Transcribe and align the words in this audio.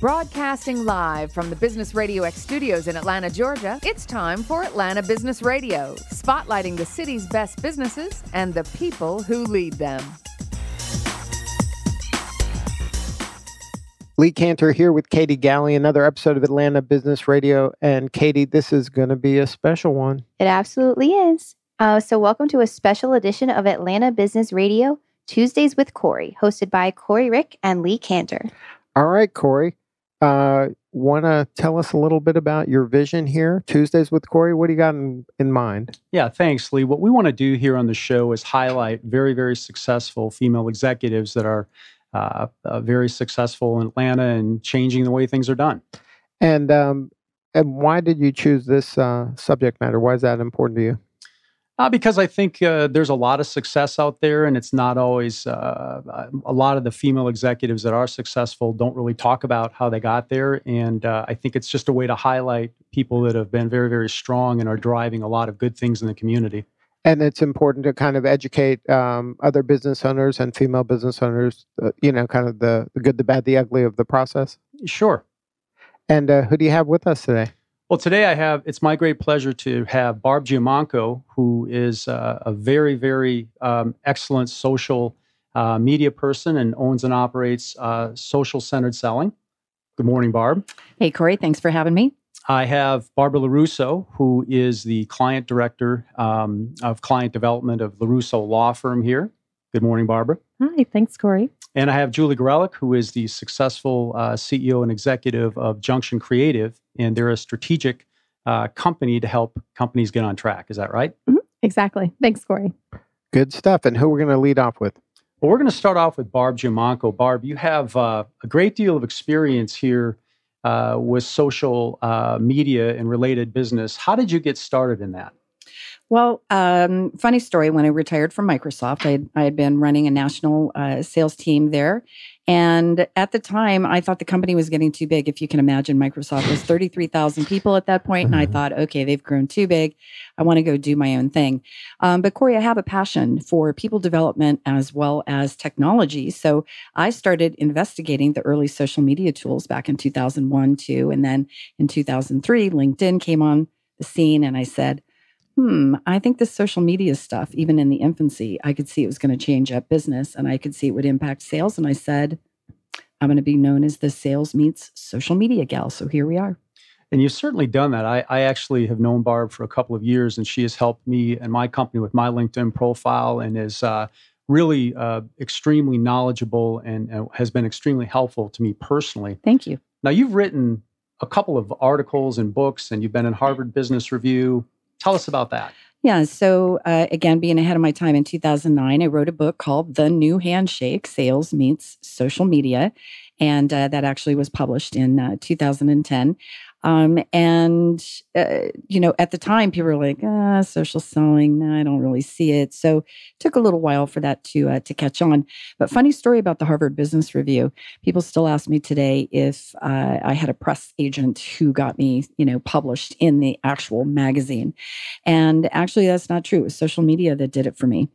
Broadcasting 0.00 0.84
live 0.84 1.32
from 1.32 1.50
the 1.50 1.56
Business 1.56 1.92
Radio 1.92 2.22
X 2.22 2.36
studios 2.36 2.86
in 2.86 2.96
Atlanta, 2.96 3.28
Georgia, 3.28 3.80
it's 3.82 4.06
time 4.06 4.44
for 4.44 4.62
Atlanta 4.62 5.02
Business 5.02 5.42
Radio, 5.42 5.96
spotlighting 6.12 6.76
the 6.76 6.86
city's 6.86 7.26
best 7.26 7.60
businesses 7.60 8.22
and 8.32 8.54
the 8.54 8.62
people 8.78 9.24
who 9.24 9.42
lead 9.42 9.72
them. 9.72 10.00
Lee 14.18 14.30
Kantor 14.30 14.72
here 14.72 14.92
with 14.92 15.10
Katie 15.10 15.34
Galley, 15.34 15.74
another 15.74 16.04
episode 16.04 16.36
of 16.36 16.44
Atlanta 16.44 16.80
Business 16.80 17.26
Radio. 17.26 17.72
And 17.82 18.12
Katie, 18.12 18.44
this 18.44 18.72
is 18.72 18.88
going 18.88 19.08
to 19.08 19.16
be 19.16 19.40
a 19.40 19.48
special 19.48 19.94
one. 19.94 20.22
It 20.38 20.44
absolutely 20.44 21.08
is. 21.08 21.56
Uh, 21.80 21.98
so, 21.98 22.20
welcome 22.20 22.46
to 22.50 22.60
a 22.60 22.68
special 22.68 23.14
edition 23.14 23.50
of 23.50 23.66
Atlanta 23.66 24.12
Business 24.12 24.52
Radio, 24.52 25.00
Tuesdays 25.26 25.76
with 25.76 25.92
Corey, 25.94 26.36
hosted 26.40 26.70
by 26.70 26.92
Corey 26.92 27.30
Rieck 27.30 27.56
and 27.64 27.82
Lee 27.82 27.98
Kantor. 27.98 28.48
All 28.94 29.06
right, 29.06 29.34
Corey. 29.34 29.74
Uh, 30.20 30.68
Want 30.92 31.26
to 31.26 31.46
tell 31.54 31.78
us 31.78 31.92
a 31.92 31.98
little 31.98 32.18
bit 32.18 32.36
about 32.36 32.68
your 32.68 32.84
vision 32.84 33.26
here, 33.26 33.62
Tuesdays 33.66 34.10
with 34.10 34.28
Corey? 34.28 34.54
What 34.54 34.68
do 34.68 34.72
you 34.72 34.76
got 34.78 34.94
in, 34.94 35.26
in 35.38 35.52
mind? 35.52 36.00
Yeah, 36.12 36.30
thanks, 36.30 36.72
Lee. 36.72 36.84
What 36.84 37.00
we 37.00 37.10
want 37.10 37.26
to 37.26 37.32
do 37.32 37.54
here 37.54 37.76
on 37.76 37.86
the 37.86 37.94
show 37.94 38.32
is 38.32 38.42
highlight 38.42 39.02
very, 39.04 39.34
very 39.34 39.54
successful 39.54 40.30
female 40.30 40.66
executives 40.66 41.34
that 41.34 41.44
are 41.44 41.68
uh, 42.14 42.46
uh, 42.64 42.80
very 42.80 43.10
successful 43.10 43.80
in 43.80 43.88
Atlanta 43.88 44.22
and 44.22 44.62
changing 44.62 45.04
the 45.04 45.10
way 45.10 45.26
things 45.26 45.50
are 45.50 45.54
done. 45.54 45.82
And 46.40 46.70
um, 46.70 47.10
and 47.52 47.76
why 47.76 48.00
did 48.00 48.18
you 48.18 48.32
choose 48.32 48.64
this 48.64 48.96
uh, 48.96 49.28
subject 49.36 49.80
matter? 49.80 50.00
Why 50.00 50.14
is 50.14 50.22
that 50.22 50.40
important 50.40 50.78
to 50.78 50.82
you? 50.82 50.98
Uh, 51.78 51.88
because 51.88 52.18
I 52.18 52.26
think 52.26 52.60
uh, 52.60 52.88
there's 52.88 53.08
a 53.08 53.14
lot 53.14 53.38
of 53.38 53.46
success 53.46 54.00
out 54.00 54.20
there, 54.20 54.44
and 54.46 54.56
it's 54.56 54.72
not 54.72 54.98
always 54.98 55.46
uh, 55.46 56.02
a 56.44 56.52
lot 56.52 56.76
of 56.76 56.82
the 56.82 56.90
female 56.90 57.28
executives 57.28 57.84
that 57.84 57.94
are 57.94 58.08
successful 58.08 58.72
don't 58.72 58.96
really 58.96 59.14
talk 59.14 59.44
about 59.44 59.72
how 59.72 59.88
they 59.88 60.00
got 60.00 60.28
there. 60.28 60.60
And 60.66 61.06
uh, 61.06 61.24
I 61.28 61.34
think 61.34 61.54
it's 61.54 61.68
just 61.68 61.88
a 61.88 61.92
way 61.92 62.08
to 62.08 62.16
highlight 62.16 62.72
people 62.92 63.22
that 63.22 63.36
have 63.36 63.52
been 63.52 63.68
very, 63.68 63.88
very 63.88 64.08
strong 64.08 64.58
and 64.58 64.68
are 64.68 64.76
driving 64.76 65.22
a 65.22 65.28
lot 65.28 65.48
of 65.48 65.56
good 65.56 65.76
things 65.76 66.02
in 66.02 66.08
the 66.08 66.14
community. 66.14 66.64
And 67.04 67.22
it's 67.22 67.42
important 67.42 67.84
to 67.84 67.92
kind 67.92 68.16
of 68.16 68.26
educate 68.26 68.86
um, 68.90 69.36
other 69.40 69.62
business 69.62 70.04
owners 70.04 70.40
and 70.40 70.56
female 70.56 70.82
business 70.82 71.22
owners, 71.22 71.64
uh, 71.80 71.92
you 72.02 72.10
know, 72.10 72.26
kind 72.26 72.48
of 72.48 72.58
the, 72.58 72.88
the 72.94 73.00
good, 73.00 73.18
the 73.18 73.24
bad, 73.24 73.44
the 73.44 73.56
ugly 73.56 73.84
of 73.84 73.94
the 73.94 74.04
process. 74.04 74.58
Sure. 74.84 75.24
And 76.08 76.28
uh, 76.28 76.42
who 76.42 76.56
do 76.56 76.64
you 76.64 76.72
have 76.72 76.88
with 76.88 77.06
us 77.06 77.22
today? 77.22 77.52
Well, 77.88 77.96
today 77.96 78.26
I 78.26 78.34
have, 78.34 78.62
it's 78.66 78.82
my 78.82 78.96
great 78.96 79.18
pleasure 79.18 79.54
to 79.54 79.84
have 79.86 80.20
Barb 80.20 80.44
Giammanco, 80.44 81.22
who 81.28 81.66
is 81.70 82.06
uh, 82.06 82.38
a 82.42 82.52
very, 82.52 82.94
very 82.96 83.48
um, 83.62 83.94
excellent 84.04 84.50
social 84.50 85.16
uh, 85.54 85.78
media 85.78 86.10
person 86.10 86.58
and 86.58 86.74
owns 86.76 87.02
and 87.02 87.14
operates 87.14 87.78
uh, 87.78 88.14
Social 88.14 88.60
Centered 88.60 88.94
Selling. 88.94 89.32
Good 89.96 90.04
morning, 90.04 90.32
Barb. 90.32 90.68
Hey, 90.98 91.10
Corey. 91.10 91.36
Thanks 91.36 91.60
for 91.60 91.70
having 91.70 91.94
me. 91.94 92.12
I 92.46 92.66
have 92.66 93.08
Barbara 93.14 93.40
LoRusso, 93.40 94.06
who 94.12 94.44
is 94.46 94.82
the 94.82 95.06
client 95.06 95.46
director 95.46 96.04
um, 96.16 96.74
of 96.82 97.00
client 97.00 97.32
development 97.32 97.80
of 97.80 97.94
LoRusso 97.94 98.46
Law 98.46 98.74
Firm 98.74 99.02
here. 99.02 99.30
Good 99.72 99.82
morning, 99.82 100.04
Barbara. 100.04 100.36
Hi. 100.60 100.84
Thanks, 100.84 101.16
Corey. 101.16 101.48
And 101.78 101.92
I 101.92 101.94
have 101.94 102.10
Julie 102.10 102.34
Gorelick, 102.34 102.74
who 102.74 102.92
is 102.92 103.12
the 103.12 103.28
successful 103.28 104.12
uh, 104.16 104.32
CEO 104.32 104.82
and 104.82 104.90
executive 104.90 105.56
of 105.56 105.80
Junction 105.80 106.18
Creative, 106.18 106.76
and 106.98 107.14
they're 107.14 107.30
a 107.30 107.36
strategic 107.36 108.04
uh, 108.46 108.66
company 108.74 109.20
to 109.20 109.28
help 109.28 109.62
companies 109.76 110.10
get 110.10 110.24
on 110.24 110.34
track. 110.34 110.66
Is 110.70 110.76
that 110.76 110.92
right? 110.92 111.12
Mm-hmm. 111.30 111.36
Exactly. 111.62 112.10
Thanks, 112.20 112.44
Corey. 112.44 112.72
Good 113.32 113.52
stuff. 113.52 113.84
And 113.84 113.96
who 113.96 114.08
we're 114.08 114.18
going 114.18 114.28
to 114.28 114.38
lead 114.38 114.58
off 114.58 114.80
with? 114.80 114.98
Well, 115.40 115.52
we're 115.52 115.58
going 115.58 115.70
to 115.70 115.76
start 115.76 115.96
off 115.96 116.16
with 116.16 116.32
Barb 116.32 116.58
Giammanco. 116.58 117.16
Barb, 117.16 117.44
you 117.44 117.54
have 117.54 117.94
uh, 117.94 118.24
a 118.42 118.46
great 118.48 118.74
deal 118.74 118.96
of 118.96 119.04
experience 119.04 119.72
here 119.72 120.18
uh, 120.64 120.96
with 120.98 121.22
social 121.22 122.00
uh, 122.02 122.38
media 122.40 122.96
and 122.96 123.08
related 123.08 123.54
business. 123.54 123.96
How 123.96 124.16
did 124.16 124.32
you 124.32 124.40
get 124.40 124.58
started 124.58 125.00
in 125.00 125.12
that? 125.12 125.32
Well, 126.10 126.42
um, 126.48 127.10
funny 127.18 127.38
story. 127.38 127.68
When 127.68 127.84
I 127.84 127.88
retired 127.88 128.32
from 128.32 128.48
Microsoft, 128.48 129.04
I 129.04 129.10
had, 129.10 129.28
I 129.34 129.42
had 129.42 129.56
been 129.56 129.78
running 129.78 130.06
a 130.06 130.10
national 130.10 130.72
uh, 130.74 131.02
sales 131.02 131.36
team 131.36 131.70
there. 131.70 132.02
And 132.46 133.06
at 133.14 133.32
the 133.32 133.38
time, 133.38 133.84
I 133.84 134.00
thought 134.00 134.18
the 134.18 134.24
company 134.24 134.54
was 134.54 134.70
getting 134.70 134.90
too 134.90 135.06
big. 135.06 135.28
If 135.28 135.42
you 135.42 135.48
can 135.48 135.60
imagine, 135.60 135.98
Microsoft 135.98 136.48
was 136.48 136.62
33,000 136.62 137.44
people 137.44 137.76
at 137.76 137.84
that 137.86 138.04
point, 138.04 138.28
And 138.28 138.36
I 138.36 138.44
mm-hmm. 138.44 138.52
thought, 138.54 138.72
okay, 138.72 139.04
they've 139.04 139.22
grown 139.22 139.48
too 139.48 139.66
big. 139.66 139.94
I 140.38 140.44
want 140.44 140.56
to 140.56 140.62
go 140.62 140.78
do 140.78 140.96
my 140.96 141.14
own 141.14 141.28
thing. 141.28 141.62
Um, 142.00 142.22
but 142.22 142.32
Corey, 142.32 142.56
I 142.56 142.60
have 142.60 142.78
a 142.78 142.82
passion 142.82 143.40
for 143.40 143.74
people 143.74 143.98
development 143.98 144.62
as 144.64 144.94
well 144.94 145.22
as 145.26 145.56
technology. 145.56 146.30
So 146.30 146.64
I 146.96 147.10
started 147.10 147.54
investigating 147.56 148.32
the 148.32 148.40
early 148.42 148.66
social 148.66 149.02
media 149.02 149.30
tools 149.30 149.66
back 149.66 149.90
in 149.90 149.98
2001, 149.98 150.76
2. 150.76 151.10
And 151.10 151.22
then 151.22 151.48
in 151.78 151.86
2003, 151.86 152.70
LinkedIn 152.70 153.20
came 153.20 153.42
on 153.42 153.68
the 153.98 154.04
scene. 154.04 154.42
And 154.42 154.56
I 154.56 154.62
said, 154.62 155.02
hmm, 155.58 155.96
I 156.06 156.20
think 156.20 156.38
this 156.38 156.52
social 156.52 156.82
media 156.82 157.16
stuff, 157.16 157.52
even 157.52 157.80
in 157.80 157.88
the 157.88 157.96
infancy, 157.96 158.60
I 158.62 158.72
could 158.72 158.88
see 158.88 159.02
it 159.02 159.08
was 159.08 159.18
going 159.18 159.36
to 159.36 159.44
change 159.44 159.72
up 159.72 159.88
business 159.88 160.36
and 160.36 160.46
I 160.46 160.56
could 160.56 160.72
see 160.72 160.86
it 160.86 160.92
would 160.92 161.04
impact 161.04 161.42
sales. 161.42 161.76
And 161.76 161.84
I 161.84 161.94
said, 161.94 162.38
I'm 163.20 163.26
going 163.26 163.38
to 163.38 163.42
be 163.42 163.56
known 163.56 163.82
as 163.82 163.96
the 163.96 164.08
sales 164.08 164.54
meets 164.54 164.92
social 164.94 165.34
media 165.34 165.64
gal. 165.64 165.90
So 165.90 166.06
here 166.06 166.28
we 166.28 166.36
are. 166.38 166.56
And 167.10 167.20
you've 167.20 167.32
certainly 167.32 167.66
done 167.66 167.90
that. 167.90 168.04
I, 168.04 168.24
I, 168.28 168.40
actually 168.42 168.86
have 168.86 169.00
known 169.00 169.22
Barb 169.22 169.50
for 169.50 169.64
a 169.64 169.68
couple 169.68 169.96
of 169.96 170.04
years, 170.04 170.38
and 170.38 170.46
she 170.46 170.62
has 170.62 170.76
helped 170.76 171.04
me 171.08 171.36
and 171.38 171.50
my 171.50 171.66
company 171.66 171.98
with 171.98 172.14
my 172.14 172.28
LinkedIn 172.28 172.72
profile 172.72 173.40
and 173.40 173.58
is 173.58 173.82
uh, 173.82 174.06
really 174.46 174.94
uh, 174.94 175.22
extremely 175.40 175.98
knowledgeable 175.98 176.78
and 176.84 177.12
uh, 177.12 177.24
has 177.32 177.50
been 177.50 177.66
extremely 177.66 178.06
helpful 178.06 178.48
to 178.50 178.62
me 178.62 178.74
personally. 178.74 179.38
Thank 179.42 179.66
you. 179.66 179.80
Now, 180.04 180.10
you've 180.10 180.34
written 180.34 180.82
a 181.20 181.26
couple 181.26 181.58
of 181.58 181.74
articles 181.80 182.38
and 182.38 182.54
books, 182.54 182.92
and 182.92 183.02
you've 183.02 183.12
been 183.12 183.26
in 183.26 183.32
Harvard 183.32 183.74
Business 183.74 184.12
Review. 184.12 184.64
Tell 185.00 185.14
us 185.14 185.28
about 185.28 185.50
that. 185.50 185.72
Yeah. 186.02 186.24
So, 186.24 186.78
uh, 186.84 187.08
again, 187.10 187.40
being 187.40 187.58
ahead 187.58 187.74
of 187.74 187.82
my 187.82 187.90
time 187.90 188.14
in 188.14 188.22
2009, 188.22 189.02
I 189.02 189.06
wrote 189.06 189.28
a 189.28 189.32
book 189.32 189.58
called 189.58 189.96
The 189.96 190.08
New 190.08 190.38
Handshake 190.38 191.08
Sales 191.08 191.52
Meets 191.52 191.98
Social 192.02 192.44
Media. 192.44 192.92
And 193.40 193.72
uh, 193.72 193.88
that 193.88 194.04
actually 194.04 194.34
was 194.34 194.48
published 194.48 194.94
in 194.94 195.18
uh, 195.18 195.36
2010. 195.40 196.36
Um, 196.84 197.18
and, 197.32 198.04
uh, 198.36 198.66
you 198.86 199.00
know, 199.00 199.14
at 199.18 199.30
the 199.30 199.38
time, 199.38 199.70
people 199.70 199.86
were 199.86 199.96
like, 199.96 200.18
ah, 200.22 200.62
social 200.62 201.00
selling, 201.00 201.62
I 201.62 201.82
don't 201.82 201.98
really 201.98 202.20
see 202.20 202.52
it. 202.52 202.72
So 202.72 202.98
it 202.98 203.04
took 203.40 203.56
a 203.56 203.60
little 203.60 203.80
while 203.80 204.06
for 204.06 204.20
that 204.20 204.44
to, 204.44 204.68
uh, 204.68 204.80
to 204.80 204.94
catch 204.94 205.20
on. 205.20 205.44
But 205.78 205.90
funny 205.90 206.12
story 206.12 206.38
about 206.38 206.58
the 206.60 206.64
Harvard 206.64 206.94
Business 206.94 207.34
Review. 207.34 207.72
People 208.04 208.22
still 208.22 208.46
ask 208.46 208.68
me 208.68 208.78
today 208.78 209.28
if 209.32 209.74
uh, 209.82 210.18
I 210.22 210.34
had 210.34 210.48
a 210.48 210.54
press 210.54 210.92
agent 210.98 211.38
who 211.38 211.72
got 211.72 211.98
me, 211.98 212.24
you 212.36 212.44
know, 212.44 212.60
published 212.60 213.16
in 213.18 213.40
the 213.40 213.58
actual 213.64 214.04
magazine. 214.04 214.72
And 215.26 215.68
actually, 215.74 216.06
that's 216.06 216.28
not 216.28 216.44
true. 216.44 216.60
It 216.60 216.64
was 216.64 216.76
social 216.76 217.02
media 217.02 217.34
that 217.34 217.50
did 217.50 217.66
it 217.66 217.76
for 217.76 217.86
me. 217.86 218.08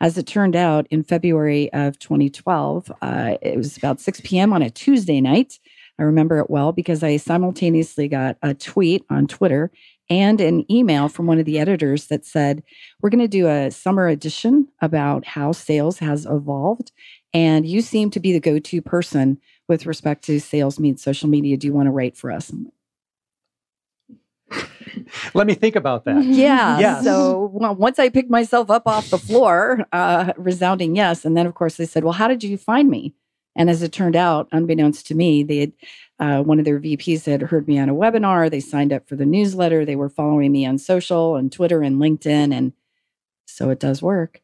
As 0.00 0.18
it 0.18 0.26
turned 0.26 0.56
out, 0.56 0.86
in 0.90 1.02
February 1.04 1.72
of 1.72 1.98
2012, 1.98 2.92
uh, 3.00 3.36
it 3.40 3.56
was 3.56 3.76
about 3.76 4.00
6 4.00 4.20
p.m. 4.24 4.52
on 4.52 4.62
a 4.62 4.70
Tuesday 4.70 5.20
night. 5.20 5.58
I 6.00 6.04
remember 6.04 6.38
it 6.38 6.48
well 6.48 6.72
because 6.72 7.02
I 7.02 7.18
simultaneously 7.18 8.08
got 8.08 8.38
a 8.42 8.54
tweet 8.54 9.04
on 9.10 9.26
Twitter 9.26 9.70
and 10.08 10.40
an 10.40 10.70
email 10.72 11.08
from 11.08 11.26
one 11.26 11.38
of 11.38 11.44
the 11.44 11.58
editors 11.58 12.06
that 12.06 12.24
said, 12.24 12.62
We're 13.00 13.10
going 13.10 13.20
to 13.20 13.28
do 13.28 13.46
a 13.46 13.70
summer 13.70 14.08
edition 14.08 14.68
about 14.80 15.26
how 15.26 15.52
sales 15.52 15.98
has 15.98 16.24
evolved. 16.24 16.90
And 17.34 17.66
you 17.66 17.82
seem 17.82 18.10
to 18.10 18.20
be 18.20 18.32
the 18.32 18.40
go 18.40 18.58
to 18.58 18.82
person 18.82 19.38
with 19.68 19.86
respect 19.86 20.24
to 20.24 20.40
sales 20.40 20.80
means 20.80 21.02
social 21.02 21.28
media. 21.28 21.58
Do 21.58 21.66
you 21.66 21.74
want 21.74 21.86
to 21.86 21.92
write 21.92 22.16
for 22.16 22.32
us? 22.32 22.50
Let 25.34 25.46
me 25.46 25.54
think 25.54 25.76
about 25.76 26.06
that. 26.06 26.24
Yeah. 26.24 26.78
Yes. 26.80 27.04
So 27.04 27.50
well, 27.52 27.74
once 27.74 27.98
I 27.98 28.08
picked 28.08 28.30
myself 28.30 28.70
up 28.70 28.86
off 28.86 29.10
the 29.10 29.18
floor, 29.18 29.86
uh, 29.92 30.32
resounding 30.38 30.96
yes. 30.96 31.26
And 31.26 31.36
then, 31.36 31.46
of 31.46 31.54
course, 31.54 31.76
they 31.76 31.86
said, 31.86 32.04
Well, 32.04 32.14
how 32.14 32.26
did 32.26 32.42
you 32.42 32.56
find 32.56 32.88
me? 32.88 33.14
And 33.60 33.68
as 33.68 33.82
it 33.82 33.92
turned 33.92 34.16
out, 34.16 34.48
unbeknownst 34.52 35.06
to 35.08 35.14
me, 35.14 35.42
they 35.42 35.58
had 35.58 35.72
uh, 36.18 36.42
one 36.42 36.58
of 36.58 36.64
their 36.64 36.80
VPs 36.80 37.26
had 37.26 37.42
heard 37.42 37.68
me 37.68 37.78
on 37.78 37.90
a 37.90 37.94
webinar. 37.94 38.50
They 38.50 38.58
signed 38.58 38.90
up 38.90 39.06
for 39.06 39.16
the 39.16 39.26
newsletter. 39.26 39.84
They 39.84 39.96
were 39.96 40.08
following 40.08 40.50
me 40.50 40.64
on 40.64 40.78
social 40.78 41.36
and 41.36 41.52
Twitter 41.52 41.82
and 41.82 42.00
LinkedIn, 42.00 42.54
and 42.54 42.72
so 43.44 43.68
it 43.68 43.78
does 43.78 44.00
work. 44.00 44.40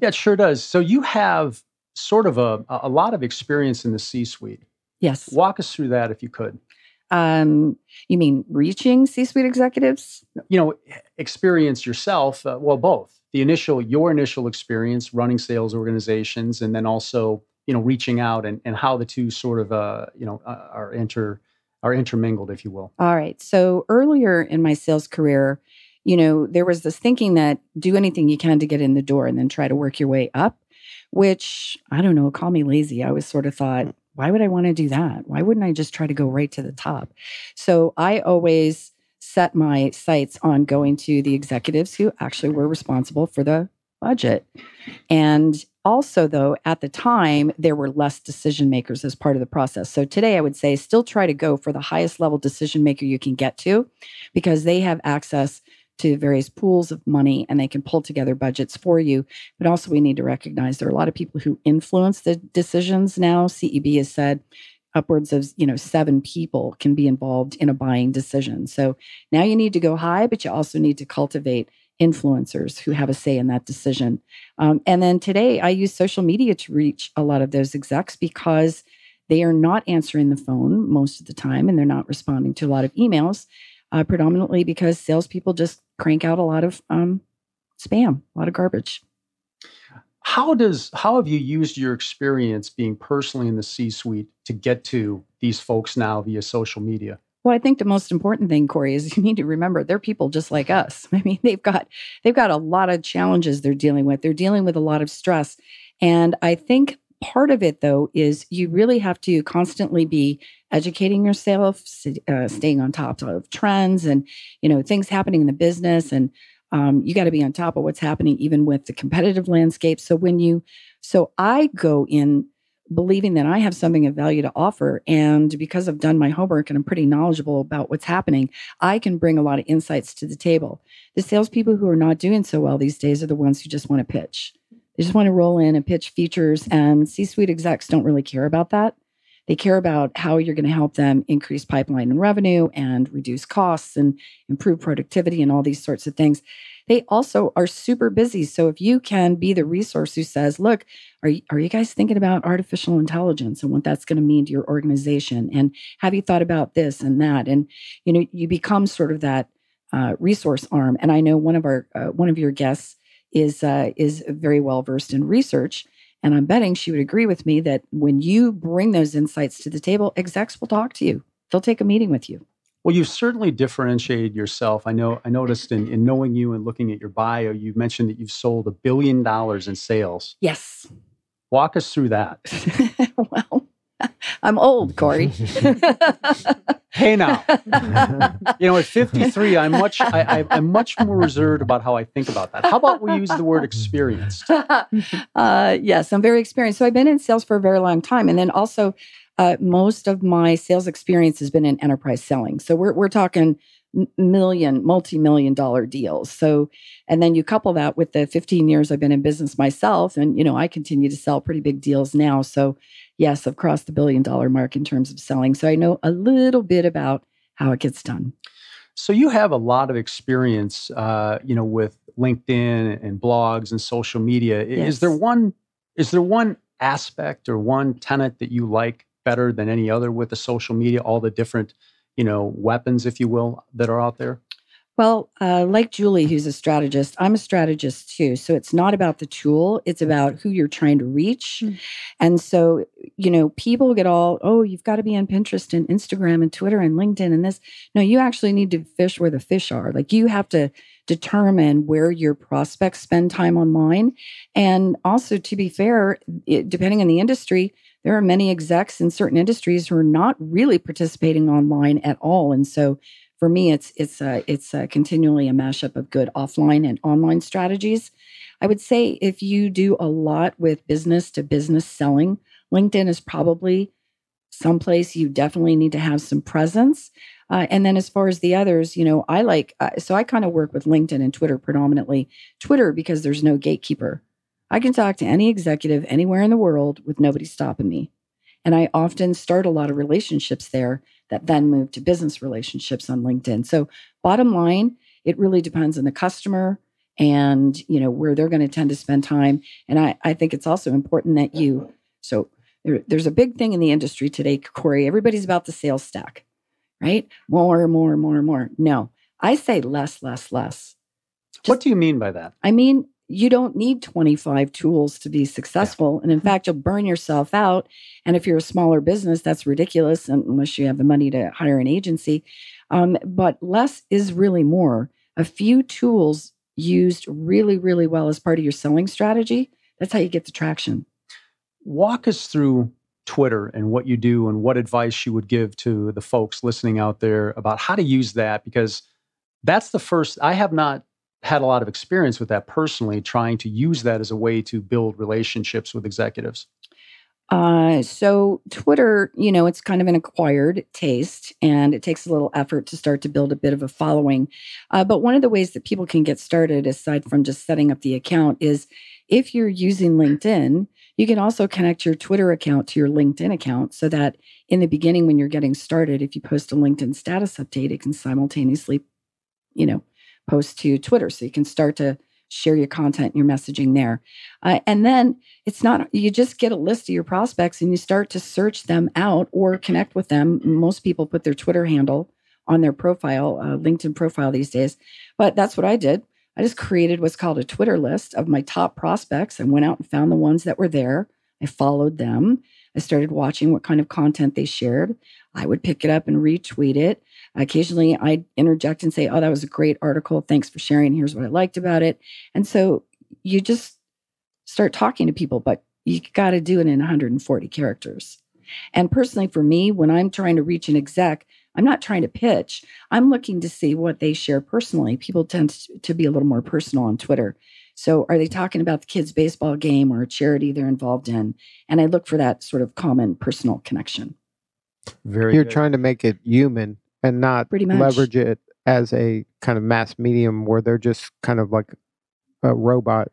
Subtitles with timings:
[0.00, 0.64] Yeah, it sure does.
[0.64, 4.62] So you have sort of a a lot of experience in the C-suite.
[5.00, 5.30] Yes.
[5.30, 6.58] Walk us through that if you could.
[7.10, 7.76] Um,
[8.08, 10.24] you mean reaching C-suite executives?
[10.48, 10.74] You know,
[11.18, 12.46] experience yourself.
[12.46, 17.74] Uh, well, both the initial, your initial experience running sales organizations, and then also you
[17.74, 20.92] know reaching out and, and how the two sort of uh, you know uh, are
[20.92, 21.40] inter
[21.84, 25.60] are intermingled if you will all right so earlier in my sales career
[26.02, 29.02] you know there was this thinking that do anything you can to get in the
[29.02, 30.58] door and then try to work your way up
[31.12, 34.48] which i don't know call me lazy i always sort of thought why would I
[34.48, 35.28] want to do that?
[35.28, 37.14] Why wouldn't I just try to go right to the top?
[37.54, 43.26] So I always set my sights on going to the executives who actually were responsible
[43.26, 43.68] for the
[44.00, 44.46] budget.
[45.08, 49.46] And also, though, at the time, there were less decision makers as part of the
[49.46, 49.88] process.
[49.88, 53.04] So today, I would say still try to go for the highest level decision maker
[53.04, 53.88] you can get to
[54.34, 55.62] because they have access
[55.98, 59.24] to various pools of money and they can pull together budgets for you.
[59.58, 62.36] But also, we need to recognize there are a lot of people who influence the
[62.36, 63.46] decisions now.
[63.46, 64.40] CEB has said
[64.94, 68.96] upwards of you know seven people can be involved in a buying decision so
[69.30, 71.68] now you need to go high but you also need to cultivate
[72.00, 74.20] influencers who have a say in that decision
[74.58, 78.16] um, and then today i use social media to reach a lot of those execs
[78.16, 78.84] because
[79.28, 82.66] they are not answering the phone most of the time and they're not responding to
[82.66, 83.46] a lot of emails
[83.92, 87.20] uh, predominantly because salespeople just crank out a lot of um,
[87.78, 89.02] spam a lot of garbage
[90.22, 94.84] how does how have you used your experience being personally in the C-suite to get
[94.84, 97.18] to these folks now via social media?
[97.42, 100.28] Well, I think the most important thing, Corey, is you need to remember they're people
[100.28, 101.08] just like us.
[101.12, 101.88] I mean, they've got
[102.22, 104.22] they've got a lot of challenges they're dealing with.
[104.22, 105.56] They're dealing with a lot of stress,
[106.00, 110.40] and I think part of it though is you really have to constantly be
[110.72, 111.82] educating yourself,
[112.28, 114.26] uh, staying on top of trends and
[114.62, 116.30] you know things happening in the business and
[116.72, 119.98] um, you got to be on top of what's happening even with the competitive landscape
[120.00, 120.62] so when you
[121.00, 122.46] so i go in
[122.92, 126.68] believing that i have something of value to offer and because i've done my homework
[126.68, 128.50] and i'm pretty knowledgeable about what's happening
[128.80, 130.80] i can bring a lot of insights to the table.
[131.14, 133.90] The salespeople who are not doing so well these days are the ones who just
[133.90, 134.54] want to pitch.
[134.96, 138.44] They just want to roll in and pitch features and c-suite execs don't really care
[138.44, 138.96] about that.
[139.48, 143.44] They care about how you're going to help them increase pipeline and revenue and reduce
[143.44, 146.42] costs and improve productivity and all these sorts of things.
[146.90, 148.42] They also are super busy.
[148.42, 150.84] So if you can be the resource who says, look,
[151.22, 154.44] are you, are you guys thinking about artificial intelligence and what that's going to mean
[154.46, 155.50] to your organization?
[155.52, 157.46] And have you thought about this and that?
[157.46, 157.68] And,
[158.04, 159.48] you know, you become sort of that
[159.92, 160.96] uh, resource arm.
[160.98, 162.96] And I know one of our, uh, one of your guests
[163.30, 165.86] is, uh, is very well versed in research.
[166.24, 169.70] And I'm betting she would agree with me that when you bring those insights to
[169.70, 171.22] the table, execs will talk to you.
[171.52, 172.48] They'll take a meeting with you.
[172.82, 174.86] Well, you've certainly differentiated yourself.
[174.86, 178.08] I know I noticed in, in knowing you and looking at your bio, you mentioned
[178.08, 180.36] that you've sold a billion dollars in sales.
[180.40, 180.86] Yes.
[181.50, 182.40] Walk us through that.
[183.16, 183.66] well,
[184.42, 185.26] I'm old, Corey.
[186.90, 187.44] hey now,
[188.58, 192.28] you know, at 53, I'm much I, am much more reserved about how I think
[192.28, 192.64] about that.
[192.64, 194.44] How about we use the word experienced?
[195.34, 196.78] Uh, yes, I'm very experienced.
[196.78, 198.94] So I've been in sales for a very long time, and then also
[199.40, 202.60] uh, most of my sales experience has been in enterprise selling.
[202.60, 203.58] So we're we're talking
[204.18, 206.30] million, multi-million dollar deals.
[206.30, 206.68] So,
[207.08, 210.36] and then you couple that with the 15 years I've been in business myself, and
[210.36, 212.42] you know I continue to sell pretty big deals now.
[212.42, 212.76] So
[213.16, 215.54] yes, I've crossed the billion dollar mark in terms of selling.
[215.54, 218.34] So I know a little bit about how it gets done.
[218.94, 223.80] So you have a lot of experience, uh, you know, with LinkedIn and blogs and
[223.80, 224.66] social media.
[224.66, 224.88] Yes.
[224.88, 225.54] Is there one?
[225.96, 230.30] Is there one aspect or one tenet that you like better than any other with
[230.30, 231.00] the social media?
[231.00, 231.74] All the different,
[232.16, 234.40] you know, weapons, if you will, that are out there.
[235.00, 238.36] Well, uh, like Julie, who's a strategist, I'm a strategist too.
[238.36, 241.62] So it's not about the tool, it's about who you're trying to reach.
[241.64, 241.78] Mm.
[242.18, 242.84] And so,
[243.16, 246.52] you know, people get all, oh, you've got to be on Pinterest and Instagram and
[246.52, 247.60] Twitter and LinkedIn and this.
[247.94, 249.90] No, you actually need to fish where the fish are.
[249.92, 250.70] Like you have to
[251.06, 254.12] determine where your prospects spend time online.
[254.54, 257.72] And also, to be fair, it, depending on the industry,
[258.04, 262.52] there are many execs in certain industries who are not really participating online at all.
[262.52, 262.98] And so
[263.38, 267.40] for me, it's it's a, it's a continually a mashup of good offline and online
[267.40, 268.10] strategies.
[268.60, 272.38] I would say if you do a lot with business to business selling,
[272.72, 273.92] LinkedIn is probably
[274.50, 277.10] someplace you definitely need to have some presence.
[277.48, 280.22] Uh, and then as far as the others, you know, I like, uh, so I
[280.22, 282.28] kind of work with LinkedIn and Twitter predominantly.
[282.60, 284.22] Twitter, because there's no gatekeeper.
[284.70, 288.10] I can talk to any executive anywhere in the world with nobody stopping me.
[288.64, 293.08] And I often start a lot of relationships there that then move to business relationships
[293.08, 293.66] on LinkedIn.
[293.66, 293.88] So
[294.22, 296.78] bottom line, it really depends on the customer
[297.18, 299.60] and you know where they're going to tend to spend time.
[299.88, 302.48] And I, I think it's also important that you so
[302.84, 305.06] there, there's a big thing in the industry today, Corey.
[305.06, 306.44] Everybody's about the sales stack,
[307.00, 307.28] right?
[307.48, 308.70] More, more, more, and more.
[308.78, 309.10] No,
[309.40, 310.96] I say less, less, less.
[311.54, 312.54] Just, what do you mean by that?
[312.62, 316.16] I mean, you don't need 25 tools to be successful.
[316.16, 316.24] Yeah.
[316.24, 317.88] And in fact, you'll burn yourself out.
[318.26, 321.78] And if you're a smaller business, that's ridiculous unless you have the money to hire
[321.78, 322.42] an agency.
[322.90, 325.10] Um, but less is really more.
[325.36, 329.70] A few tools used really, really well as part of your selling strategy,
[330.00, 331.06] that's how you get the traction.
[331.84, 332.90] Walk us through
[333.26, 336.98] Twitter and what you do and what advice you would give to the folks listening
[336.98, 339.02] out there about how to use that because
[339.62, 341.04] that's the first I have not
[341.42, 344.60] had a lot of experience with that personally trying to use that as a way
[344.62, 346.66] to build relationships with executives.
[347.50, 352.32] Uh, so Twitter, you know, it's kind of an acquired taste, and it takes a
[352.32, 354.46] little effort to start to build a bit of a following.
[354.92, 357.90] Uh, but one of the ways that people can get started, aside from just setting
[357.90, 358.86] up the account, is
[359.28, 363.94] if you're using LinkedIn, you can also connect your Twitter account to your LinkedIn account,
[363.94, 364.36] so that
[364.68, 368.00] in the beginning, when you're getting started, if you post a LinkedIn status update, it
[368.00, 369.00] can simultaneously,
[369.74, 370.04] you know,
[370.50, 374.20] post to Twitter, so you can start to share your content and your messaging there.
[374.62, 377.96] Uh, and then it's not, you just get a list of your prospects and you
[377.96, 380.60] start to search them out or connect with them.
[380.64, 382.28] Most people put their Twitter handle
[382.66, 384.96] on their profile, uh, LinkedIn profile these days.
[385.38, 386.22] But that's what I did.
[386.56, 389.98] I just created what's called a Twitter list of my top prospects and went out
[389.98, 391.28] and found the ones that were there.
[391.62, 392.62] I followed them.
[392.96, 395.16] I started watching what kind of content they shared.
[395.54, 397.22] I would pick it up and retweet it.
[397.56, 400.40] Occasionally, I'd interject and say, Oh, that was a great article.
[400.40, 401.14] Thanks for sharing.
[401.14, 402.20] Here's what I liked about it.
[402.54, 403.04] And so
[403.42, 403.98] you just
[404.66, 408.38] start talking to people, but you got to do it in 140 characters.
[408.94, 412.28] And personally, for me, when I'm trying to reach an exec, I'm not trying to
[412.28, 412.84] pitch.
[413.10, 415.16] I'm looking to see what they share personally.
[415.16, 415.70] People tend
[416.02, 417.56] to be a little more personal on Twitter.
[417.94, 421.54] So, are they talking about the kids' baseball game or a charity they're involved in?
[421.88, 424.36] And I look for that sort of common personal connection.
[425.24, 425.72] Very You're good.
[425.72, 427.98] trying to make it human and not Pretty much.
[427.98, 431.94] leverage it as a kind of mass medium where they're just kind of like
[432.62, 433.28] a robot,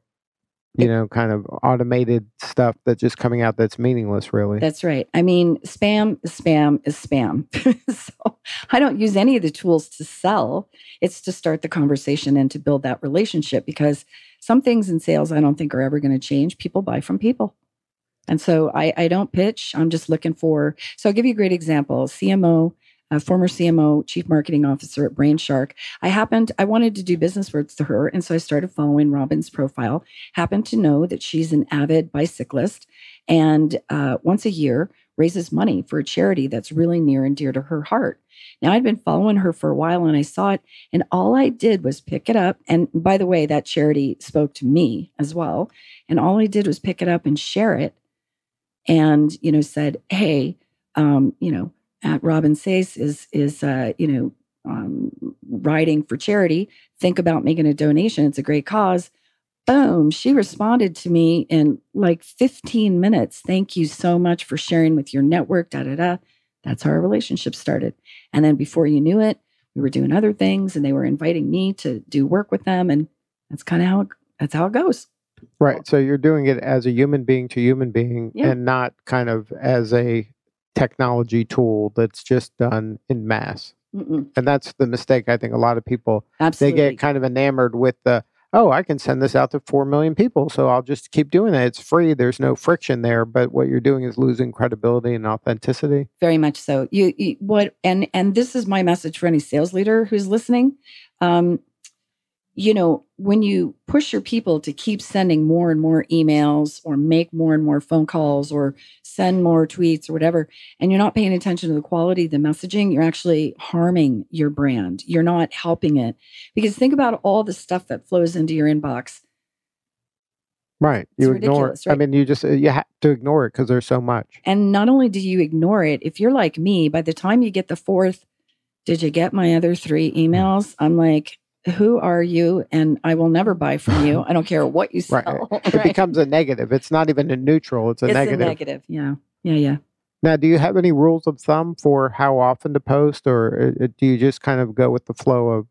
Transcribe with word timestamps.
you 0.77 0.87
know, 0.87 1.07
kind 1.07 1.31
of 1.31 1.45
automated 1.63 2.25
stuff 2.41 2.75
that's 2.85 2.99
just 2.99 3.17
coming 3.17 3.41
out 3.41 3.57
that's 3.57 3.79
meaningless, 3.79 4.33
really. 4.33 4.59
That's 4.59 4.83
right. 4.83 5.07
I 5.13 5.21
mean, 5.21 5.57
spam 5.59 6.19
is 6.23 6.39
spam 6.39 6.79
is 6.85 6.95
spam. 6.95 7.45
so 7.93 8.37
I 8.71 8.79
don't 8.79 8.99
use 8.99 9.15
any 9.15 9.35
of 9.35 9.41
the 9.41 9.49
tools 9.49 9.89
to 9.89 10.03
sell. 10.03 10.69
It's 11.01 11.21
to 11.21 11.31
start 11.31 11.61
the 11.61 11.69
conversation 11.69 12.37
and 12.37 12.51
to 12.51 12.59
build 12.59 12.83
that 12.83 13.01
relationship 13.01 13.65
because 13.65 14.05
some 14.39 14.61
things 14.61 14.89
in 14.89 14.99
sales 14.99 15.31
I 15.31 15.39
don't 15.39 15.57
think 15.57 15.73
are 15.73 15.81
ever 15.81 15.99
going 15.99 16.17
to 16.17 16.19
change. 16.19 16.57
People 16.57 16.81
buy 16.81 17.01
from 17.01 17.17
people. 17.17 17.55
And 18.27 18.41
so 18.41 18.71
I, 18.75 18.93
I 18.97 19.07
don't 19.07 19.31
pitch. 19.31 19.73
I'm 19.75 19.89
just 19.89 20.09
looking 20.09 20.33
for. 20.33 20.75
So 20.97 21.09
I'll 21.09 21.13
give 21.13 21.25
you 21.25 21.31
a 21.31 21.35
great 21.35 21.53
example. 21.53 22.07
CMO, 22.07 22.73
uh, 23.11 23.19
former 23.19 23.47
CMO, 23.47 24.05
chief 24.05 24.27
marketing 24.27 24.65
officer 24.65 25.05
at 25.05 25.13
Brainshark. 25.13 25.71
I 26.01 26.09
happened, 26.09 26.51
I 26.59 26.65
wanted 26.65 26.95
to 26.95 27.03
do 27.03 27.17
business 27.17 27.53
words 27.53 27.75
to 27.75 27.85
her. 27.85 28.07
And 28.07 28.23
so 28.23 28.35
I 28.35 28.37
started 28.37 28.71
following 28.71 29.11
Robin's 29.11 29.49
profile. 29.49 30.03
Happened 30.33 30.65
to 30.67 30.77
know 30.77 31.05
that 31.05 31.23
she's 31.23 31.53
an 31.53 31.65
avid 31.71 32.11
bicyclist 32.11 32.87
and 33.27 33.79
uh, 33.89 34.17
once 34.23 34.45
a 34.45 34.51
year 34.51 34.89
raises 35.17 35.51
money 35.51 35.83
for 35.87 35.97
a 35.97 36.03
charity 36.03 36.45
that's 36.45 36.71
really 36.71 36.99
near 36.99 37.25
and 37.25 37.35
dear 37.35 37.51
to 37.51 37.61
her 37.61 37.81
heart. 37.81 38.21
Now, 38.61 38.71
I'd 38.71 38.83
been 38.83 38.97
following 38.97 39.37
her 39.37 39.51
for 39.51 39.71
a 39.71 39.75
while 39.75 40.05
and 40.05 40.15
I 40.15 40.21
saw 40.21 40.51
it, 40.51 40.61
and 40.93 41.03
all 41.11 41.35
I 41.35 41.49
did 41.49 41.83
was 41.83 42.01
pick 42.01 42.29
it 42.29 42.35
up. 42.35 42.59
And 42.67 42.87
by 42.93 43.17
the 43.17 43.25
way, 43.25 43.47
that 43.47 43.65
charity 43.65 44.17
spoke 44.19 44.53
to 44.55 44.65
me 44.65 45.11
as 45.17 45.33
well. 45.33 45.71
And 46.07 46.19
all 46.19 46.39
I 46.39 46.45
did 46.45 46.67
was 46.67 46.77
pick 46.77 47.01
it 47.01 47.07
up 47.07 47.25
and 47.25 47.37
share 47.39 47.75
it 47.75 47.95
and 48.87 49.37
you 49.41 49.51
know 49.51 49.61
said 49.61 50.01
hey 50.09 50.57
um, 50.95 51.33
you 51.39 51.51
know 51.51 51.71
at 52.03 52.23
robin 52.23 52.55
says 52.55 52.97
is 52.97 53.27
is 53.31 53.63
uh, 53.63 53.93
you 53.97 54.07
know 54.07 54.31
um, 54.65 55.11
riding 55.49 56.03
for 56.03 56.17
charity 56.17 56.69
think 56.99 57.17
about 57.19 57.43
making 57.43 57.65
a 57.65 57.73
donation 57.73 58.25
it's 58.25 58.37
a 58.37 58.43
great 58.43 58.65
cause 58.65 59.11
boom 59.65 60.11
she 60.11 60.33
responded 60.33 60.95
to 60.95 61.09
me 61.09 61.41
in 61.49 61.79
like 61.93 62.23
15 62.23 62.99
minutes 62.99 63.41
thank 63.45 63.75
you 63.75 63.85
so 63.85 64.19
much 64.19 64.43
for 64.45 64.57
sharing 64.57 64.95
with 64.95 65.13
your 65.13 65.23
network 65.23 65.69
da 65.69 65.83
da 65.83 65.95
da 65.95 66.17
that's 66.63 66.83
how 66.83 66.89
our 66.89 66.99
relationship 67.01 67.55
started 67.55 67.93
and 68.33 68.43
then 68.43 68.55
before 68.55 68.87
you 68.87 68.99
knew 68.99 69.19
it 69.21 69.39
we 69.75 69.81
were 69.81 69.89
doing 69.89 70.11
other 70.11 70.33
things 70.33 70.75
and 70.75 70.83
they 70.83 70.93
were 70.93 71.05
inviting 71.05 71.49
me 71.49 71.71
to 71.73 72.03
do 72.09 72.25
work 72.25 72.51
with 72.51 72.63
them 72.63 72.89
and 72.89 73.07
that's 73.49 73.63
kind 73.63 73.81
of 73.81 73.87
how 73.87 74.01
it, 74.01 74.07
that's 74.39 74.53
how 74.53 74.65
it 74.65 74.73
goes 74.73 75.07
Right. 75.59 75.85
So 75.85 75.97
you're 75.99 76.17
doing 76.17 76.47
it 76.47 76.57
as 76.57 76.87
a 76.87 76.91
human 76.91 77.23
being 77.23 77.47
to 77.49 77.61
human 77.61 77.91
being 77.91 78.31
Yeah. 78.33 78.47
and 78.51 78.65
not 78.65 78.93
kind 79.05 79.29
of 79.29 79.51
as 79.51 79.93
a 79.93 80.27
technology 80.77 81.43
tool 81.45 81.91
that's 81.95 82.23
just 82.23 82.55
done 82.57 82.99
in 83.09 83.27
mass. 83.27 83.73
Mm-mm, 83.95 84.29
And 84.35 84.47
that's 84.47 84.73
the 84.73 84.85
mistake 84.87 85.29
I 85.29 85.37
think 85.37 85.53
a 85.53 85.57
lot 85.57 85.77
of 85.77 85.85
people 85.85 86.25
absolutely 86.39 86.81
they 86.81 86.89
get 86.91 86.99
kind 86.99 87.17
of 87.17 87.23
enamored 87.23 87.75
with 87.75 87.95
the 88.03 88.23
oh, 88.53 88.71
I 88.71 88.81
can 88.81 88.97
send 88.97 89.21
this 89.21 89.35
out 89.35 89.51
to 89.51 89.59
4 89.59 89.83
million 89.85 90.15
people, 90.15 90.49
so 90.49 90.69
I'll 90.69 90.81
just 90.81 91.11
keep 91.11 91.29
doing 91.29 91.53
it. 91.53 91.65
It's 91.65 91.81
free. 91.81 92.13
There's 92.13 92.39
no 92.39 92.55
friction 92.55 93.01
there, 93.01 93.25
but 93.25 93.51
what 93.51 93.67
you're 93.67 93.81
doing 93.81 94.03
is 94.05 94.17
losing 94.17 94.53
credibility 94.53 95.13
and 95.13 95.27
authenticity. 95.27 96.07
very 96.21 96.37
much 96.37 96.57
so 96.57 96.87
you, 96.91 97.13
you 97.17 97.35
what 97.39 97.75
and 97.83 98.07
and 98.13 98.35
this 98.35 98.55
is 98.55 98.65
my 98.67 98.83
message 98.83 99.17
for 99.19 99.27
any 99.27 99.39
sales 99.39 99.73
leader 99.73 100.05
who's 100.05 100.27
listening 100.27 100.77
um 101.21 101.59
you 102.55 102.73
know 102.73 103.03
when 103.17 103.41
you 103.41 103.75
push 103.87 104.13
your 104.13 104.21
people 104.21 104.59
to 104.59 104.71
keep 104.71 105.01
sending 105.01 105.45
more 105.45 105.71
and 105.71 105.81
more 105.81 106.05
emails 106.11 106.79
or 106.83 106.95
make 106.95 107.33
more 107.33 107.53
and 107.55 107.63
more 107.63 107.81
phone 107.81 108.05
calls 108.05 108.51
or 108.51 108.75
send 109.03 109.43
more 109.43 109.65
tweets 109.67 110.09
or 110.09 110.13
whatever 110.13 110.47
and 110.79 110.91
you're 110.91 110.99
not 110.99 111.15
paying 111.15 111.33
attention 111.33 111.69
to 111.69 111.75
the 111.75 111.81
quality 111.81 112.25
of 112.25 112.31
the 112.31 112.37
messaging 112.37 112.93
you're 112.93 113.03
actually 113.03 113.55
harming 113.59 114.25
your 114.29 114.49
brand 114.49 115.03
you're 115.05 115.23
not 115.23 115.51
helping 115.51 115.97
it 115.97 116.15
because 116.53 116.75
think 116.75 116.93
about 116.93 117.19
all 117.23 117.43
the 117.43 117.53
stuff 117.53 117.87
that 117.87 118.07
flows 118.07 118.35
into 118.35 118.53
your 118.53 118.67
inbox 118.67 119.21
Right. 120.79 121.07
It's 121.17 121.25
You 121.25 121.33
ignore 121.33 121.69
ridiculous, 121.69 121.87
I 121.87 121.95
mean, 121.95 122.13
you 122.13 122.23
just 122.23 122.45
uh, 122.45 122.49
you 122.49 122.69
have 122.69 122.85
to 123.01 123.09
ignore 123.09 123.47
it 123.47 123.53
because 123.53 123.67
there's 123.67 123.87
so 123.87 123.99
much. 123.99 124.27
And 124.45 124.71
not 124.71 124.89
only 124.89 125.09
do 125.09 125.19
you 125.19 125.39
ignore 125.39 125.83
it, 125.83 126.01
if 126.03 126.19
you're 126.19 126.31
like 126.31 126.57
me, 126.59 126.87
by 126.87 127.01
the 127.01 127.13
time 127.13 127.41
you 127.41 127.49
get 127.49 127.67
the 127.67 127.75
fourth, 127.75 128.25
did 128.85 129.01
you 129.01 129.09
get 129.09 129.33
my 129.33 129.55
other 129.55 129.73
three 129.73 130.11
mm. 130.11 130.29
emails? 130.29 130.75
I'm 130.77 130.95
like, 130.95 131.39
who 131.69 131.99
are 131.99 132.21
you? 132.23 132.65
And 132.71 132.99
I 133.03 133.15
will 133.15 133.29
never 133.29 133.53
buy 133.53 133.77
from 133.77 134.05
you. 134.05 134.23
I 134.27 134.33
don't 134.33 134.45
care 134.45 134.65
what 134.65 134.93
you 134.93 135.01
Right. 135.09 135.23
sell. 135.23 135.47
It 135.65 135.73
right? 135.73 135.83
becomes 135.83 136.17
a 136.17 136.25
negative. 136.25 136.71
It's 136.71 136.91
not 136.91 137.09
even 137.09 137.29
a 137.31 137.35
neutral. 137.35 137.91
It's 137.91 138.01
a 138.01 138.07
it's 138.07 138.13
negative. 138.13 138.41
a 138.41 138.45
negative. 138.45 138.83
Yeah. 138.87 139.15
Yeah. 139.43 139.53
Yeah. 139.53 139.77
Now, 140.23 140.35
do 140.35 140.47
you 140.47 140.57
have 140.57 140.77
any 140.77 140.91
rules 140.91 141.27
of 141.27 141.39
thumb 141.39 141.75
for 141.75 142.09
how 142.09 142.39
often 142.39 142.73
to 142.73 142.79
post, 142.79 143.27
or 143.27 143.75
uh, 143.79 143.83
uh, 143.83 143.87
do 143.99 144.05
you 144.07 144.17
just 144.17 144.41
kind 144.41 144.59
of 144.59 144.73
go 144.73 144.89
with 144.89 145.05
the 145.05 145.13
flow 145.13 145.49
of 145.49 145.67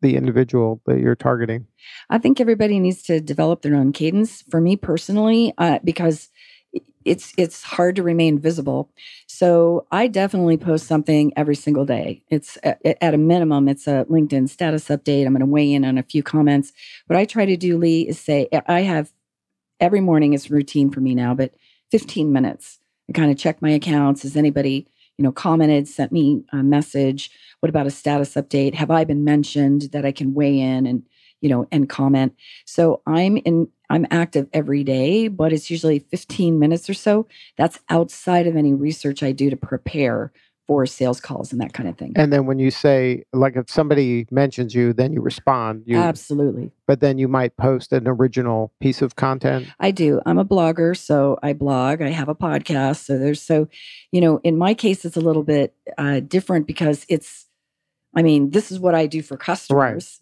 the 0.00 0.16
individual 0.16 0.80
that 0.86 1.00
you're 1.00 1.14
targeting? 1.14 1.66
I 2.08 2.16
think 2.18 2.40
everybody 2.40 2.80
needs 2.80 3.02
to 3.04 3.20
develop 3.20 3.60
their 3.60 3.74
own 3.74 3.92
cadence. 3.92 4.42
For 4.50 4.60
me 4.60 4.76
personally, 4.76 5.52
uh, 5.58 5.80
because 5.84 6.30
it's 7.04 7.32
it's 7.36 7.62
hard 7.62 7.96
to 7.96 8.02
remain 8.02 8.38
visible. 8.38 8.90
So 9.26 9.86
I 9.90 10.06
definitely 10.06 10.56
post 10.56 10.86
something 10.86 11.32
every 11.36 11.56
single 11.56 11.84
day. 11.84 12.22
It's 12.28 12.58
at, 12.62 13.14
a 13.14 13.18
minimum, 13.18 13.68
it's 13.68 13.86
a 13.86 14.04
LinkedIn 14.10 14.48
status 14.48 14.88
update. 14.88 15.26
I'm 15.26 15.32
going 15.32 15.40
to 15.40 15.46
weigh 15.46 15.72
in 15.72 15.84
on 15.84 15.98
a 15.98 16.02
few 16.02 16.22
comments. 16.22 16.72
What 17.06 17.18
I 17.18 17.24
try 17.24 17.46
to 17.46 17.56
do, 17.56 17.78
Lee, 17.78 18.08
is 18.08 18.20
say 18.20 18.48
I 18.66 18.80
have 18.82 19.12
every 19.80 20.00
morning. 20.00 20.34
is 20.34 20.50
routine 20.50 20.90
for 20.90 21.00
me 21.00 21.14
now, 21.14 21.34
but 21.34 21.54
15 21.90 22.32
minutes. 22.32 22.78
I 23.08 23.12
kind 23.12 23.30
of 23.30 23.38
check 23.38 23.62
my 23.62 23.70
accounts. 23.70 24.22
Has 24.22 24.36
anybody 24.36 24.86
you 25.16 25.22
know 25.22 25.32
commented, 25.32 25.88
sent 25.88 26.12
me 26.12 26.44
a 26.52 26.62
message? 26.62 27.30
What 27.60 27.70
about 27.70 27.86
a 27.86 27.90
status 27.90 28.34
update? 28.34 28.74
Have 28.74 28.90
I 28.90 29.04
been 29.04 29.24
mentioned 29.24 29.88
that 29.92 30.04
I 30.04 30.12
can 30.12 30.34
weigh 30.34 30.60
in 30.60 30.86
and 30.86 31.02
you 31.40 31.48
know 31.48 31.66
and 31.72 31.88
comment? 31.88 32.34
So 32.66 33.00
I'm 33.06 33.38
in 33.38 33.68
I'm 33.90 34.06
active 34.10 34.48
every 34.52 34.84
day, 34.84 35.28
but 35.28 35.52
it's 35.52 35.70
usually 35.70 35.98
15 35.98 36.58
minutes 36.58 36.88
or 36.88 36.94
so. 36.94 37.26
That's 37.58 37.78
outside 37.90 38.46
of 38.46 38.56
any 38.56 38.72
research 38.72 39.22
I 39.22 39.32
do 39.32 39.50
to 39.50 39.56
prepare 39.56 40.32
for 40.70 40.86
sales 40.86 41.20
calls 41.20 41.50
and 41.50 41.60
that 41.60 41.72
kind 41.72 41.88
of 41.88 41.98
thing. 41.98 42.12
And 42.14 42.32
then 42.32 42.46
when 42.46 42.60
you 42.60 42.70
say, 42.70 43.24
like, 43.32 43.56
if 43.56 43.68
somebody 43.68 44.28
mentions 44.30 44.72
you, 44.72 44.92
then 44.92 45.12
you 45.12 45.20
respond. 45.20 45.82
You, 45.84 45.96
Absolutely. 45.96 46.70
but 46.86 47.00
then 47.00 47.18
you 47.18 47.26
might 47.26 47.56
post 47.56 47.92
an 47.92 48.06
original 48.06 48.72
piece 48.78 49.02
of 49.02 49.16
content. 49.16 49.66
I 49.80 49.90
do. 49.90 50.20
I'm 50.24 50.38
a 50.38 50.44
blogger, 50.44 50.96
so 50.96 51.40
I 51.42 51.54
blog. 51.54 52.00
I 52.00 52.10
have 52.10 52.28
a 52.28 52.36
podcast. 52.36 53.04
So 53.04 53.18
there's 53.18 53.42
so, 53.42 53.66
you 54.12 54.20
know, 54.20 54.40
in 54.44 54.56
my 54.56 54.74
case, 54.74 55.04
it's 55.04 55.16
a 55.16 55.20
little 55.20 55.42
bit 55.42 55.74
uh, 55.98 56.20
different 56.20 56.68
because 56.68 57.04
it's, 57.08 57.48
I 58.14 58.22
mean, 58.22 58.50
this 58.50 58.70
is 58.70 58.78
what 58.78 58.94
I 58.94 59.08
do 59.08 59.22
for 59.22 59.36
customers. 59.36 60.20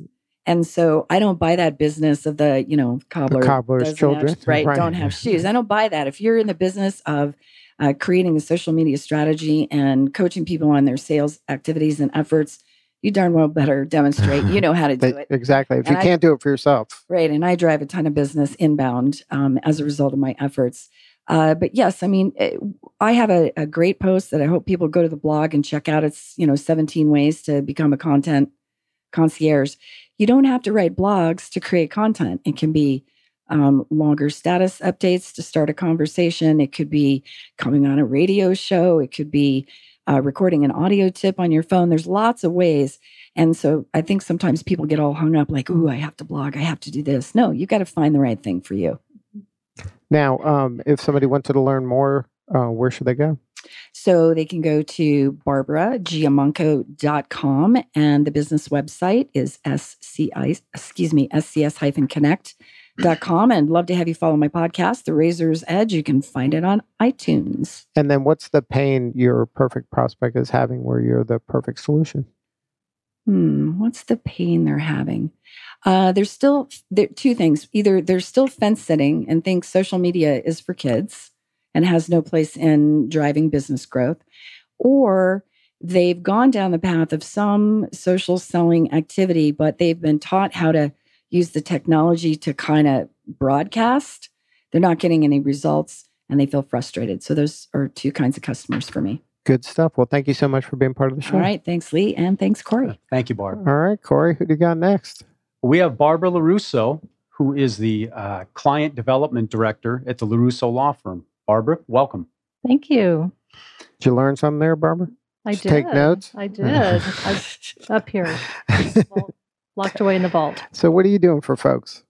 And 0.48 0.66
so 0.66 1.06
I 1.10 1.18
don't 1.20 1.38
buy 1.38 1.54
that 1.56 1.78
business 1.78 2.26
of 2.26 2.38
the, 2.38 2.64
you 2.66 2.76
know, 2.76 3.00
cobbler. 3.10 3.42
cobbler's 3.42 3.82
doesn't 3.82 3.92
have- 3.94 3.98
children, 3.98 4.36
right, 4.46 4.66
right. 4.66 4.76
Don't 4.76 4.94
have 4.94 5.12
shoes. 5.14 5.44
I 5.44 5.52
don't 5.52 5.68
buy 5.68 5.88
that. 5.88 6.06
If 6.08 6.20
you're 6.20 6.38
in 6.38 6.46
the 6.46 6.54
business 6.54 7.00
of 7.06 7.34
uh, 7.78 7.92
creating 8.00 8.36
a 8.36 8.40
social 8.40 8.72
media 8.72 8.98
strategy 8.98 9.68
and 9.70 10.12
coaching 10.12 10.44
people 10.44 10.70
on 10.70 10.84
their 10.86 10.96
sales 10.96 11.38
activities 11.48 12.00
and 12.00 12.10
efforts, 12.14 12.58
you 13.02 13.10
darn 13.12 13.32
well 13.34 13.46
better 13.46 13.84
demonstrate 13.84 14.42
you 14.46 14.60
know 14.60 14.72
how 14.72 14.88
to 14.88 14.96
do 15.06 15.06
it. 15.16 15.28
exactly. 15.30 15.76
If 15.78 15.86
And 15.86 15.94
you 15.94 16.00
I- 16.00 16.02
can't 16.02 16.20
do 16.22 16.32
it 16.32 16.42
for 16.42 16.48
yourself, 16.48 17.04
Right. 17.08 17.30
And 17.30 17.44
I 17.44 17.54
drive 17.54 17.82
a 17.82 17.86
ton 17.86 18.06
of 18.08 18.14
business 18.14 18.54
inbound 18.56 19.22
um, 19.30 19.58
as 19.62 19.78
a 19.80 19.84
result 19.84 20.12
of 20.14 20.18
my 20.18 20.34
efforts. 20.40 20.88
Uh, 21.28 21.54
but 21.54 21.74
yes, 21.74 22.02
I 22.02 22.06
mean, 22.06 22.32
eh, 22.38 22.56
I 23.00 23.12
have 23.12 23.28
a, 23.30 23.52
a 23.54 23.66
great 23.66 24.00
post 24.00 24.30
that 24.30 24.40
I 24.40 24.46
hope 24.46 24.64
people 24.64 24.88
go 24.88 25.02
to 25.02 25.08
the 25.10 25.16
blog 25.16 25.52
and 25.52 25.62
check 25.62 25.86
out. 25.86 26.02
It's, 26.02 26.32
you 26.38 26.46
know, 26.46 26.56
17 26.56 27.10
ways 27.10 27.42
to 27.42 27.60
become 27.60 27.92
a 27.92 27.98
content 27.98 28.48
concierge. 29.12 29.76
You 30.18 30.26
don't 30.26 30.44
have 30.44 30.62
to 30.62 30.72
write 30.72 30.96
blogs 30.96 31.48
to 31.50 31.60
create 31.60 31.90
content. 31.90 32.40
It 32.44 32.56
can 32.56 32.72
be 32.72 33.04
um, 33.48 33.86
longer 33.88 34.28
status 34.30 34.80
updates 34.80 35.32
to 35.34 35.42
start 35.42 35.70
a 35.70 35.74
conversation. 35.74 36.60
It 36.60 36.72
could 36.72 36.90
be 36.90 37.22
coming 37.56 37.86
on 37.86 37.98
a 37.98 38.04
radio 38.04 38.52
show. 38.52 38.98
It 38.98 39.12
could 39.12 39.30
be 39.30 39.66
uh, 40.08 40.20
recording 40.20 40.64
an 40.64 40.70
audio 40.70 41.08
tip 41.08 41.38
on 41.38 41.52
your 41.52 41.62
phone. 41.62 41.88
There's 41.88 42.06
lots 42.06 42.42
of 42.42 42.52
ways. 42.52 42.98
And 43.36 43.56
so 43.56 43.86
I 43.94 44.00
think 44.00 44.22
sometimes 44.22 44.62
people 44.62 44.86
get 44.86 44.98
all 44.98 45.14
hung 45.14 45.36
up 45.36 45.50
like, 45.50 45.70
ooh, 45.70 45.88
I 45.88 45.96
have 45.96 46.16
to 46.16 46.24
blog, 46.24 46.56
I 46.56 46.60
have 46.60 46.80
to 46.80 46.90
do 46.90 47.02
this. 47.02 47.34
No, 47.34 47.50
you 47.50 47.66
got 47.66 47.78
to 47.78 47.84
find 47.84 48.14
the 48.14 48.20
right 48.20 48.42
thing 48.42 48.60
for 48.60 48.74
you. 48.74 48.98
now, 50.10 50.38
um, 50.38 50.80
if 50.86 51.00
somebody 51.00 51.26
wanted 51.26 51.52
to 51.52 51.60
learn 51.60 51.86
more, 51.86 52.26
uh, 52.52 52.66
where 52.66 52.90
should 52.90 53.06
they 53.06 53.14
go? 53.14 53.38
So 53.92 54.34
they 54.34 54.44
can 54.44 54.60
go 54.60 54.82
to 54.82 55.32
barbaragiammanco.com 55.32 57.76
and 57.94 58.26
the 58.26 58.30
business 58.30 58.68
website 58.68 59.28
is 59.34 59.58
SCI, 59.64 60.56
excuse 60.74 61.12
me, 61.12 61.28
SCS-connect.com. 61.28 63.52
And 63.52 63.70
love 63.70 63.86
to 63.86 63.94
have 63.94 64.08
you 64.08 64.14
follow 64.14 64.36
my 64.36 64.48
podcast, 64.48 65.04
The 65.04 65.14
Razor's 65.14 65.62
Edge. 65.66 65.92
You 65.92 66.02
can 66.02 66.22
find 66.22 66.54
it 66.54 66.64
on 66.64 66.82
iTunes. 67.00 67.84
And 67.96 68.10
then 68.10 68.24
what's 68.24 68.48
the 68.48 68.62
pain 68.62 69.12
your 69.14 69.46
perfect 69.46 69.90
prospect 69.90 70.36
is 70.36 70.50
having 70.50 70.84
where 70.84 71.00
you're 71.00 71.24
the 71.24 71.38
perfect 71.38 71.80
solution? 71.80 72.26
Hmm, 73.26 73.78
what's 73.78 74.04
the 74.04 74.16
pain 74.16 74.64
they're 74.64 74.78
having? 74.78 75.30
Uh, 75.84 76.12
there's 76.12 76.30
still 76.30 76.70
there, 76.90 77.08
two 77.08 77.34
things. 77.34 77.68
Either 77.72 78.00
they're 78.00 78.20
still 78.20 78.46
fence 78.46 78.80
sitting 78.80 79.28
and 79.28 79.44
think 79.44 79.64
social 79.64 79.98
media 79.98 80.40
is 80.44 80.60
for 80.60 80.72
kids 80.72 81.32
and 81.74 81.84
has 81.84 82.08
no 82.08 82.22
place 82.22 82.56
in 82.56 83.08
driving 83.08 83.50
business 83.50 83.86
growth, 83.86 84.18
or 84.78 85.44
they've 85.80 86.22
gone 86.22 86.50
down 86.50 86.72
the 86.72 86.78
path 86.78 87.12
of 87.12 87.22
some 87.22 87.86
social 87.92 88.38
selling 88.38 88.92
activity, 88.92 89.52
but 89.52 89.78
they've 89.78 90.00
been 90.00 90.18
taught 90.18 90.54
how 90.54 90.72
to 90.72 90.92
use 91.30 91.50
the 91.50 91.60
technology 91.60 92.34
to 92.34 92.54
kind 92.54 92.88
of 92.88 93.08
broadcast. 93.26 94.30
They're 94.72 94.80
not 94.80 94.98
getting 94.98 95.24
any 95.24 95.40
results 95.40 96.08
and 96.28 96.38
they 96.38 96.46
feel 96.46 96.62
frustrated. 96.62 97.22
So 97.22 97.34
those 97.34 97.68
are 97.74 97.88
two 97.88 98.12
kinds 98.12 98.36
of 98.36 98.42
customers 98.42 98.88
for 98.88 99.00
me. 99.00 99.22
Good 99.44 99.64
stuff. 99.64 99.96
Well, 99.96 100.06
thank 100.10 100.26
you 100.28 100.34
so 100.34 100.48
much 100.48 100.64
for 100.64 100.76
being 100.76 100.94
part 100.94 101.10
of 101.10 101.16
the 101.16 101.22
show. 101.22 101.34
All 101.34 101.40
right. 101.40 101.64
Thanks, 101.64 101.92
Lee. 101.92 102.14
And 102.14 102.38
thanks, 102.38 102.60
Corey. 102.60 102.98
Thank 103.08 103.30
you, 103.30 103.34
Barb. 103.34 103.66
All 103.66 103.76
right, 103.76 104.02
Corey, 104.02 104.34
who 104.34 104.44
do 104.44 104.52
you 104.52 104.58
got 104.58 104.76
next? 104.76 105.24
We 105.62 105.78
have 105.78 105.96
Barbara 105.96 106.30
LoRusso, 106.30 107.00
who 107.30 107.54
is 107.54 107.78
the 107.78 108.10
uh, 108.12 108.44
client 108.52 108.94
development 108.94 109.50
director 109.50 110.02
at 110.06 110.18
the 110.18 110.26
LoRusso 110.26 110.70
Law 110.70 110.92
Firm. 110.92 111.24
Barbara, 111.48 111.78
welcome. 111.86 112.28
Thank 112.64 112.90
you. 112.90 113.32
Did 113.98 114.06
you 114.06 114.14
learn 114.14 114.36
something 114.36 114.58
there, 114.58 114.76
Barbara? 114.76 115.08
I 115.46 115.52
Did 115.52 115.62
did. 115.62 115.68
take 115.70 115.86
notes? 115.86 116.30
I 116.34 116.46
did. 116.46 116.66
I, 116.66 117.42
up 117.88 118.06
here, 118.10 118.38
locked 119.76 119.98
away 119.98 120.14
in 120.14 120.22
the 120.22 120.28
vault. 120.28 120.62
so, 120.72 120.90
what 120.90 121.06
are 121.06 121.08
you 121.08 121.18
doing 121.18 121.40
for 121.40 121.56
folks? 121.56 122.04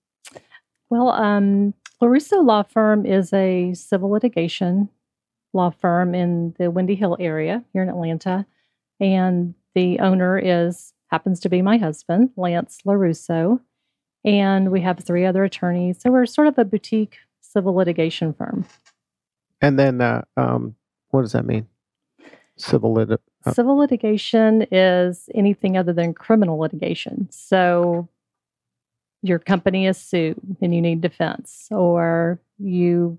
Well, 0.90 1.10
um, 1.10 1.72
LoRusso 2.02 2.44
Law 2.44 2.64
Firm 2.64 3.06
is 3.06 3.32
a 3.32 3.74
civil 3.74 4.10
litigation 4.10 4.88
law 5.52 5.70
firm 5.70 6.16
in 6.16 6.54
the 6.58 6.70
Windy 6.70 6.96
Hill 6.96 7.16
area 7.20 7.62
here 7.72 7.82
in 7.82 7.88
Atlanta, 7.88 8.44
and 8.98 9.54
the 9.76 10.00
owner 10.00 10.36
is 10.36 10.92
happens 11.12 11.38
to 11.40 11.48
be 11.48 11.62
my 11.62 11.78
husband, 11.78 12.30
Lance 12.36 12.78
LoRusso, 12.84 13.60
and 14.24 14.72
we 14.72 14.80
have 14.80 14.98
three 14.98 15.24
other 15.24 15.44
attorneys. 15.44 16.02
So 16.02 16.10
we're 16.10 16.26
sort 16.26 16.48
of 16.48 16.58
a 16.58 16.64
boutique 16.64 17.18
civil 17.40 17.74
litigation 17.74 18.32
firm. 18.34 18.66
And 19.60 19.78
then, 19.78 20.00
uh, 20.00 20.22
um, 20.36 20.76
what 21.10 21.22
does 21.22 21.32
that 21.32 21.44
mean? 21.44 21.66
Civil 22.56 22.92
lit. 22.92 23.10
Uh, 23.10 23.52
Civil 23.52 23.76
litigation 23.76 24.66
is 24.70 25.28
anything 25.34 25.76
other 25.76 25.92
than 25.92 26.12
criminal 26.14 26.58
litigation. 26.58 27.28
So 27.30 28.08
your 29.22 29.38
company 29.38 29.86
is 29.86 29.96
sued 29.96 30.56
and 30.60 30.74
you 30.74 30.80
need 30.80 31.00
defense, 31.00 31.68
or 31.70 32.40
you 32.58 33.18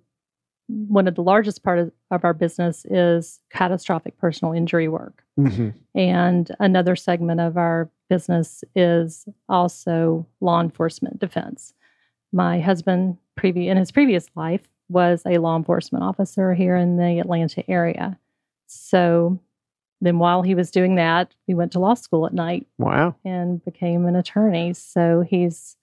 one 0.68 1.08
of 1.08 1.16
the 1.16 1.24
largest 1.24 1.64
part 1.64 1.80
of, 1.80 1.92
of 2.12 2.24
our 2.24 2.34
business 2.34 2.86
is 2.86 3.40
catastrophic 3.50 4.18
personal 4.20 4.54
injury 4.54 4.88
work. 4.88 5.24
mhm. 5.38 5.74
And 5.96 6.52
another 6.60 6.96
segment 6.96 7.42
of 7.42 7.58
our 7.58 7.90
business 8.08 8.64
is 8.76 9.28
also 9.48 10.28
law 10.42 10.62
enforcement 10.62 11.20
defense. 11.20 11.74
My 12.32 12.60
husband, 12.60 13.18
previ- 13.36 13.68
in 13.68 13.78
his 13.78 13.92
previous 13.92 14.30
life, 14.36 14.68
was 14.90 15.22
a 15.26 15.38
law 15.38 15.56
enforcement 15.56 16.04
officer 16.04 16.54
here 16.54 16.76
in 16.76 16.98
the 16.98 17.20
Atlanta 17.20 17.64
area. 17.70 18.20
So 18.68 19.40
then, 20.02 20.20
while 20.20 20.42
he 20.42 20.56
was 20.56 20.72
doing 20.72 20.96
that, 20.96 21.34
he 21.46 21.54
went 21.54 21.72
to 21.74 21.80
law 21.80 21.94
school 21.94 22.26
at 22.26 22.34
night 22.34 22.68
Wow. 22.78 23.16
and 23.26 23.64
became 23.64 24.06
an 24.06 24.16
attorney. 24.16 24.74
So 24.74 25.22
he's 25.28 25.76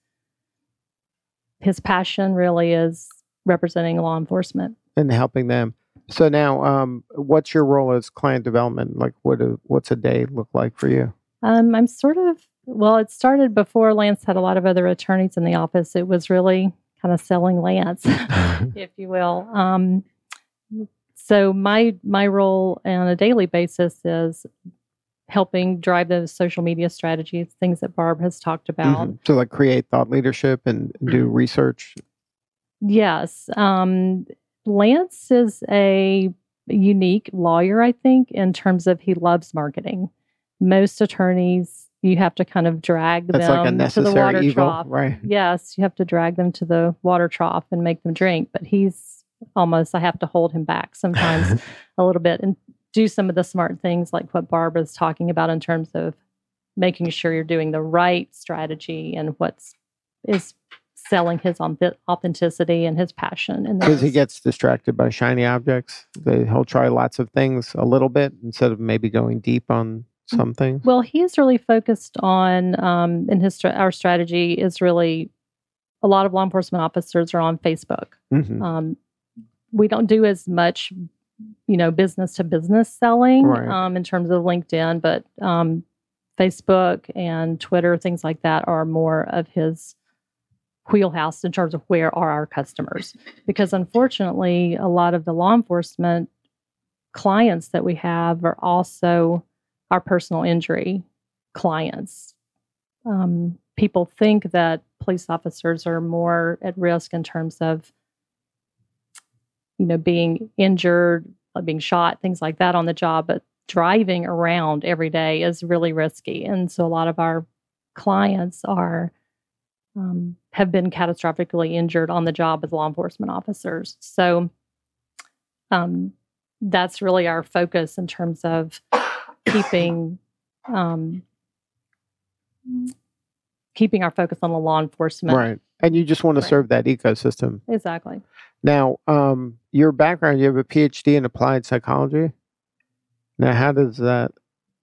his 1.59 1.79
passion 1.79 2.33
really 2.33 2.73
is 2.73 3.09
representing 3.45 3.97
law 3.97 4.17
enforcement. 4.17 4.77
And 4.95 5.11
helping 5.11 5.47
them. 5.47 5.73
So 6.09 6.29
now, 6.29 6.63
um, 6.63 7.03
what's 7.15 7.53
your 7.53 7.65
role 7.65 7.91
as 7.91 8.09
client 8.09 8.43
development? 8.43 8.97
Like, 8.97 9.13
what 9.23 9.39
do, 9.39 9.59
what's 9.63 9.91
a 9.91 9.95
day 9.95 10.25
look 10.29 10.47
like 10.53 10.77
for 10.77 10.87
you? 10.87 11.13
Um, 11.43 11.75
I'm 11.75 11.87
sort 11.87 12.17
of 12.17 12.37
well. 12.65 12.97
It 12.97 13.11
started 13.11 13.53
before 13.53 13.93
Lance 13.93 14.23
had 14.23 14.35
a 14.35 14.41
lot 14.41 14.57
of 14.57 14.65
other 14.65 14.87
attorneys 14.87 15.37
in 15.37 15.43
the 15.43 15.55
office. 15.55 15.95
It 15.95 16.07
was 16.07 16.29
really 16.29 16.73
kind 17.01 17.13
of 17.13 17.21
selling 17.21 17.61
Lance, 17.61 18.01
if 18.75 18.89
you 18.97 19.09
will. 19.09 19.47
Um, 19.53 20.03
so 21.15 21.53
my 21.53 21.95
my 22.03 22.27
role 22.27 22.81
on 22.85 23.07
a 23.07 23.15
daily 23.15 23.45
basis 23.45 23.99
is 24.05 24.45
helping 25.29 25.79
drive 25.79 26.07
those 26.07 26.31
social 26.31 26.63
media 26.63 26.89
strategies, 26.89 27.47
things 27.59 27.81
that 27.81 27.95
Barb 27.95 28.21
has 28.21 28.39
talked 28.39 28.69
about. 28.69 29.09
Mhm. 29.09 29.19
So, 29.27 29.33
like, 29.33 29.49
create 29.49 29.85
thought 29.89 30.09
leadership 30.09 30.61
and 30.65 30.95
do 31.03 31.27
research. 31.27 31.95
Yes. 32.79 33.49
Um, 33.57 34.25
Lance 34.65 35.31
is 35.31 35.63
a 35.69 36.29
unique 36.67 37.29
lawyer, 37.33 37.81
I 37.81 37.91
think, 37.91 38.31
in 38.31 38.53
terms 38.53 38.87
of 38.87 39.01
he 39.01 39.13
loves 39.13 39.53
marketing. 39.53 40.09
Most 40.59 41.01
attorneys, 41.01 41.86
you 42.07 42.17
have 42.17 42.35
to 42.35 42.45
kind 42.45 42.67
of 42.67 42.81
drag 42.81 43.27
That's 43.27 43.47
them 43.47 43.77
like 43.77 43.93
to 43.93 44.01
the 44.01 44.13
water 44.13 44.41
evil, 44.41 44.65
trough. 44.65 44.85
right? 44.89 45.19
Yes, 45.23 45.77
you 45.77 45.83
have 45.83 45.95
to 45.95 46.05
drag 46.05 46.35
them 46.35 46.51
to 46.53 46.65
the 46.65 46.95
water 47.03 47.27
trough 47.27 47.65
and 47.71 47.83
make 47.83 48.03
them 48.03 48.13
drink. 48.13 48.49
But 48.51 48.63
he's 48.63 49.23
almost, 49.55 49.93
I 49.93 49.99
have 49.99 50.19
to 50.19 50.25
hold 50.25 50.51
him 50.51 50.63
back 50.63 50.95
sometimes 50.95 51.61
a 51.97 52.03
little 52.05 52.21
bit 52.21 52.41
and 52.41 52.55
do 52.93 53.07
some 53.07 53.29
of 53.29 53.35
the 53.35 53.43
smart 53.43 53.79
things 53.81 54.13
like 54.13 54.33
what 54.33 54.49
Barbara's 54.49 54.93
talking 54.93 55.29
about 55.29 55.49
in 55.49 55.59
terms 55.59 55.91
of 55.93 56.15
making 56.75 57.09
sure 57.09 57.33
you're 57.33 57.43
doing 57.43 57.71
the 57.71 57.81
right 57.81 58.33
strategy 58.35 59.15
and 59.15 59.35
what's 59.37 59.73
is 60.27 60.53
selling 60.95 61.39
his 61.39 61.59
authenticity 61.59 62.85
and 62.85 62.97
his 62.97 63.11
passion. 63.11 63.65
And 63.65 63.79
Because 63.79 64.01
he 64.01 64.11
gets 64.11 64.39
distracted 64.39 64.97
by 64.97 65.09
shiny 65.09 65.45
objects. 65.45 66.05
They, 66.19 66.45
he'll 66.45 66.65
try 66.65 66.87
lots 66.87 67.19
of 67.19 67.29
things 67.29 67.73
a 67.75 67.85
little 67.85 68.09
bit 68.09 68.33
instead 68.43 68.71
of 68.71 68.79
maybe 68.79 69.09
going 69.09 69.39
deep 69.39 69.69
on 69.69 70.05
some 70.27 70.53
things. 70.53 70.83
well, 70.85 71.01
he's 71.01 71.37
really 71.37 71.57
focused 71.57 72.17
on, 72.19 72.79
um, 72.83 73.27
in 73.29 73.39
his 73.41 73.63
our 73.65 73.91
strategy 73.91 74.53
is 74.53 74.81
really 74.81 75.29
a 76.03 76.07
lot 76.07 76.25
of 76.25 76.33
law 76.33 76.43
enforcement 76.43 76.83
officers 76.83 77.33
are 77.33 77.39
on 77.39 77.57
Facebook. 77.57 78.07
Mhm. 78.31 78.61
Um, 78.61 78.97
we 79.71 79.87
don't 79.87 80.05
do 80.05 80.25
as 80.25 80.47
much, 80.47 80.93
you 81.67 81.77
know, 81.77 81.91
business 81.91 82.35
to 82.35 82.43
business 82.43 82.89
selling 82.89 83.45
Right. 83.45 83.67
um, 83.67 83.97
in 83.97 84.03
terms 84.03 84.29
of 84.29 84.43
LinkedIn, 84.43 85.01
but 85.01 85.23
um, 85.41 85.83
Facebook 86.37 87.09
and 87.15 87.59
Twitter, 87.59 87.97
things 87.97 88.23
like 88.23 88.41
that, 88.43 88.67
are 88.67 88.85
more 88.85 89.23
of 89.29 89.47
his 89.47 89.95
wheelhouse 90.91 91.43
in 91.43 91.51
terms 91.51 91.73
of 91.73 91.81
where 91.87 92.15
are 92.15 92.29
our 92.29 92.45
customers. 92.45 93.15
Because 93.45 93.73
unfortunately, 93.73 94.75
a 94.75 94.87
lot 94.87 95.13
of 95.13 95.25
the 95.25 95.33
law 95.33 95.53
enforcement 95.53 96.29
clients 97.13 97.69
that 97.69 97.83
we 97.83 97.95
have 97.95 98.45
are 98.45 98.57
also 98.59 99.43
our 99.91 100.01
personal 100.01 100.43
injury 100.43 101.03
clients. 101.53 102.33
Um, 103.05 103.57
people 103.77 104.05
think 104.05 104.51
that 104.51 104.83
police 104.99 105.25
officers 105.29 105.87
are 105.87 106.01
more 106.01 106.59
at 106.61 106.77
risk 106.77 107.13
in 107.13 107.23
terms 107.23 107.57
of, 107.61 107.91
you 109.77 109.85
know, 109.85 109.97
being 109.97 110.49
injured, 110.57 111.25
uh, 111.55 111.61
being 111.61 111.79
shot, 111.79 112.21
things 112.21 112.41
like 112.41 112.57
that 112.57 112.75
on 112.75 112.85
the 112.85 112.93
job. 112.93 113.27
But 113.27 113.43
driving 113.67 114.25
around 114.25 114.83
every 114.83 115.09
day 115.09 115.43
is 115.43 115.63
really 115.63 115.93
risky, 115.93 116.45
and 116.45 116.71
so 116.71 116.85
a 116.85 116.87
lot 116.87 117.07
of 117.07 117.19
our 117.19 117.45
clients 117.95 118.63
are 118.65 119.11
um, 119.95 120.35
have 120.53 120.71
been 120.71 120.91
catastrophically 120.91 121.73
injured 121.73 122.09
on 122.09 122.25
the 122.25 122.31
job 122.31 122.63
as 122.63 122.71
law 122.71 122.87
enforcement 122.87 123.31
officers. 123.31 123.97
So 123.99 124.49
um, 125.71 126.13
that's 126.61 127.01
really 127.01 127.27
our 127.27 127.43
focus 127.43 127.97
in 127.97 128.07
terms 128.07 128.41
of 128.43 128.81
keeping 129.51 130.19
um, 130.73 131.23
keeping 133.75 134.03
our 134.03 134.11
focus 134.11 134.39
on 134.41 134.51
the 134.51 134.57
law 134.57 134.81
enforcement. 134.81 135.37
Right. 135.37 135.59
And 135.79 135.95
you 135.95 136.03
just 136.03 136.23
want 136.23 136.35
to 136.35 136.41
Right. 136.41 136.49
serve 136.49 136.69
that 136.69 136.85
ecosystem. 136.85 137.61
Exactly. 137.67 138.21
Now, 138.63 138.97
um, 139.07 139.59
your 139.71 139.91
background, 139.91 140.39
you 140.39 140.45
have 140.47 140.57
a 140.57 140.63
PhD 140.63 141.15
in 141.15 141.23
applied 141.25 141.65
psychology. 141.65 142.31
Now, 143.37 143.53
how 143.53 143.71
does 143.71 143.97
that 143.97 144.31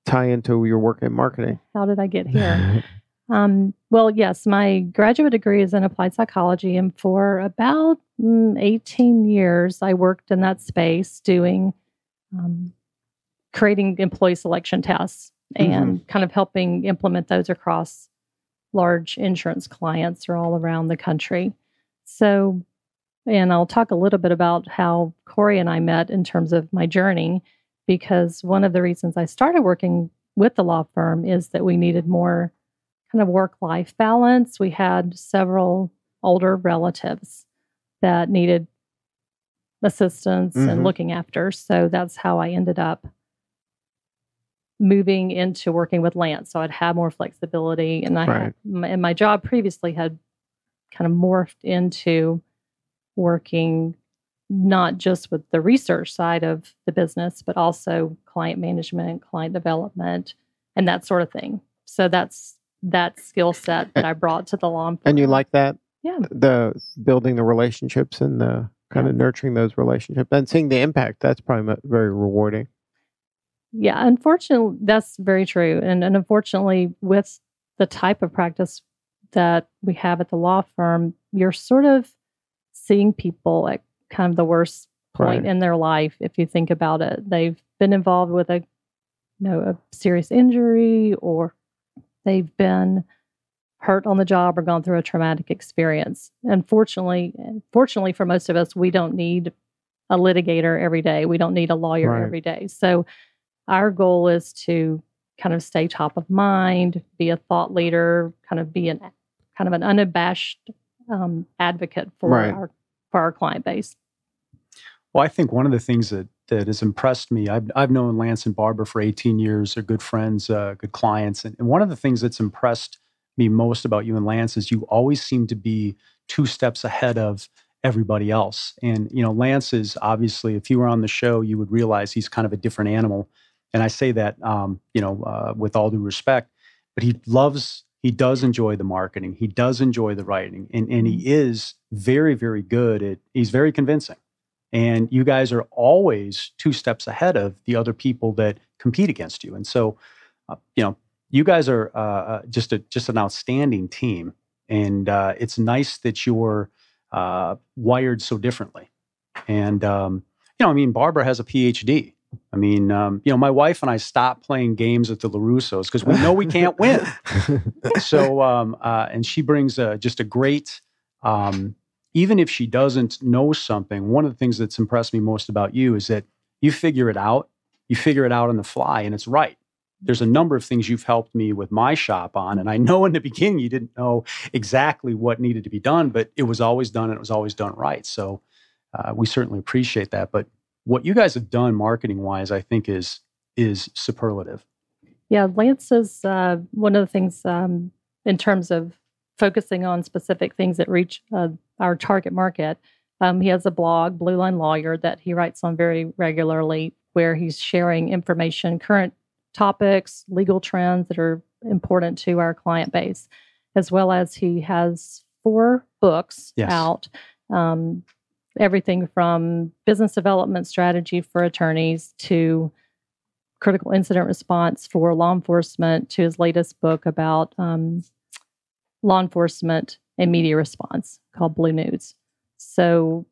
tie 0.07 0.27
into 0.27 0.65
your 0.65 0.79
work 0.79 1.03
in 1.03 1.13
marketing? 1.13 1.59
How 1.75 1.87
did 1.87 1.99
I 1.99 2.07
get 2.07 2.27
here? 2.27 2.85
Um, 3.31 3.73
well, 3.89 4.11
yes, 4.11 4.47
my 4.47 4.81
graduate 4.81 5.31
degree 5.31 5.63
is 5.63 5.73
in 5.73 5.83
applied 5.83 6.13
psychology, 6.13 6.77
and 6.77 6.93
for 6.99 7.41
about 7.41 7.99
mm, 8.21 8.61
18 8.61 9.25
years, 9.25 9.81
I 9.81 9.95
worked 9.95 10.31
in 10.31 10.43
that 10.43 10.61
space 10.61 11.21
doing 11.21 11.73
um, 12.39 12.75
creating 13.55 13.97
employee 13.99 14.35
selection 14.35 14.83
tests 14.83 15.33
and 15.57 16.07
kind 16.09 16.25
of 16.25 16.33
helping 16.33 16.85
implement 16.85 17.29
those 17.29 17.49
across 17.49 18.09
large 18.73 19.17
insurance 19.17 19.67
clients 19.69 20.29
or 20.29 20.35
all 20.37 20.57
around 20.57 20.89
the 20.89 20.97
country. 20.97 21.53
So, 22.05 22.61
and 23.27 23.53
I'll 23.53 23.65
talk 23.67 23.91
a 23.93 23.95
little 23.97 24.19
bit 24.19 24.33
about 24.33 24.67
how 24.69 25.15
Corey 25.25 25.59
and 25.61 25.71
I 25.71 25.79
met 25.81 26.11
in 26.11 26.25
terms 26.25 26.53
of 26.53 26.71
my 26.73 26.85
journey, 26.87 27.43
because 27.87 28.43
one 28.43 28.65
of 28.65 28.73
the 28.73 28.83
reasons 28.83 29.17
I 29.17 29.27
started 29.27 29.63
working 29.63 30.11
with 30.35 30.57
the 30.57 30.65
law 30.65 30.85
firm 30.93 31.25
is 31.25 31.51
that 31.51 31.65
we 31.65 31.77
needed 31.77 32.09
more 32.09 32.53
kind 33.13 33.23
of 33.23 33.29
work 33.29 33.55
life 33.61 33.97
balance. 33.97 34.59
We 34.59 34.71
had 34.71 35.17
several 35.17 35.93
older 36.25 36.57
relatives 36.57 37.47
that 38.03 38.29
needed 38.29 38.67
assistance 39.83 40.57
Mhm. 40.57 40.69
and 40.69 40.85
looking 40.85 41.13
after. 41.13 41.53
So 41.53 41.89
that's 41.89 42.17
how 42.17 42.39
I 42.41 42.51
ended 42.51 42.79
up 42.81 43.07
moving 44.81 45.31
into 45.31 45.73
working 45.73 46.03
with 46.03 46.17
Lance. 46.17 46.51
So 46.51 46.61
I'd 46.61 46.71
have 46.71 46.97
more 46.97 47.11
flexibility, 47.11 48.03
and 48.03 48.19
I 48.19 48.27
Right. 48.27 48.43
had, 48.43 48.55
my, 48.65 48.89
and 48.89 49.03
my 49.03 49.13
job 49.15 49.43
previously 49.43 49.93
had 49.93 50.19
kind 50.93 51.11
of 51.11 51.17
morphed 51.17 51.63
into 51.63 52.43
working 53.17 53.95
not 54.51 54.99
just 54.99 55.31
with 55.31 55.43
the 55.51 55.61
research 55.61 56.13
side 56.13 56.43
of 56.45 56.75
the 56.87 56.93
business, 56.93 57.43
but 57.43 57.57
also 57.57 58.17
client 58.27 58.59
management, 58.61 59.23
client 59.23 59.55
development, 59.55 60.35
and 60.77 60.87
that 60.87 61.05
sort 61.07 61.23
of 61.23 61.31
thing. 61.31 61.61
So 61.87 62.09
that's 62.09 62.57
that 62.83 63.19
skill 63.19 63.53
set 63.53 63.95
that 63.95 64.05
I 64.05 64.13
brought 64.25 64.47
to 64.49 64.57
the 64.57 64.69
law. 64.69 64.95
And 65.05 65.19
you 65.19 65.27
like 65.27 65.51
that? 65.53 65.77
Yeah. 66.03 66.19
The 66.31 66.75
building 67.03 67.37
the 67.37 67.43
relationships 67.45 68.21
and 68.21 68.41
the 68.41 68.69
kind 68.91 69.09
of 69.09 69.15
nurturing 69.17 69.55
those 69.55 69.79
relationships 69.79 70.29
and 70.31 70.49
seeing 70.49 70.69
the 70.69 70.81
impact. 70.81 71.21
That's 71.21 71.41
probably 71.41 71.75
very 71.85 72.11
rewarding. 72.11 72.69
Yeah, 73.77 74.07
unfortunately, 74.07 74.79
that's 74.83 75.17
very 75.19 75.45
true. 75.47 75.81
And, 75.83 76.05
and 76.05 76.17
unfortunately, 76.17 76.95
with 77.01 77.41
the 77.79 77.87
type 77.87 78.23
of 78.23 78.33
practice 78.33 78.81
that 79.33 79.69
we 79.83 79.95
have 79.95 80.21
at 80.21 80.29
the 80.29 80.37
law 80.37 80.63
firm, 80.77 81.15
you're 81.33 81.51
sort 81.53 81.85
of 81.85 82.09
seeing 82.73 83.13
people 83.13 83.69
at 83.69 83.83
kind 84.11 84.31
of 84.31 84.37
the 84.37 84.45
worst 84.45 84.89
point 85.15 85.43
Right. 85.43 85.51
in 85.51 85.59
their 85.59 85.77
life. 85.77 86.17
If 86.21 86.39
you 86.39 86.47
think 86.47 86.71
about 86.71 87.01
it, 87.03 87.29
they've 87.29 87.61
been 87.81 87.93
involved 87.93 88.33
with 88.33 88.49
a, 88.51 88.57
you 88.57 88.65
know, 89.41 89.61
a 89.61 89.77
serious 89.95 90.31
injury, 90.31 91.15
or 91.15 91.55
they've 92.25 92.57
been 92.57 93.05
hurt 93.79 94.07
on 94.07 94.19
the 94.19 94.25
job 94.25 94.57
or 94.57 94.63
gone 94.63 94.83
through 94.83 94.99
a 94.99 95.03
traumatic 95.03 95.51
experience. 95.51 96.31
Unfortunately, 96.45 97.33
fortunately 97.73 98.13
for 98.13 98.25
most 98.25 98.49
of 98.49 98.57
us, 98.57 98.75
we 98.75 98.91
don't 98.91 99.15
need 99.15 99.53
a 100.11 100.17
litigator 100.17 100.81
every 100.81 101.03
day. 101.03 101.27
We 101.27 101.39
don't 101.39 101.55
need 101.55 101.71
a 101.71 101.75
lawyer 101.75 102.11
Right. 102.11 102.23
every 102.23 102.41
day. 102.41 102.67
So 102.69 103.05
our 103.69 103.91
goal 103.91 104.29
is 104.29 104.53
to 104.53 105.03
kind 105.41 105.55
of 105.55 105.63
stay 105.63 105.89
top 105.89 106.17
of 106.17 106.29
mind, 106.31 107.03
be 107.19 107.31
a 107.31 107.37
thought 107.37 107.73
leader, 107.75 108.33
kind 108.49 108.61
of 108.61 108.73
be 108.73 108.89
an 108.89 109.01
kind 109.57 109.69
of 109.69 109.73
an 109.75 109.83
unabashed 109.83 110.71
um, 111.11 111.47
advocate 111.59 112.11
for 112.19 112.31
Right. 112.31 112.53
our 112.53 112.71
for 113.11 113.21
our 113.21 113.33
client 113.33 113.65
base. 113.65 113.97
Well, 115.13 115.25
I 115.25 115.29
think 115.29 115.53
one 115.53 115.67
of 115.67 115.73
the 115.73 115.81
things 115.81 116.11
that 116.11 116.29
that 116.49 116.67
has 116.67 116.83
impressed 116.83 117.31
me, 117.31 117.49
I've 117.49 117.71
I've 117.75 117.91
known 117.91 118.19
Lance 118.19 118.47
and 118.47 118.55
Barbara 118.55 118.87
for 118.87 119.01
18 119.01 119.39
years. 119.39 119.75
They're 119.75 119.83
good 119.83 120.03
friends, 120.03 120.51
uh, 120.51 120.75
good 120.79 120.93
clients, 120.93 121.45
and, 121.45 121.57
and 121.59 121.69
one 121.69 121.83
of 121.83 121.89
the 121.89 121.97
things 121.97 122.21
that's 122.21 122.41
impressed 122.41 122.99
me 123.37 123.49
most 123.49 123.85
about 123.85 124.05
you 124.07 124.17
and 124.17 124.25
Lance 124.27 124.57
is 124.57 124.71
you 124.71 124.83
always 124.83 125.21
seem 125.23 125.47
to 125.49 125.57
be 125.57 125.97
two 126.29 126.47
steps 126.47 126.85
ahead 126.85 127.19
of 127.19 127.49
everybody 127.83 128.31
else. 128.31 128.75
And 128.83 129.11
you 129.13 129.23
know, 129.23 129.33
Lance 129.33 129.73
is 129.73 129.97
obviously, 130.03 130.55
if 130.55 130.71
you 130.71 130.79
were 130.79 130.87
on 130.87 131.01
the 131.01 131.09
show, 131.09 131.41
you 131.41 131.59
would 131.59 131.71
realize 131.71 132.13
he's 132.13 132.29
kind 132.29 132.47
of 132.47 132.53
a 132.53 132.57
different 132.57 132.91
animal. 132.91 133.29
And 133.75 133.83
I 133.83 133.89
say 133.89 134.13
that, 134.13 134.43
um, 134.43 134.81
you 134.95 135.03
know, 135.03 135.23
uh, 135.25 135.53
with 135.57 135.77
all 135.77 135.91
due 135.91 135.99
respect, 135.99 136.51
but 136.95 137.03
he 137.03 137.21
loves, 137.27 137.85
he 138.03 138.13
does 138.13 138.45
enjoy 138.45 138.77
the 138.77 138.85
marketing, 138.85 139.37
he 139.39 139.49
does 139.49 139.81
enjoy 139.81 140.15
the 140.15 140.25
writing, 140.25 140.69
and 140.73 140.89
and 140.91 141.07
he 141.07 141.27
is 141.27 141.75
very, 141.93 142.35
very 142.35 142.63
good 142.63 143.03
at. 143.03 143.19
He's 143.35 143.51
very 143.51 143.73
convincing. 143.73 144.17
And 144.73 145.09
you 145.13 145.23
guys 145.23 145.53
are 145.53 145.63
always 145.71 146.53
two 146.59 146.73
steps 146.73 147.07
ahead 147.07 147.37
of 147.37 147.55
the 147.65 147.77
other 147.77 147.93
people 147.93 148.33
that 148.35 148.59
compete 148.81 149.09
against 149.09 149.45
you. 149.45 149.55
And 149.55 149.65
so, 149.65 149.99
uh, 150.49 150.57
you 150.75 150.83
know, 150.83 150.97
you 151.31 151.45
guys 151.45 151.69
are 151.69 151.93
uh, 151.95 151.99
uh, 151.99 152.43
just 152.51 152.73
a 152.73 152.79
just 152.79 153.09
an 153.09 153.19
outstanding 153.19 153.89
team, 153.89 154.35
and 154.69 155.09
uh, 155.09 155.35
it's 155.39 155.59
nice 155.59 155.99
that 155.99 156.27
you're 156.27 156.71
uh, 157.11 157.57
wired 157.77 158.23
so 158.23 158.39
differently. 158.39 158.91
And 159.49 159.83
um, 159.85 160.23
you 160.61 160.67
know, 160.67 160.71
I 160.71 160.75
mean, 160.75 160.93
Barbara 160.93 161.25
has 161.25 161.41
a 161.41 161.45
PhD. 161.45 162.14
I 162.53 162.57
mean, 162.57 162.91
um, 162.91 163.23
you 163.25 163.33
know, 163.33 163.37
my 163.37 163.51
wife 163.51 163.83
and 163.83 163.91
I 163.91 163.97
stopped 163.97 164.47
playing 164.47 164.75
games 164.75 165.11
at 165.11 165.21
the 165.21 165.31
LoRussos 165.31 165.87
because 165.87 166.05
we 166.05 166.15
know 166.15 166.33
we 166.33 166.47
can't 166.47 166.79
win. 166.79 167.05
so, 167.99 168.43
um, 168.43 168.77
uh, 168.81 169.09
and 169.11 169.25
she 169.25 169.43
brings 169.43 169.79
uh, 169.79 169.97
just 169.97 170.21
a 170.21 170.25
great. 170.25 170.81
Um, 171.23 171.77
even 172.15 172.39
if 172.39 172.49
she 172.49 172.67
doesn't 172.67 173.23
know 173.23 173.53
something, 173.53 174.09
one 174.09 174.25
of 174.25 174.31
the 174.31 174.37
things 174.37 174.59
that's 174.59 174.79
impressed 174.79 175.13
me 175.13 175.21
most 175.21 175.49
about 175.49 175.75
you 175.75 175.95
is 175.95 176.07
that 176.07 176.25
you 176.61 176.71
figure 176.71 177.11
it 177.11 177.17
out. 177.17 177.49
You 177.89 177.97
figure 177.97 178.25
it 178.25 178.33
out 178.33 178.49
on 178.49 178.57
the 178.57 178.65
fly, 178.65 179.03
and 179.03 179.15
it's 179.15 179.27
right. 179.27 179.59
There's 180.01 180.23
a 180.23 180.27
number 180.27 180.57
of 180.57 180.65
things 180.65 180.89
you've 180.89 181.03
helped 181.03 181.35
me 181.35 181.53
with 181.53 181.71
my 181.71 181.95
shop 181.95 182.37
on, 182.37 182.59
and 182.59 182.71
I 182.71 182.77
know 182.77 183.05
in 183.05 183.13
the 183.13 183.21
beginning 183.21 183.59
you 183.59 183.69
didn't 183.69 183.91
know 183.97 184.25
exactly 184.53 185.15
what 185.15 185.41
needed 185.41 185.65
to 185.65 185.71
be 185.71 185.81
done, 185.81 186.11
but 186.11 186.31
it 186.37 186.45
was 186.45 186.61
always 186.61 186.91
done, 186.91 187.11
and 187.11 187.15
it 187.15 187.21
was 187.21 187.31
always 187.31 187.55
done 187.55 187.73
right. 187.75 188.07
So 188.07 188.41
uh, 188.95 189.13
we 189.15 189.27
certainly 189.27 189.59
appreciate 189.59 190.11
that. 190.13 190.31
But 190.31 190.47
what 190.85 191.05
you 191.05 191.15
guys 191.15 191.35
have 191.35 191.51
done 191.51 191.75
marketing 191.75 192.19
wise, 192.19 192.51
I 192.51 192.61
think 192.61 192.89
is 192.89 193.21
is 193.57 193.91
superlative. 193.95 194.65
Yeah, 195.31 195.49
Lance 195.55 195.91
is 195.93 196.25
uh, 196.25 196.59
one 196.73 196.97
of 196.97 197.07
the 197.07 197.11
things 197.11 197.45
um, 197.45 197.91
in 198.25 198.37
terms 198.37 198.71
of 198.71 198.93
focusing 199.39 199.85
on 199.85 200.03
specific 200.03 200.55
things 200.55 200.77
that 200.77 200.89
reach 200.89 201.23
uh, 201.35 201.49
our 201.81 201.97
target 201.97 202.33
market. 202.33 202.79
Um, 203.21 203.41
he 203.41 203.49
has 203.49 203.65
a 203.65 203.71
blog, 203.71 204.19
Blue 204.19 204.37
Line 204.37 204.59
Lawyer, 204.59 204.97
that 204.99 205.21
he 205.21 205.33
writes 205.35 205.65
on 205.65 205.77
very 205.77 206.13
regularly, 206.17 206.95
where 207.15 207.35
he's 207.35 207.59
sharing 207.59 208.09
information, 208.11 208.79
current 208.79 209.15
topics, 209.55 210.25
legal 210.29 210.61
trends 210.61 211.09
that 211.09 211.19
are 211.19 211.41
important 211.63 212.19
to 212.19 212.39
our 212.41 212.55
client 212.55 212.93
base, 212.93 213.29
as 213.77 213.91
well 213.91 214.13
as 214.13 214.35
he 214.35 214.61
has 214.61 215.23
four 215.43 215.87
books 216.01 216.53
Yes. 216.57 216.71
out. 216.73 217.09
Um, 217.51 218.03
everything 218.59 219.07
from 219.07 219.73
business 219.87 220.13
development 220.13 220.67
strategy 220.67 221.21
for 221.21 221.43
attorneys 221.43 222.15
to 222.19 222.71
critical 223.61 223.93
incident 223.93 224.27
response 224.27 224.87
for 224.87 225.15
law 225.15 225.33
enforcement 225.33 226.11
to 226.11 226.23
his 226.23 226.39
latest 226.39 226.81
book 226.81 227.07
about 227.07 227.55
um, 227.59 228.03
law 229.03 229.21
enforcement 229.21 229.99
and 230.19 230.31
media 230.31 230.57
response 230.57 231.19
called 231.35 231.55
Blue 231.55 231.73
News. 231.73 232.15
So, 232.59 233.27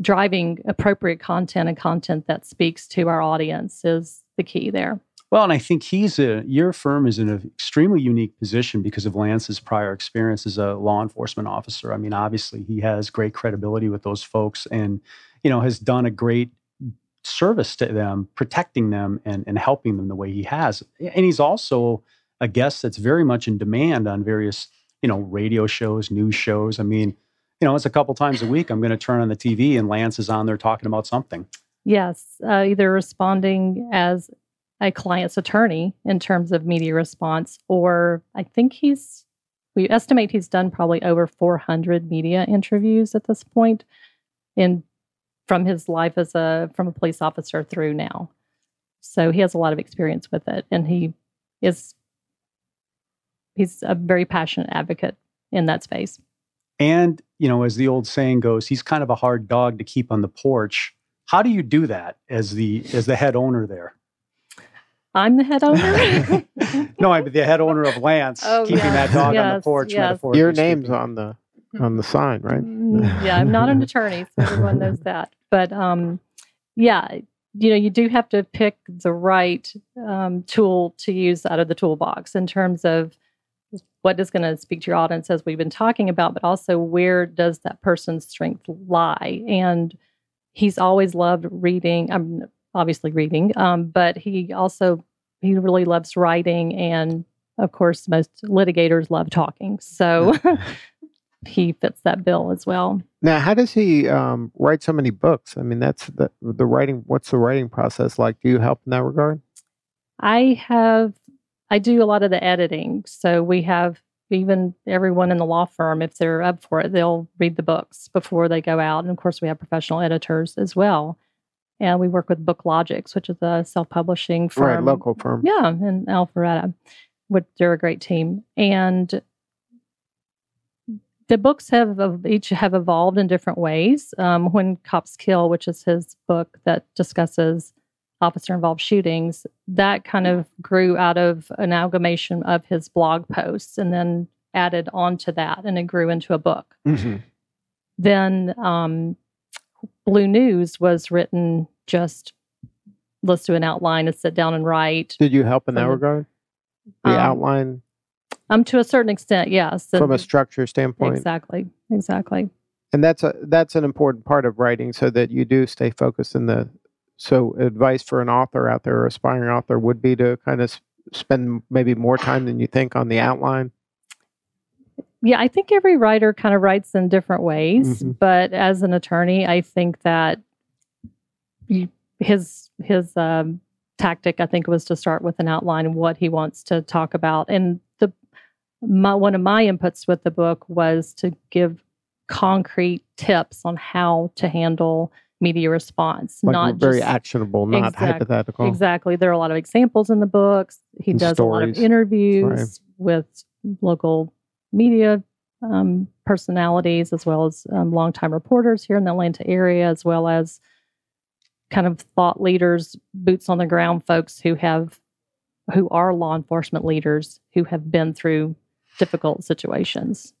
driving 0.00 0.58
appropriate 0.66 1.20
content 1.20 1.68
and 1.68 1.78
content 1.78 2.26
that 2.26 2.44
speaks 2.44 2.88
to 2.88 3.08
our 3.08 3.22
audience 3.22 3.84
is 3.84 4.22
the 4.36 4.42
key 4.42 4.70
there. 4.70 5.00
Well, 5.32 5.44
and 5.44 5.52
I 5.52 5.56
think 5.56 5.82
he's 5.82 6.18
a 6.18 6.44
your 6.46 6.74
firm 6.74 7.06
is 7.06 7.18
in 7.18 7.30
an 7.30 7.50
extremely 7.54 8.02
unique 8.02 8.38
position 8.38 8.82
because 8.82 9.06
of 9.06 9.16
Lance's 9.16 9.60
prior 9.60 9.94
experience 9.94 10.44
as 10.44 10.58
a 10.58 10.74
law 10.74 11.00
enforcement 11.00 11.48
officer. 11.48 11.94
I 11.94 11.96
mean, 11.96 12.12
obviously 12.12 12.62
he 12.62 12.80
has 12.80 13.08
great 13.08 13.32
credibility 13.32 13.88
with 13.88 14.02
those 14.02 14.22
folks 14.22 14.66
and 14.66 15.00
you 15.42 15.48
know 15.48 15.62
has 15.62 15.78
done 15.78 16.04
a 16.04 16.10
great 16.10 16.50
service 17.24 17.74
to 17.76 17.86
them, 17.86 18.28
protecting 18.34 18.90
them 18.90 19.22
and, 19.24 19.42
and 19.46 19.58
helping 19.58 19.96
them 19.96 20.08
the 20.08 20.14
way 20.14 20.30
he 20.30 20.42
has. 20.42 20.82
And 21.00 21.24
he's 21.24 21.40
also 21.40 22.02
a 22.38 22.46
guest 22.46 22.82
that's 22.82 22.98
very 22.98 23.24
much 23.24 23.48
in 23.48 23.56
demand 23.56 24.06
on 24.06 24.22
various, 24.22 24.68
you 25.00 25.08
know, 25.08 25.20
radio 25.20 25.66
shows, 25.66 26.10
news 26.10 26.34
shows. 26.34 26.78
I 26.78 26.82
mean, 26.82 27.16
you 27.58 27.66
know, 27.66 27.74
it's 27.74 27.86
a 27.86 27.90
couple 27.90 28.14
times 28.14 28.42
a 28.42 28.46
week. 28.46 28.68
I'm 28.68 28.80
going 28.80 28.90
to 28.90 28.98
turn 28.98 29.22
on 29.22 29.28
the 29.28 29.36
TV 29.36 29.78
and 29.78 29.88
Lance 29.88 30.18
is 30.18 30.28
on 30.28 30.44
there 30.44 30.58
talking 30.58 30.86
about 30.86 31.06
something. 31.06 31.46
Yes, 31.84 32.36
uh, 32.46 32.64
either 32.64 32.92
responding 32.92 33.88
as 33.92 34.30
a 34.82 34.90
client's 34.90 35.38
attorney 35.38 35.94
in 36.04 36.18
terms 36.18 36.50
of 36.50 36.66
media 36.66 36.92
response, 36.92 37.58
or 37.68 38.20
I 38.34 38.42
think 38.42 38.72
he's, 38.72 39.24
we 39.76 39.88
estimate 39.88 40.32
he's 40.32 40.48
done 40.48 40.72
probably 40.72 41.00
over 41.02 41.26
400 41.26 42.10
media 42.10 42.44
interviews 42.44 43.14
at 43.14 43.24
this 43.24 43.44
point 43.44 43.84
in 44.56 44.82
from 45.46 45.64
his 45.64 45.88
life 45.88 46.18
as 46.18 46.34
a 46.34 46.70
from 46.74 46.88
a 46.88 46.92
police 46.92 47.22
officer 47.22 47.62
through 47.62 47.94
now. 47.94 48.28
So 49.00 49.30
he 49.30 49.40
has 49.40 49.54
a 49.54 49.58
lot 49.58 49.72
of 49.72 49.78
experience 49.78 50.30
with 50.30 50.46
it 50.48 50.66
and 50.70 50.86
he 50.86 51.14
is 51.60 51.94
he's 53.54 53.82
a 53.82 53.94
very 53.94 54.24
passionate 54.24 54.68
advocate 54.72 55.16
in 55.52 55.66
that 55.66 55.82
space. 55.82 56.18
And, 56.78 57.22
you 57.38 57.48
know, 57.48 57.62
as 57.62 57.76
the 57.76 57.88
old 57.88 58.06
saying 58.06 58.40
goes, 58.40 58.66
he's 58.66 58.82
kind 58.82 59.02
of 59.02 59.10
a 59.10 59.14
hard 59.14 59.46
dog 59.46 59.78
to 59.78 59.84
keep 59.84 60.10
on 60.10 60.22
the 60.22 60.28
porch. 60.28 60.94
How 61.26 61.42
do 61.42 61.50
you 61.50 61.62
do 61.62 61.86
that 61.86 62.18
as 62.28 62.52
the 62.52 62.84
as 62.92 63.06
the 63.06 63.16
head 63.16 63.36
owner 63.36 63.66
there? 63.66 63.94
I'm 65.14 65.36
the 65.36 65.44
head 65.44 65.62
owner. 65.62 66.44
no, 67.00 67.12
I'm 67.12 67.30
the 67.30 67.44
head 67.44 67.60
owner 67.60 67.82
of 67.82 67.98
Lance, 67.98 68.42
Oh, 68.44 68.64
keeping 68.64 68.78
yes, 68.84 69.10
that 69.10 69.12
dog 69.14 69.36
on 69.36 69.54
the 69.56 69.60
porch. 69.62 69.92
yes. 69.92 70.18
Your 70.32 70.52
name's 70.52 70.88
on 70.90 71.14
the 71.14 71.36
on 71.80 71.96
the 71.96 72.02
sign, 72.02 72.40
right? 72.42 72.60
Mm, 72.62 73.24
yeah, 73.24 73.38
I'm 73.38 73.50
not 73.50 73.68
an 73.68 73.82
attorney, 73.82 74.26
so 74.36 74.42
everyone 74.44 74.78
knows 74.78 75.00
that. 75.04 75.34
But 75.50 75.72
um, 75.72 76.20
yeah, 76.76 77.16
you 77.54 77.70
know, 77.70 77.76
you 77.76 77.90
do 77.90 78.08
have 78.08 78.28
to 78.30 78.42
pick 78.44 78.78
the 78.88 79.12
right 79.12 79.70
um, 80.06 80.42
tool 80.44 80.94
to 80.98 81.12
use 81.12 81.44
out 81.46 81.60
of 81.60 81.68
the 81.68 81.74
toolbox 81.74 82.34
in 82.34 82.46
terms 82.46 82.84
of 82.84 83.12
what 84.02 84.18
is 84.18 84.30
going 84.30 84.42
to 84.42 84.56
speak 84.56 84.80
to 84.82 84.90
your 84.90 84.96
audience, 84.96 85.30
as 85.30 85.44
we've 85.46 85.58
been 85.58 85.70
talking 85.70 86.08
about, 86.08 86.34
but 86.34 86.42
also 86.44 86.78
where 86.78 87.24
does 87.24 87.60
that 87.60 87.80
person's 87.82 88.26
strength 88.26 88.64
lie? 88.88 89.42
And 89.46 89.96
he's 90.52 90.76
always 90.76 91.14
loved 91.14 91.46
reading. 91.50 92.10
I'm 92.10 92.44
obviously 92.74 93.12
reading, 93.12 93.52
um, 93.56 93.84
but 93.86 94.16
he 94.16 94.52
also 94.52 95.04
he 95.40 95.54
really 95.54 95.84
loves 95.84 96.16
writing, 96.16 96.74
and 96.74 97.24
of 97.58 97.72
course, 97.72 98.08
most 98.08 98.30
litigators 98.44 99.10
love 99.10 99.30
talking. 99.30 99.78
So. 99.80 100.34
he 101.44 101.72
fits 101.72 102.00
that 102.02 102.24
bill 102.24 102.52
as 102.52 102.66
well. 102.66 103.02
Now, 103.20 103.40
how 103.40 103.52
does 103.52 103.72
he 103.72 104.08
um, 104.08 104.52
write 104.60 104.80
so 104.80 104.92
many 104.92 105.10
books? 105.10 105.56
I 105.58 105.62
mean, 105.62 105.80
that's 105.80 106.06
the 106.06 106.30
the 106.40 106.64
writing. 106.64 107.02
What's 107.06 107.32
the 107.32 107.38
writing 107.38 107.68
process 107.68 108.16
like? 108.16 108.40
Do 108.40 108.48
you 108.48 108.60
help 108.60 108.80
in 108.86 108.90
that 108.90 109.02
regard? 109.02 109.42
I 110.20 110.60
have, 110.66 111.14
I 111.68 111.80
do 111.80 112.02
a 112.02 112.06
lot 112.06 112.22
of 112.22 112.30
the 112.30 112.42
editing. 112.42 113.02
So 113.06 113.42
we 113.42 113.62
have 113.62 114.00
even 114.30 114.74
everyone 114.86 115.30
in 115.30 115.36
the 115.36 115.44
law 115.44 115.66
firm, 115.66 116.00
if 116.00 116.16
they're 116.16 116.42
up 116.42 116.62
for 116.62 116.80
it, 116.80 116.92
they'll 116.92 117.28
read 117.38 117.56
the 117.56 117.62
books 117.62 118.08
before 118.08 118.48
they 118.48 118.62
go 118.62 118.80
out. 118.80 119.00
And 119.00 119.10
of 119.10 119.16
course, 119.16 119.42
we 119.42 119.48
have 119.48 119.58
professional 119.58 120.00
editors 120.00 120.56
as 120.56 120.74
well. 120.74 121.18
And 121.82 121.98
we 121.98 122.06
work 122.06 122.28
with 122.28 122.46
BookLogix, 122.46 123.14
which 123.14 123.28
is 123.28 123.42
a 123.42 123.64
self 123.66 123.88
publishing 123.90 124.48
firm. 124.48 124.84
Right, 124.86 124.92
local 124.92 125.14
firm. 125.14 125.42
Yeah, 125.44 125.68
in 125.68 126.06
Alpharetta. 126.06 126.72
Which 127.26 127.44
they're 127.58 127.72
a 127.72 127.78
great 127.78 128.00
team. 128.00 128.44
And 128.56 129.20
the 131.28 131.38
books 131.38 131.70
have 131.70 132.24
each 132.24 132.50
have 132.50 132.74
evolved 132.74 133.18
in 133.18 133.26
different 133.26 133.58
ways. 133.58 134.14
Um, 134.16 134.52
when 134.52 134.76
Cops 134.76 135.16
Kill, 135.16 135.48
which 135.48 135.66
is 135.66 135.82
his 135.82 136.14
book 136.28 136.58
that 136.64 136.86
discusses 136.94 137.72
officer 138.20 138.54
involved 138.54 138.80
shootings, 138.80 139.44
that 139.66 140.04
kind 140.04 140.28
of 140.28 140.46
grew 140.60 140.96
out 140.96 141.18
of 141.18 141.50
an 141.58 141.64
amalgamation 141.64 142.44
of 142.44 142.64
his 142.66 142.88
blog 142.88 143.26
posts 143.28 143.76
and 143.76 143.92
then 143.92 144.28
added 144.54 144.88
onto 144.92 145.32
that 145.32 145.64
and 145.64 145.78
it 145.78 145.84
grew 145.84 146.10
into 146.10 146.32
a 146.32 146.38
book. 146.38 146.76
hmm 146.84 147.16
Then 147.98 148.54
um, 148.58 149.16
Blue 150.06 150.28
News 150.28 150.78
was 150.78 151.10
written 151.10 151.66
just 151.86 152.32
let's 153.22 153.44
do 153.44 153.54
an 153.54 153.62
outline 153.64 154.06
and 154.08 154.16
sit 154.16 154.34
down 154.34 154.54
and 154.54 154.64
write. 154.64 155.16
Did 155.18 155.32
you 155.32 155.44
help 155.44 155.68
in 155.68 155.74
that 155.76 155.88
regard? 155.88 156.26
The 157.04 157.10
Um, 157.10 157.16
outline 157.18 157.82
Um, 158.50 158.64
to 158.64 158.78
a 158.78 158.84
certain 158.84 159.10
extent, 159.10 159.50
yes. 159.50 159.88
from 159.90 160.10
a 160.10 160.18
structure 160.18 160.66
standpoint, 160.66 161.16
exactly, 161.16 161.66
exactly. 161.90 162.50
and 162.92 163.02
that's 163.04 163.22
a 163.22 163.34
that's 163.44 163.76
an 163.76 163.84
important 163.84 164.24
part 164.24 164.44
of 164.44 164.58
writing, 164.58 164.92
so 164.92 165.08
that 165.10 165.30
you 165.30 165.44
do 165.44 165.66
stay 165.66 165.90
focused 165.90 166.34
in 166.34 166.46
the. 166.46 166.68
So, 167.18 167.54
advice 167.54 168.02
for 168.02 168.20
an 168.20 168.28
author 168.28 168.68
out 168.68 168.82
there, 168.82 168.96
or 168.98 169.06
aspiring 169.06 169.48
author, 169.48 169.78
would 169.78 170.02
be 170.02 170.16
to 170.16 170.38
kind 170.44 170.60
of 170.60 170.80
spend 171.12 171.62
maybe 171.70 171.94
more 171.94 172.16
time 172.18 172.46
than 172.46 172.58
you 172.58 172.66
think 172.66 172.96
on 172.96 173.08
the 173.08 173.20
outline. 173.20 173.70
Yeah, 175.22 175.38
I 175.38 175.46
think 175.46 175.70
every 175.70 175.96
writer 175.96 176.32
kind 176.32 176.52
of 176.52 176.62
writes 176.62 176.96
in 176.96 177.08
different 177.08 177.42
ways, 177.44 178.02
Mhm. 178.02 178.18
but 178.18 178.52
as 178.52 178.82
an 178.82 178.92
attorney, 178.92 179.46
I 179.46 179.60
think 179.60 180.02
that 180.02 180.40
his 182.20 182.70
his 182.82 183.16
um, 183.16 183.60
tactic, 183.98 184.40
I 184.40 184.46
think, 184.46 184.66
was 184.66 184.84
to 184.86 184.96
start 184.96 185.22
with 185.22 185.38
an 185.38 185.48
outline 185.48 185.86
of 185.86 185.94
what 185.94 186.16
he 186.16 186.28
wants 186.28 186.62
to 186.64 186.82
talk 186.82 187.14
about, 187.14 187.48
and 187.48 187.80
the 187.98 188.12
my, 188.82 189.14
one 189.14 189.34
of 189.34 189.40
my 189.40 189.64
inputs 189.64 190.08
with 190.08 190.22
the 190.24 190.30
book 190.30 190.68
was 190.68 191.14
to 191.14 191.32
give 191.50 191.82
concrete 192.28 193.04
tips 193.16 193.62
on 193.64 193.76
how 193.76 194.32
to 194.36 194.48
handle 194.48 195.12
media 195.40 195.68
response, 195.70 196.38
Like 196.42 196.52
not 196.52 196.76
very 196.76 197.00
just 197.00 197.10
actionable, 197.10 197.66
not 197.66 197.88
Exact- 197.94 197.96
hypothetical. 198.12 198.66
Exactly. 198.68 199.16
There 199.16 199.28
are 199.28 199.32
a 199.32 199.38
lot 199.38 199.50
of 199.50 199.56
examples 199.56 200.08
in 200.08 200.20
the 200.20 200.26
books. 200.26 200.80
He 201.00 201.10
And 201.10 201.20
does 201.20 201.38
a 201.38 201.44
lot 201.44 201.62
of 201.62 201.74
stories. 201.74 201.84
interviews 201.84 202.80
with 202.98 203.26
local 203.80 204.32
media 204.72 205.22
um, 205.62 206.08
personalities 206.26 207.12
as 207.12 207.26
well 207.26 207.44
as 207.46 207.66
um, 207.72 207.92
longtime 207.92 208.32
reporters 208.32 208.84
here 208.84 208.96
in 208.96 209.04
the 209.04 209.10
Atlanta 209.10 209.46
area, 209.46 209.88
as 209.88 210.04
well 210.04 210.28
as 210.28 210.60
kind 211.72 211.86
of 211.86 212.00
thought 212.14 212.40
leaders, 212.40 212.96
boots 213.14 213.48
on 213.48 213.58
the 213.58 213.66
ground 213.66 214.04
folks 214.04 214.38
who 214.38 214.54
have 214.54 215.00
who 215.74 215.88
are 215.88 216.12
law 216.12 216.36
enforcement 216.36 216.84
leaders 216.84 217.40
who 217.54 217.64
have 217.64 217.90
been 217.90 218.12
through 218.12 218.54
difficult 218.98 219.44
situations. 219.44 220.34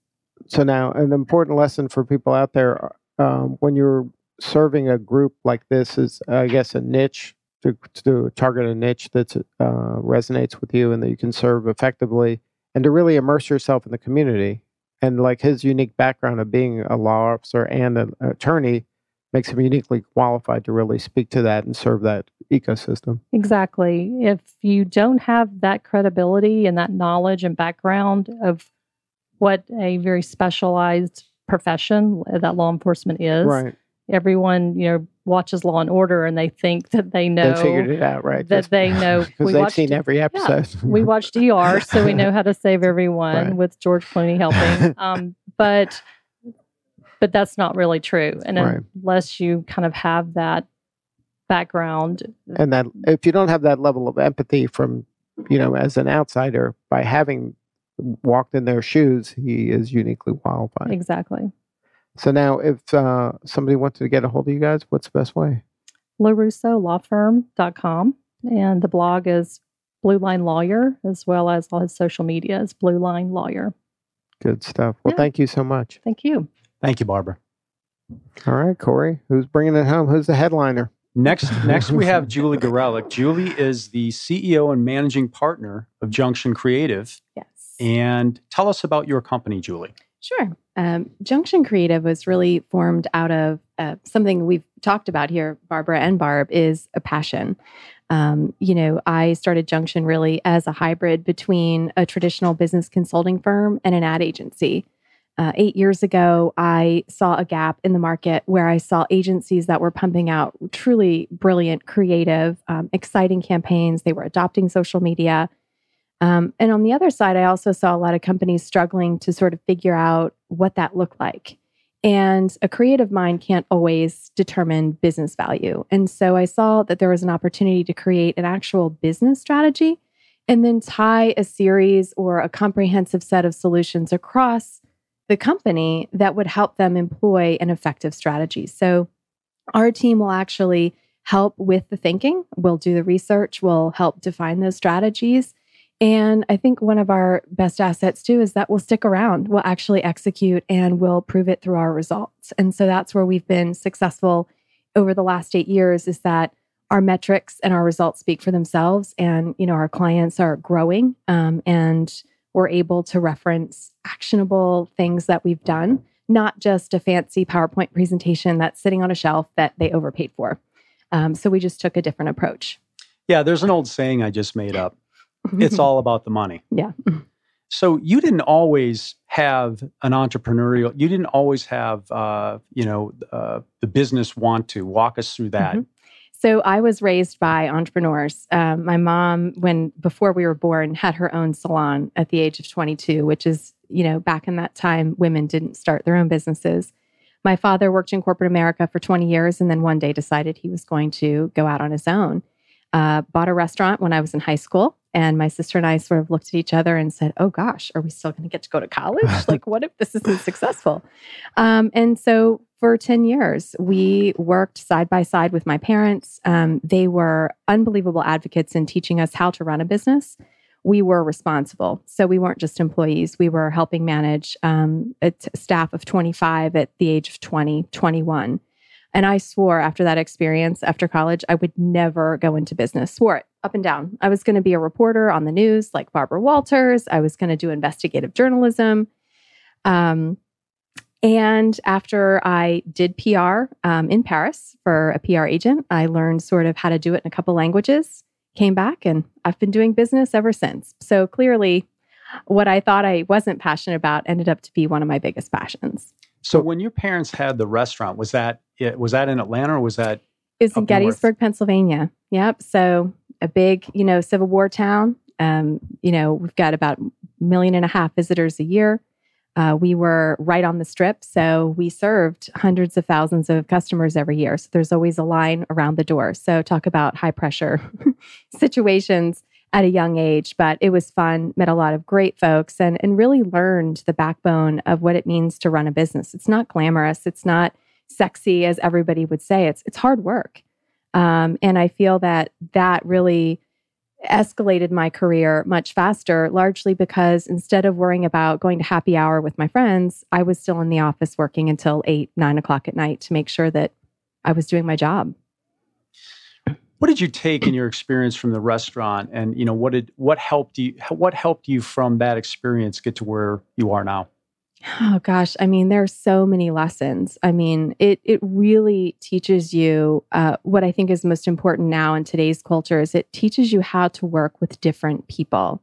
So 0.48 0.62
now, 0.62 0.92
an 0.92 1.12
important 1.12 1.56
lesson 1.56 1.88
for 1.88 2.04
people 2.04 2.34
out 2.34 2.52
there: 2.52 2.92
um, 3.18 3.56
when 3.60 3.74
you're 3.74 4.08
serving 4.40 4.88
a 4.88 4.98
group 4.98 5.34
like 5.44 5.62
this, 5.68 5.98
is 5.98 6.20
I 6.28 6.46
guess 6.46 6.74
a 6.74 6.80
niche 6.80 7.34
to, 7.62 7.76
to 8.04 8.30
target 8.36 8.66
a 8.66 8.74
niche 8.74 9.08
that 9.12 9.36
uh, 9.36 9.96
resonates 10.00 10.60
with 10.60 10.74
you 10.74 10.92
and 10.92 11.02
that 11.02 11.10
you 11.10 11.16
can 11.16 11.32
serve 11.32 11.66
effectively, 11.66 12.40
and 12.74 12.84
to 12.84 12.90
really 12.90 13.16
immerse 13.16 13.48
yourself 13.48 13.86
in 13.86 13.92
the 13.92 13.98
community. 13.98 14.60
And 15.00 15.20
like 15.20 15.40
his 15.40 15.64
unique 15.64 15.96
background 15.96 16.38
of 16.38 16.52
being 16.52 16.82
a 16.82 16.96
law 16.96 17.32
officer 17.32 17.64
and 17.64 17.98
an 17.98 18.12
attorney 18.20 18.84
makes 19.32 19.48
him 19.48 19.60
uniquely 19.60 20.02
qualified 20.14 20.64
to 20.66 20.72
really 20.72 20.98
speak 20.98 21.30
to 21.30 21.42
that 21.42 21.64
and 21.64 21.76
serve 21.76 22.02
that 22.02 22.30
ecosystem. 22.52 23.20
Exactly. 23.32 24.12
If 24.20 24.40
you 24.60 24.84
don't 24.84 25.18
have 25.22 25.60
that 25.60 25.84
credibility 25.84 26.66
and 26.66 26.76
that 26.78 26.90
knowledge 26.90 27.42
and 27.44 27.56
background 27.56 28.28
of 28.42 28.70
what 29.38 29.64
a 29.80 29.96
very 29.98 30.22
specialized 30.22 31.24
profession 31.48 32.22
that 32.30 32.56
law 32.56 32.70
enforcement 32.70 33.20
is, 33.20 33.46
Right. 33.46 33.74
everyone, 34.10 34.78
you 34.78 34.88
know, 34.88 35.06
watches 35.24 35.64
Law 35.64 35.80
and 35.80 35.88
Order 35.88 36.24
and 36.26 36.36
they 36.36 36.48
think 36.48 36.90
that 36.90 37.12
they 37.12 37.28
know 37.28 37.54
They 37.54 37.62
figured 37.62 37.90
it 37.90 38.02
out, 38.02 38.24
right? 38.24 38.46
that 38.48 38.68
they 38.70 38.90
know. 38.90 39.20
because 39.24 39.46
we 39.46 39.52
they've 39.52 39.60
watched, 39.62 39.76
seen 39.76 39.92
every 39.92 40.20
episode. 40.20 40.68
we 40.82 41.02
watched 41.04 41.36
ER, 41.36 41.80
so 41.80 42.04
we 42.04 42.12
know 42.12 42.32
how 42.32 42.42
to 42.42 42.52
save 42.64 42.82
everyone 42.82 43.34
Right. 43.46 43.56
with 43.56 43.78
George 43.80 44.04
Clooney 44.06 44.36
helping. 44.36 44.94
Um, 44.98 45.34
but 45.56 46.02
but 47.22 47.30
that's 47.32 47.56
not 47.56 47.76
really 47.76 48.00
true, 48.00 48.40
and 48.44 48.56
Right. 48.58 48.80
unless 49.00 49.38
you 49.38 49.62
kind 49.68 49.86
of 49.86 49.94
have 49.94 50.34
that 50.34 50.66
background, 51.48 52.22
and 52.56 52.72
that 52.72 52.86
if 53.06 53.24
you 53.24 53.30
don't 53.30 53.46
have 53.48 53.62
that 53.62 53.78
level 53.78 54.08
of 54.08 54.18
empathy 54.18 54.66
from 54.66 55.06
you 55.48 55.56
know 55.58 55.76
as 55.76 55.96
an 55.96 56.08
outsider 56.08 56.74
by 56.90 57.02
having 57.02 57.54
walked 58.24 58.54
in 58.56 58.64
their 58.64 58.82
shoes 58.82 59.30
he 59.30 59.70
is 59.70 59.92
uniquely 59.92 60.34
qualified 60.34 60.90
exactly. 60.90 61.52
so 62.16 62.30
now 62.32 62.58
if 62.58 62.92
uh, 62.92 63.30
somebody 63.44 63.76
wanted 63.76 63.98
to 64.00 64.08
get 64.08 64.24
a 64.24 64.28
hold 64.28 64.48
of 64.48 64.52
you 64.54 64.58
guys 64.60 64.80
what's 64.90 65.08
the 65.08 65.18
best 65.18 65.36
way 65.36 65.62
LoRussoLawFirm.com. 66.20 68.14
And 68.50 68.82
the 68.82 68.88
blog 68.88 69.26
is 69.26 69.60
Blue 70.02 70.18
Line 70.18 70.44
Lawyer, 70.44 70.96
as 71.04 71.26
well 71.26 71.48
as 71.48 71.68
all 71.70 71.80
his 71.80 71.94
social 71.94 72.24
media 72.24 72.60
is 72.60 72.72
Blue 72.72 72.98
Line 72.98 73.30
Lawyer. 73.30 73.72
good 74.42 74.62
stuff 74.64 74.96
well 75.04 75.12
Yeah. 75.12 75.16
thank 75.16 75.38
you 75.38 75.46
so 75.46 75.62
much 75.62 76.00
Thank 76.04 76.24
you. 76.24 76.48
Thank 76.82 77.00
you, 77.00 77.06
Barbara. 77.06 77.38
all 78.46 78.54
right 78.54 78.78
corey 78.78 79.20
who's 79.28 79.46
bringing 79.46 79.74
it 79.74 79.86
home 79.86 80.06
who's 80.08 80.26
the 80.26 80.34
headliner 80.34 80.90
Next, 81.14 81.50
next 81.64 81.90
we 81.90 82.06
have 82.06 82.26
Julie 82.26 82.58
Gorelick. 82.58 83.10
Julie 83.10 83.50
is 83.50 83.88
the 83.88 84.08
CEO 84.10 84.72
and 84.72 84.84
managing 84.84 85.28
partner 85.28 85.88
of 86.00 86.10
Junction 86.10 86.54
Creative. 86.54 87.20
Yes. 87.36 87.46
And 87.78 88.40
tell 88.50 88.68
us 88.68 88.84
about 88.84 89.08
your 89.08 89.20
company, 89.20 89.60
Julie. 89.60 89.94
Sure. 90.20 90.56
Um, 90.76 91.10
Junction 91.22 91.64
Creative 91.64 92.02
was 92.02 92.26
really 92.26 92.60
formed 92.70 93.08
out 93.12 93.30
of 93.30 93.58
uh, 93.76 93.96
something 94.04 94.46
we've 94.46 94.62
talked 94.80 95.08
about 95.08 95.30
here, 95.30 95.58
Barbara 95.68 96.00
and 96.00 96.18
Barb, 96.18 96.48
is 96.50 96.88
a 96.94 97.00
passion. 97.00 97.56
Um, 98.08 98.54
you 98.58 98.74
know, 98.74 99.00
I 99.06 99.32
started 99.32 99.66
Junction 99.66 100.04
really 100.04 100.40
as 100.44 100.66
a 100.66 100.72
hybrid 100.72 101.24
between 101.24 101.92
a 101.96 102.06
traditional 102.06 102.54
business 102.54 102.88
consulting 102.88 103.38
firm 103.38 103.80
and 103.84 103.94
an 103.94 104.04
ad 104.04 104.22
agency. 104.22 104.84
Uh, 105.38 105.52
eight 105.54 105.76
years 105.76 106.02
ago, 106.02 106.52
I 106.58 107.04
saw 107.08 107.36
a 107.36 107.44
gap 107.44 107.80
in 107.84 107.94
the 107.94 107.98
market 107.98 108.42
where 108.46 108.68
I 108.68 108.76
saw 108.76 109.06
agencies 109.08 109.66
that 109.66 109.80
were 109.80 109.90
pumping 109.90 110.28
out 110.28 110.54
truly 110.72 111.26
brilliant, 111.30 111.86
creative, 111.86 112.62
um, 112.68 112.90
exciting 112.92 113.40
campaigns. 113.40 114.02
They 114.02 114.12
were 114.12 114.24
adopting 114.24 114.68
social 114.68 115.00
media. 115.00 115.48
Um, 116.20 116.52
and 116.60 116.70
on 116.70 116.82
the 116.82 116.92
other 116.92 117.10
side, 117.10 117.36
I 117.36 117.44
also 117.44 117.72
saw 117.72 117.96
a 117.96 117.98
lot 117.98 118.14
of 118.14 118.20
companies 118.20 118.62
struggling 118.62 119.18
to 119.20 119.32
sort 119.32 119.54
of 119.54 119.60
figure 119.66 119.94
out 119.94 120.34
what 120.48 120.74
that 120.74 120.96
looked 120.96 121.18
like. 121.18 121.56
And 122.04 122.54
a 122.62 122.68
creative 122.68 123.10
mind 123.10 123.40
can't 123.40 123.66
always 123.70 124.30
determine 124.36 124.92
business 124.92 125.34
value. 125.34 125.84
And 125.90 126.10
so 126.10 126.36
I 126.36 126.44
saw 126.44 126.82
that 126.84 126.98
there 126.98 127.08
was 127.08 127.22
an 127.22 127.30
opportunity 127.30 127.84
to 127.84 127.94
create 127.94 128.36
an 128.36 128.44
actual 128.44 128.90
business 128.90 129.40
strategy 129.40 130.00
and 130.48 130.64
then 130.64 130.80
tie 130.80 131.32
a 131.36 131.44
series 131.44 132.12
or 132.16 132.40
a 132.40 132.48
comprehensive 132.48 133.22
set 133.22 133.44
of 133.44 133.54
solutions 133.54 134.12
across 134.12 134.80
the 135.32 135.36
company 135.38 136.10
that 136.12 136.34
would 136.34 136.46
help 136.46 136.76
them 136.76 136.94
employ 136.94 137.56
an 137.58 137.70
effective 137.70 138.12
strategy. 138.12 138.66
So 138.66 139.08
our 139.72 139.90
team 139.90 140.18
will 140.18 140.30
actually 140.30 140.94
help 141.22 141.54
with 141.56 141.88
the 141.88 141.96
thinking, 141.96 142.44
we'll 142.54 142.76
do 142.76 142.92
the 142.92 143.02
research, 143.02 143.62
we'll 143.62 143.92
help 143.92 144.20
define 144.20 144.60
those 144.60 144.76
strategies. 144.76 145.54
And 146.02 146.44
I 146.50 146.58
think 146.58 146.82
one 146.82 146.98
of 146.98 147.08
our 147.08 147.42
best 147.50 147.80
assets 147.80 148.22
too 148.22 148.42
is 148.42 148.52
that 148.52 148.68
we'll 148.68 148.78
stick 148.78 149.06
around, 149.06 149.48
we'll 149.48 149.62
actually 149.64 150.04
execute, 150.04 150.64
and 150.68 151.00
we'll 151.00 151.22
prove 151.22 151.48
it 151.48 151.62
through 151.62 151.76
our 151.76 151.94
results. 151.94 152.52
And 152.58 152.74
so 152.74 152.84
that's 152.84 153.14
where 153.14 153.24
we've 153.24 153.46
been 153.46 153.72
successful 153.72 154.50
over 154.94 155.14
the 155.14 155.22
last 155.22 155.56
eight 155.56 155.66
years 155.66 156.06
is 156.06 156.18
that 156.18 156.52
our 156.90 157.00
metrics 157.00 157.58
and 157.60 157.72
our 157.72 157.84
results 157.84 158.20
speak 158.20 158.42
for 158.42 158.50
themselves. 158.50 159.14
And, 159.16 159.54
you 159.56 159.64
know, 159.64 159.72
our 159.72 159.88
clients 159.88 160.38
are 160.38 160.56
growing 160.56 161.16
um, 161.26 161.62
and 161.64 162.22
we're 162.54 162.68
able 162.68 163.02
to 163.04 163.20
reference 163.20 163.92
actionable 164.04 164.90
things 164.96 165.26
that 165.26 165.44
we've 165.44 165.62
done, 165.64 166.02
not 166.28 166.58
just 166.58 166.94
a 166.94 167.00
fancy 167.00 167.44
PowerPoint 167.44 167.92
presentation 167.92 168.58
that's 168.58 168.80
sitting 168.80 169.02
on 169.02 169.10
a 169.10 169.14
shelf 169.14 169.48
that 169.56 169.74
they 169.78 169.90
overpaid 169.90 170.30
for. 170.36 170.60
Um, 171.10 171.34
so 171.34 171.50
we 171.50 171.60
just 171.60 171.80
took 171.80 171.96
a 171.96 172.02
different 172.02 172.30
approach. 172.30 172.80
Yeah, 173.28 173.42
there's 173.42 173.62
an 173.62 173.70
old 173.70 173.86
saying 173.88 174.22
I 174.22 174.30
just 174.30 174.56
made 174.56 174.76
up. 174.76 174.96
it's 175.58 175.78
all 175.78 175.98
about 175.98 176.24
the 176.24 176.30
money. 176.30 176.62
Yeah. 176.70 176.92
So 177.68 177.96
you 178.02 178.20
didn't 178.20 178.42
always 178.42 179.14
have 179.28 179.82
an 180.02 180.12
entrepreneurial. 180.12 180.92
You 180.94 181.08
didn't 181.08 181.26
always 181.26 181.64
have, 181.66 182.10
uh, 182.12 182.58
you 182.74 182.84
know, 182.84 183.14
uh, 183.32 183.60
the 183.80 183.86
business 183.86 184.36
want 184.36 184.68
to 184.68 184.84
walk 184.84 185.18
us 185.18 185.34
through 185.34 185.50
that. 185.50 185.76
Mm-hmm. 185.76 185.91
So 186.42 186.60
I 186.62 186.80
was 186.80 187.00
raised 187.00 187.38
by 187.38 187.68
entrepreneurs. 187.68 188.48
Um, 188.50 188.84
my 188.84 188.96
mom, 188.96 189.52
when 189.60 189.92
before 190.00 190.32
we 190.32 190.44
were 190.44 190.56
born, 190.56 190.92
had 190.92 191.14
her 191.14 191.32
own 191.32 191.54
salon 191.54 192.10
at 192.16 192.30
the 192.30 192.40
age 192.40 192.58
of 192.58 192.68
22, 192.68 193.24
which 193.24 193.46
is, 193.46 193.74
you 193.88 194.02
know, 194.02 194.18
back 194.18 194.48
in 194.48 194.56
that 194.56 194.74
time, 194.74 195.14
women 195.18 195.46
didn't 195.46 195.76
start 195.76 196.04
their 196.04 196.16
own 196.16 196.26
businesses. 196.26 196.92
My 197.44 197.54
father 197.54 197.92
worked 197.92 198.12
in 198.12 198.22
corporate 198.22 198.50
America 198.50 198.88
for 198.90 198.98
20 198.98 199.24
years 199.24 199.60
and 199.60 199.70
then 199.70 199.82
one 199.82 200.00
day 200.00 200.12
decided 200.12 200.58
he 200.58 200.68
was 200.68 200.82
going 200.84 201.12
to 201.12 201.52
go 201.54 201.68
out 201.68 201.80
on 201.80 201.92
his 201.92 202.08
own. 202.08 202.42
Uh, 202.92 203.22
bought 203.32 203.48
a 203.48 203.54
restaurant 203.54 204.00
when 204.00 204.12
I 204.12 204.20
was 204.20 204.34
in 204.34 204.40
high 204.40 204.56
school. 204.56 204.96
And 205.14 205.36
my 205.36 205.48
sister 205.48 205.78
and 205.78 205.86
I 205.86 205.98
sort 205.98 206.20
of 206.20 206.30
looked 206.30 206.48
at 206.48 206.54
each 206.54 206.72
other 206.72 206.96
and 206.96 207.12
said, 207.12 207.32
Oh 207.36 207.50
gosh, 207.50 207.92
are 207.94 208.00
we 208.00 208.10
still 208.10 208.32
going 208.32 208.44
to 208.44 208.48
get 208.48 208.62
to 208.62 208.70
go 208.70 208.80
to 208.80 208.88
college? 208.88 209.30
like, 209.48 209.66
what 209.66 209.84
if 209.84 209.96
this 209.98 210.14
isn't 210.14 210.40
successful? 210.40 211.04
Um, 211.56 211.90
and 211.92 212.18
so 212.18 212.62
for 212.82 212.98
10 212.98 213.24
years. 213.24 213.76
We 213.78 214.34
worked 214.36 214.76
side 214.76 215.08
by 215.08 215.22
side 215.22 215.52
with 215.52 215.66
my 215.66 215.78
parents. 215.78 216.40
Um, 216.44 216.80
they 216.82 217.06
were 217.06 217.54
unbelievable 217.68 218.24
advocates 218.24 218.74
in 218.74 218.86
teaching 218.86 219.20
us 219.20 219.32
how 219.34 219.52
to 219.52 219.62
run 219.62 219.80
a 219.80 219.84
business. 219.84 220.36
We 220.82 221.00
were 221.00 221.22
responsible. 221.22 222.02
So 222.06 222.26
we 222.26 222.40
weren't 222.40 222.58
just 222.58 222.80
employees, 222.80 223.38
we 223.38 223.48
were 223.48 223.70
helping 223.70 224.04
manage 224.04 224.56
um, 224.64 225.14
a 225.22 225.30
t- 225.30 225.48
staff 225.54 225.92
of 225.92 226.04
25 226.04 226.74
at 226.74 226.90
the 226.98 227.08
age 227.08 227.28
of 227.28 227.38
20, 227.38 227.84
21. 227.92 228.58
And 229.14 229.26
I 229.26 229.38
swore 229.38 229.80
after 229.80 230.04
that 230.04 230.18
experience, 230.18 230.82
after 230.82 231.06
college, 231.06 231.44
I 231.48 231.56
would 231.56 231.72
never 231.76 232.38
go 232.38 232.56
into 232.56 232.74
business. 232.74 233.12
Swore 233.12 233.38
it 233.38 233.46
up 233.62 233.74
and 233.74 233.84
down. 233.84 234.16
I 234.20 234.28
was 234.28 234.42
going 234.42 234.56
to 234.56 234.62
be 234.62 234.72
a 234.72 234.78
reporter 234.78 235.30
on 235.30 235.44
the 235.44 235.52
news 235.52 235.90
like 235.92 236.12
Barbara 236.12 236.40
Walters. 236.40 237.06
I 237.10 237.20
was 237.20 237.36
going 237.36 237.50
to 237.50 237.56
do 237.56 237.70
investigative 237.70 238.34
journalism. 238.34 239.08
Um, 239.84 240.38
and 241.22 241.78
after 241.84 242.40
I 242.44 242.82
did 242.90 243.16
PR 243.16 243.64
um, 243.84 244.10
in 244.10 244.22
Paris 244.22 244.76
for 244.82 245.10
a 245.10 245.18
PR 245.20 245.46
agent, 245.46 245.86
I 245.90 246.06
learned 246.06 246.42
sort 246.42 246.66
of 246.66 246.76
how 246.76 246.88
to 246.88 246.98
do 246.98 247.14
it 247.14 247.22
in 247.24 247.28
a 247.28 247.30
couple 247.30 247.54
languages, 247.54 248.24
came 248.56 248.74
back, 248.74 249.06
and 249.06 249.24
I've 249.44 249.58
been 249.58 249.70
doing 249.70 249.92
business 249.92 250.34
ever 250.34 250.52
since. 250.52 250.94
So 251.00 251.28
clearly, 251.28 251.86
what 252.46 252.66
I 252.66 252.80
thought 252.80 253.04
I 253.04 253.24
wasn't 253.28 253.60
passionate 253.60 253.96
about 253.96 254.24
ended 254.26 254.48
up 254.48 254.62
to 254.62 254.72
be 254.72 254.86
one 254.86 255.02
of 255.02 255.08
my 255.08 255.18
biggest 255.18 255.52
passions. 255.52 256.12
So 256.42 256.60
when 256.60 256.80
your 256.80 256.90
parents 256.90 257.30
had 257.30 257.58
the 257.58 257.66
restaurant, 257.66 258.18
was 258.18 258.32
that 258.32 258.60
was 258.96 259.12
that 259.12 259.28
in 259.28 259.38
Atlanta 259.38 259.74
or 259.74 259.80
was 259.80 259.96
that? 259.96 260.22
It's 260.60 260.76
in 260.76 260.84
Gettysburg, 260.84 261.34
north? 261.34 261.40
Pennsylvania. 261.40 262.10
Yep. 262.30 262.62
So 262.62 263.12
a 263.40 263.48
big, 263.48 263.84
you 263.94 264.04
know, 264.04 264.20
Civil 264.20 264.46
War 264.46 264.68
town. 264.68 265.16
Um, 265.38 265.80
you 266.02 266.12
know, 266.12 266.34
we've 266.34 266.54
got 266.56 266.74
about 266.74 266.98
a 266.98 267.10
million 267.40 267.74
and 267.74 267.84
a 267.84 267.88
half 267.88 268.14
visitors 268.14 268.60
a 268.60 268.64
year. 268.64 269.00
Uh, 269.54 269.76
we 269.78 269.94
were 269.94 270.36
right 270.38 270.64
on 270.64 270.78
the 270.78 270.84
strip, 270.84 271.22
so 271.22 271.74
we 271.76 271.90
served 271.90 272.48
hundreds 272.54 272.96
of 272.96 273.04
thousands 273.04 273.50
of 273.50 273.66
customers 273.68 274.16
every 274.16 274.36
year. 274.36 274.56
So 274.56 274.68
there's 274.72 274.92
always 274.92 275.18
a 275.18 275.24
line 275.24 275.66
around 275.68 275.98
the 275.98 276.04
door. 276.04 276.32
So 276.32 276.62
talk 276.62 276.86
about 276.86 277.16
high 277.16 277.32
pressure 277.32 277.80
situations 278.58 279.42
at 279.72 279.84
a 279.84 279.88
young 279.88 280.18
age, 280.18 280.56
but 280.56 280.78
it 280.80 280.90
was 280.90 281.10
fun. 281.10 281.54
Met 281.56 281.68
a 281.68 281.74
lot 281.74 281.94
of 281.94 282.06
great 282.06 282.38
folks 282.38 282.80
and 282.80 282.98
and 283.02 283.16
really 283.16 283.42
learned 283.42 284.02
the 284.06 284.12
backbone 284.12 284.80
of 284.80 285.02
what 285.02 285.16
it 285.16 285.26
means 285.26 285.58
to 285.60 285.70
run 285.70 285.86
a 285.86 285.92
business. 285.92 286.34
It's 286.34 286.48
not 286.48 286.68
glamorous. 286.68 287.26
It's 287.26 287.44
not 287.44 287.74
sexy 288.08 288.66
as 288.66 288.78
everybody 288.80 289.24
would 289.24 289.42
say. 289.42 289.66
It's 289.66 289.82
it's 289.86 289.96
hard 289.96 290.24
work, 290.24 290.62
um, 291.14 291.58
and 291.62 291.78
I 291.78 291.88
feel 291.88 292.18
that 292.20 292.52
that 292.72 293.04
really 293.04 293.60
escalated 294.30 294.90
my 294.90 295.10
career 295.10 295.64
much 295.66 295.94
faster, 295.94 296.48
largely 296.50 296.94
because 296.94 297.46
instead 297.46 297.84
of 297.84 297.96
worrying 297.96 298.24
about 298.24 298.60
going 298.60 298.78
to 298.78 298.84
happy 298.84 299.16
hour 299.16 299.40
with 299.40 299.58
my 299.58 299.68
friends, 299.68 300.24
I 300.30 300.42
was 300.42 300.58
still 300.58 300.80
in 300.80 300.90
the 300.90 301.00
office 301.00 301.36
working 301.36 301.68
until 301.68 302.02
eight, 302.06 302.30
nine 302.36 302.58
o'clock 302.58 302.88
at 302.88 302.96
night 302.96 303.20
to 303.22 303.32
make 303.32 303.48
sure 303.48 303.70
that 303.70 303.92
I 304.44 304.52
was 304.52 304.66
doing 304.66 304.86
my 304.86 304.96
job. 304.96 305.34
What 307.02 307.08
did 307.08 307.20
you 307.20 307.26
take 307.26 307.66
in 307.66 307.74
your 307.74 307.88
experience 307.88 308.36
from 308.36 308.52
the 308.52 308.60
restaurant, 308.60 309.30
and 309.32 309.58
you 309.58 309.64
know 309.64 309.74
what 309.74 309.90
did 309.90 310.12
what 310.14 310.38
helped 310.38 310.78
you? 310.78 310.94
What 311.08 311.34
helped 311.34 311.66
you 311.66 311.80
from 311.80 312.18
that 312.18 312.36
experience 312.36 313.00
get 313.00 313.16
to 313.16 313.24
where 313.24 313.60
you 313.76 313.90
are 313.90 314.04
now? 314.04 314.28
Oh 315.00 315.18
gosh, 315.20 315.56
I 315.58 315.66
mean, 315.66 315.88
there 315.88 316.04
are 316.04 316.06
so 316.06 316.46
many 316.46 316.70
lessons. 316.70 317.38
I 317.42 317.50
mean, 317.50 317.96
it 317.98 318.20
it 318.22 318.38
really 318.40 319.16
teaches 319.18 319.74
you 319.74 320.22
uh, 320.30 320.58
what 320.62 320.84
I 320.84 320.92
think 320.92 321.10
is 321.10 321.24
most 321.24 321.48
important 321.48 321.88
now 321.88 322.14
in 322.14 322.22
today's 322.22 322.62
culture 322.62 323.00
is 323.00 323.16
it 323.16 323.32
teaches 323.32 323.72
you 323.72 323.80
how 323.80 324.06
to 324.06 324.24
work 324.24 324.60
with 324.60 324.80
different 324.80 325.26
people. 325.26 325.82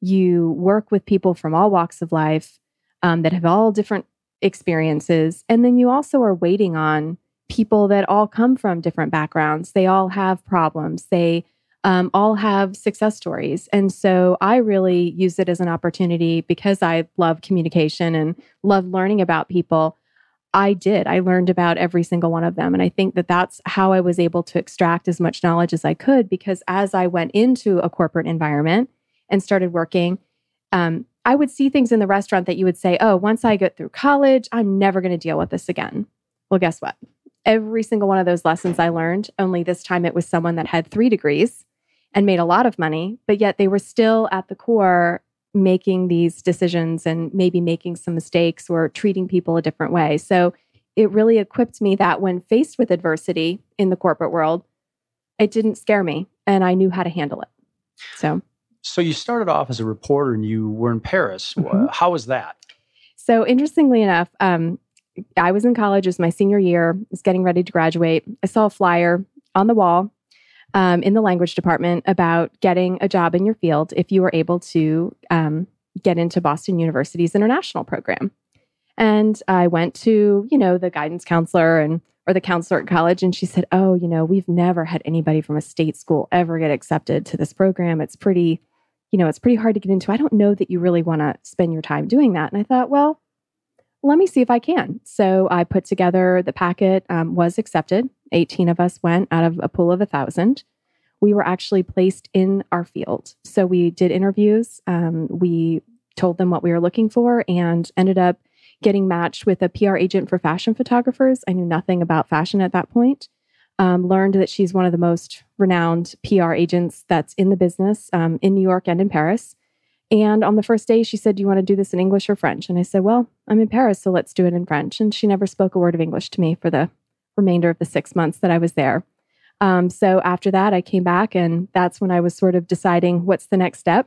You 0.00 0.50
work 0.50 0.90
with 0.90 1.06
people 1.06 1.34
from 1.34 1.54
all 1.54 1.70
walks 1.70 2.02
of 2.02 2.10
life 2.10 2.58
um, 3.04 3.22
that 3.22 3.32
have 3.32 3.44
all 3.44 3.70
different 3.70 4.06
experiences, 4.42 5.44
and 5.48 5.64
then 5.64 5.78
you 5.78 5.90
also 5.90 6.20
are 6.22 6.34
waiting 6.34 6.74
on 6.74 7.18
people 7.48 7.88
that 7.88 8.08
all 8.08 8.26
come 8.26 8.56
from 8.56 8.80
different 8.80 9.12
backgrounds. 9.12 9.72
They 9.72 9.86
all 9.86 10.08
have 10.08 10.44
problems. 10.44 11.06
They 11.10 11.44
um, 11.84 12.10
all 12.12 12.34
have 12.34 12.76
success 12.76 13.16
stories. 13.16 13.68
And 13.72 13.92
so 13.92 14.36
I 14.40 14.56
really 14.56 15.10
use 15.10 15.38
it 15.38 15.48
as 15.48 15.60
an 15.60 15.68
opportunity 15.68 16.40
because 16.40 16.82
I 16.82 17.06
love 17.16 17.42
communication 17.42 18.16
and 18.16 18.34
love 18.64 18.86
learning 18.86 19.20
about 19.20 19.48
people. 19.48 19.96
I 20.52 20.72
did. 20.72 21.06
I 21.06 21.20
learned 21.20 21.48
about 21.48 21.78
every 21.78 22.02
single 22.02 22.32
one 22.32 22.42
of 22.42 22.56
them. 22.56 22.74
And 22.74 22.82
I 22.82 22.88
think 22.88 23.14
that 23.14 23.28
that's 23.28 23.60
how 23.66 23.92
I 23.92 24.00
was 24.00 24.18
able 24.18 24.42
to 24.44 24.58
extract 24.58 25.06
as 25.06 25.20
much 25.20 25.44
knowledge 25.44 25.72
as 25.72 25.84
I 25.84 25.94
could 25.94 26.28
because 26.28 26.62
as 26.66 26.94
I 26.94 27.06
went 27.06 27.30
into 27.32 27.78
a 27.78 27.90
corporate 27.90 28.26
environment 28.26 28.90
and 29.28 29.42
started 29.42 29.72
working, 29.72 30.18
um, 30.72 31.04
I 31.24 31.34
would 31.34 31.50
see 31.50 31.68
things 31.68 31.92
in 31.92 32.00
the 32.00 32.06
restaurant 32.06 32.46
that 32.46 32.56
you 32.56 32.64
would 32.64 32.78
say, 32.78 32.96
oh, 33.00 33.16
once 33.16 33.44
I 33.44 33.56
get 33.56 33.76
through 33.76 33.90
college, 33.90 34.48
I'm 34.50 34.78
never 34.78 35.00
going 35.00 35.12
to 35.12 35.18
deal 35.18 35.38
with 35.38 35.50
this 35.50 35.68
again. 35.68 36.06
Well, 36.50 36.58
guess 36.58 36.80
what? 36.80 36.96
Every 37.46 37.82
single 37.82 38.08
one 38.08 38.18
of 38.18 38.26
those 38.26 38.44
lessons 38.44 38.78
I 38.78 38.90
learned, 38.90 39.30
only 39.38 39.62
this 39.62 39.82
time 39.82 40.04
it 40.04 40.14
was 40.14 40.26
someone 40.26 40.56
that 40.56 40.66
had 40.66 40.90
three 40.90 41.08
degrees 41.08 41.64
and 42.12 42.26
made 42.26 42.40
a 42.40 42.44
lot 42.44 42.66
of 42.66 42.78
money, 42.78 43.18
but 43.26 43.40
yet 43.40 43.56
they 43.56 43.68
were 43.68 43.78
still 43.78 44.28
at 44.32 44.48
the 44.48 44.54
core 44.54 45.22
making 45.54 46.08
these 46.08 46.42
decisions 46.42 47.06
and 47.06 47.32
maybe 47.32 47.60
making 47.60 47.96
some 47.96 48.14
mistakes 48.14 48.68
or 48.68 48.88
treating 48.90 49.26
people 49.26 49.56
a 49.56 49.62
different 49.62 49.92
way. 49.92 50.18
So 50.18 50.52
it 50.96 51.10
really 51.10 51.38
equipped 51.38 51.80
me 51.80 51.94
that 51.96 52.20
when 52.20 52.40
faced 52.40 52.78
with 52.78 52.90
adversity 52.90 53.60
in 53.78 53.90
the 53.90 53.96
corporate 53.96 54.32
world, 54.32 54.64
it 55.38 55.50
didn't 55.50 55.76
scare 55.76 56.04
me 56.04 56.26
and 56.46 56.64
I 56.64 56.74
knew 56.74 56.90
how 56.90 57.02
to 57.02 57.10
handle 57.10 57.40
it. 57.40 57.48
So 58.16 58.42
so 58.82 59.00
you 59.00 59.12
started 59.12 59.48
off 59.48 59.68
as 59.68 59.80
a 59.80 59.84
reporter 59.84 60.32
and 60.32 60.44
you 60.44 60.70
were 60.70 60.92
in 60.92 61.00
Paris. 61.00 61.54
Mm-hmm. 61.54 61.86
How 61.90 62.10
was 62.10 62.26
that? 62.26 62.56
So 63.16 63.46
interestingly 63.46 64.00
enough, 64.00 64.28
um, 64.38 64.78
I 65.36 65.52
was 65.52 65.64
in 65.64 65.74
college, 65.74 66.06
it 66.06 66.10
was 66.10 66.18
my 66.18 66.30
senior 66.30 66.58
year, 66.58 66.98
was 67.10 67.22
getting 67.22 67.42
ready 67.42 67.62
to 67.62 67.72
graduate. 67.72 68.24
I 68.42 68.46
saw 68.46 68.66
a 68.66 68.70
flyer 68.70 69.24
on 69.54 69.66
the 69.66 69.74
wall 69.74 70.12
um, 70.74 71.02
in 71.02 71.14
the 71.14 71.20
language 71.20 71.54
department 71.54 72.04
about 72.06 72.58
getting 72.60 72.98
a 73.00 73.08
job 73.08 73.34
in 73.34 73.46
your 73.46 73.54
field 73.54 73.92
if 73.96 74.12
you 74.12 74.22
were 74.22 74.30
able 74.32 74.60
to 74.60 75.14
um, 75.30 75.66
get 76.02 76.18
into 76.18 76.40
Boston 76.40 76.78
University's 76.78 77.34
international 77.34 77.84
program. 77.84 78.30
And 78.98 79.40
I 79.48 79.66
went 79.66 79.94
to, 80.02 80.46
you 80.50 80.58
know, 80.58 80.78
the 80.78 80.90
guidance 80.90 81.24
counselor 81.24 81.80
and 81.80 82.00
or 82.26 82.34
the 82.34 82.40
counselor 82.40 82.80
at 82.80 82.88
college, 82.88 83.22
and 83.22 83.34
she 83.34 83.46
said, 83.46 83.66
"Oh, 83.70 83.94
you 83.94 84.08
know, 84.08 84.24
we've 84.24 84.48
never 84.48 84.84
had 84.84 85.00
anybody 85.04 85.40
from 85.40 85.56
a 85.56 85.60
state 85.60 85.96
school 85.96 86.28
ever 86.32 86.58
get 86.58 86.72
accepted 86.72 87.24
to 87.26 87.36
this 87.36 87.52
program. 87.52 88.00
It's 88.00 88.16
pretty, 88.16 88.60
you 89.12 89.18
know, 89.18 89.28
it's 89.28 89.38
pretty 89.38 89.56
hard 89.56 89.74
to 89.74 89.80
get 89.80 89.92
into. 89.92 90.10
I 90.10 90.16
don't 90.16 90.32
know 90.32 90.54
that 90.54 90.70
you 90.70 90.80
really 90.80 91.02
want 91.02 91.20
to 91.20 91.36
spend 91.42 91.72
your 91.72 91.82
time 91.82 92.08
doing 92.08 92.32
that." 92.32 92.52
And 92.52 92.60
I 92.60 92.64
thought, 92.64 92.90
well, 92.90 93.20
let 94.02 94.18
me 94.18 94.26
see 94.26 94.40
if 94.40 94.50
I 94.50 94.58
can. 94.58 95.00
So 95.04 95.48
I 95.50 95.64
put 95.64 95.84
together 95.84 96.42
the 96.44 96.52
packet, 96.52 97.04
um, 97.08 97.34
was 97.34 97.58
accepted. 97.58 98.08
18 98.32 98.68
of 98.68 98.80
us 98.80 99.02
went 99.02 99.28
out 99.30 99.44
of 99.44 99.60
a 99.62 99.68
pool 99.68 99.92
of 99.92 100.00
a 100.00 100.06
thousand. 100.06 100.64
We 101.20 101.32
were 101.32 101.46
actually 101.46 101.82
placed 101.82 102.28
in 102.32 102.64
our 102.70 102.84
field. 102.84 103.34
So 103.44 103.66
we 103.66 103.90
did 103.90 104.10
interviews. 104.10 104.80
Um, 104.86 105.28
we 105.30 105.82
told 106.16 106.38
them 106.38 106.50
what 106.50 106.62
we 106.62 106.70
were 106.70 106.80
looking 106.80 107.08
for 107.08 107.44
and 107.48 107.90
ended 107.96 108.18
up 108.18 108.38
getting 108.82 109.08
matched 109.08 109.46
with 109.46 109.62
a 109.62 109.68
PR 109.68 109.96
agent 109.96 110.28
for 110.28 110.38
fashion 110.38 110.74
photographers. 110.74 111.42
I 111.48 111.52
knew 111.52 111.64
nothing 111.64 112.02
about 112.02 112.28
fashion 112.28 112.60
at 112.60 112.72
that 112.72 112.90
point. 112.90 113.28
Um, 113.78 114.06
learned 114.08 114.34
that 114.34 114.48
she's 114.48 114.72
one 114.72 114.86
of 114.86 114.92
the 114.92 114.98
most 114.98 115.44
renowned 115.58 116.14
PR 116.26 116.52
agents 116.52 117.04
that's 117.08 117.34
in 117.34 117.50
the 117.50 117.56
business 117.56 118.08
um, 118.12 118.38
in 118.40 118.54
New 118.54 118.62
York 118.62 118.88
and 118.88 119.00
in 119.00 119.08
Paris. 119.08 119.54
And 120.10 120.44
on 120.44 120.54
the 120.54 120.62
first 120.62 120.86
day, 120.86 121.02
she 121.02 121.16
said, 121.16 121.36
Do 121.36 121.40
you 121.40 121.46
want 121.46 121.58
to 121.58 121.62
do 121.62 121.76
this 121.76 121.92
in 121.92 122.00
English 122.00 122.30
or 122.30 122.36
French? 122.36 122.68
And 122.68 122.78
I 122.78 122.82
said, 122.82 123.02
Well, 123.02 123.28
I'm 123.48 123.60
in 123.60 123.68
Paris, 123.68 124.00
so 124.00 124.10
let's 124.10 124.32
do 124.32 124.46
it 124.46 124.54
in 124.54 124.66
French. 124.66 125.00
And 125.00 125.12
she 125.12 125.26
never 125.26 125.46
spoke 125.46 125.74
a 125.74 125.78
word 125.78 125.94
of 125.94 126.00
English 126.00 126.30
to 126.30 126.40
me 126.40 126.54
for 126.54 126.70
the 126.70 126.90
remainder 127.36 127.70
of 127.70 127.78
the 127.78 127.84
six 127.84 128.14
months 128.14 128.38
that 128.38 128.50
I 128.50 128.58
was 128.58 128.72
there. 128.72 129.04
Um, 129.60 129.90
so 129.90 130.20
after 130.20 130.50
that, 130.50 130.74
I 130.74 130.80
came 130.80 131.02
back, 131.02 131.34
and 131.34 131.68
that's 131.72 132.00
when 132.00 132.10
I 132.10 132.20
was 132.20 132.34
sort 132.34 132.54
of 132.54 132.66
deciding 132.66 133.26
what's 133.26 133.46
the 133.46 133.56
next 133.56 133.78
step. 133.80 134.06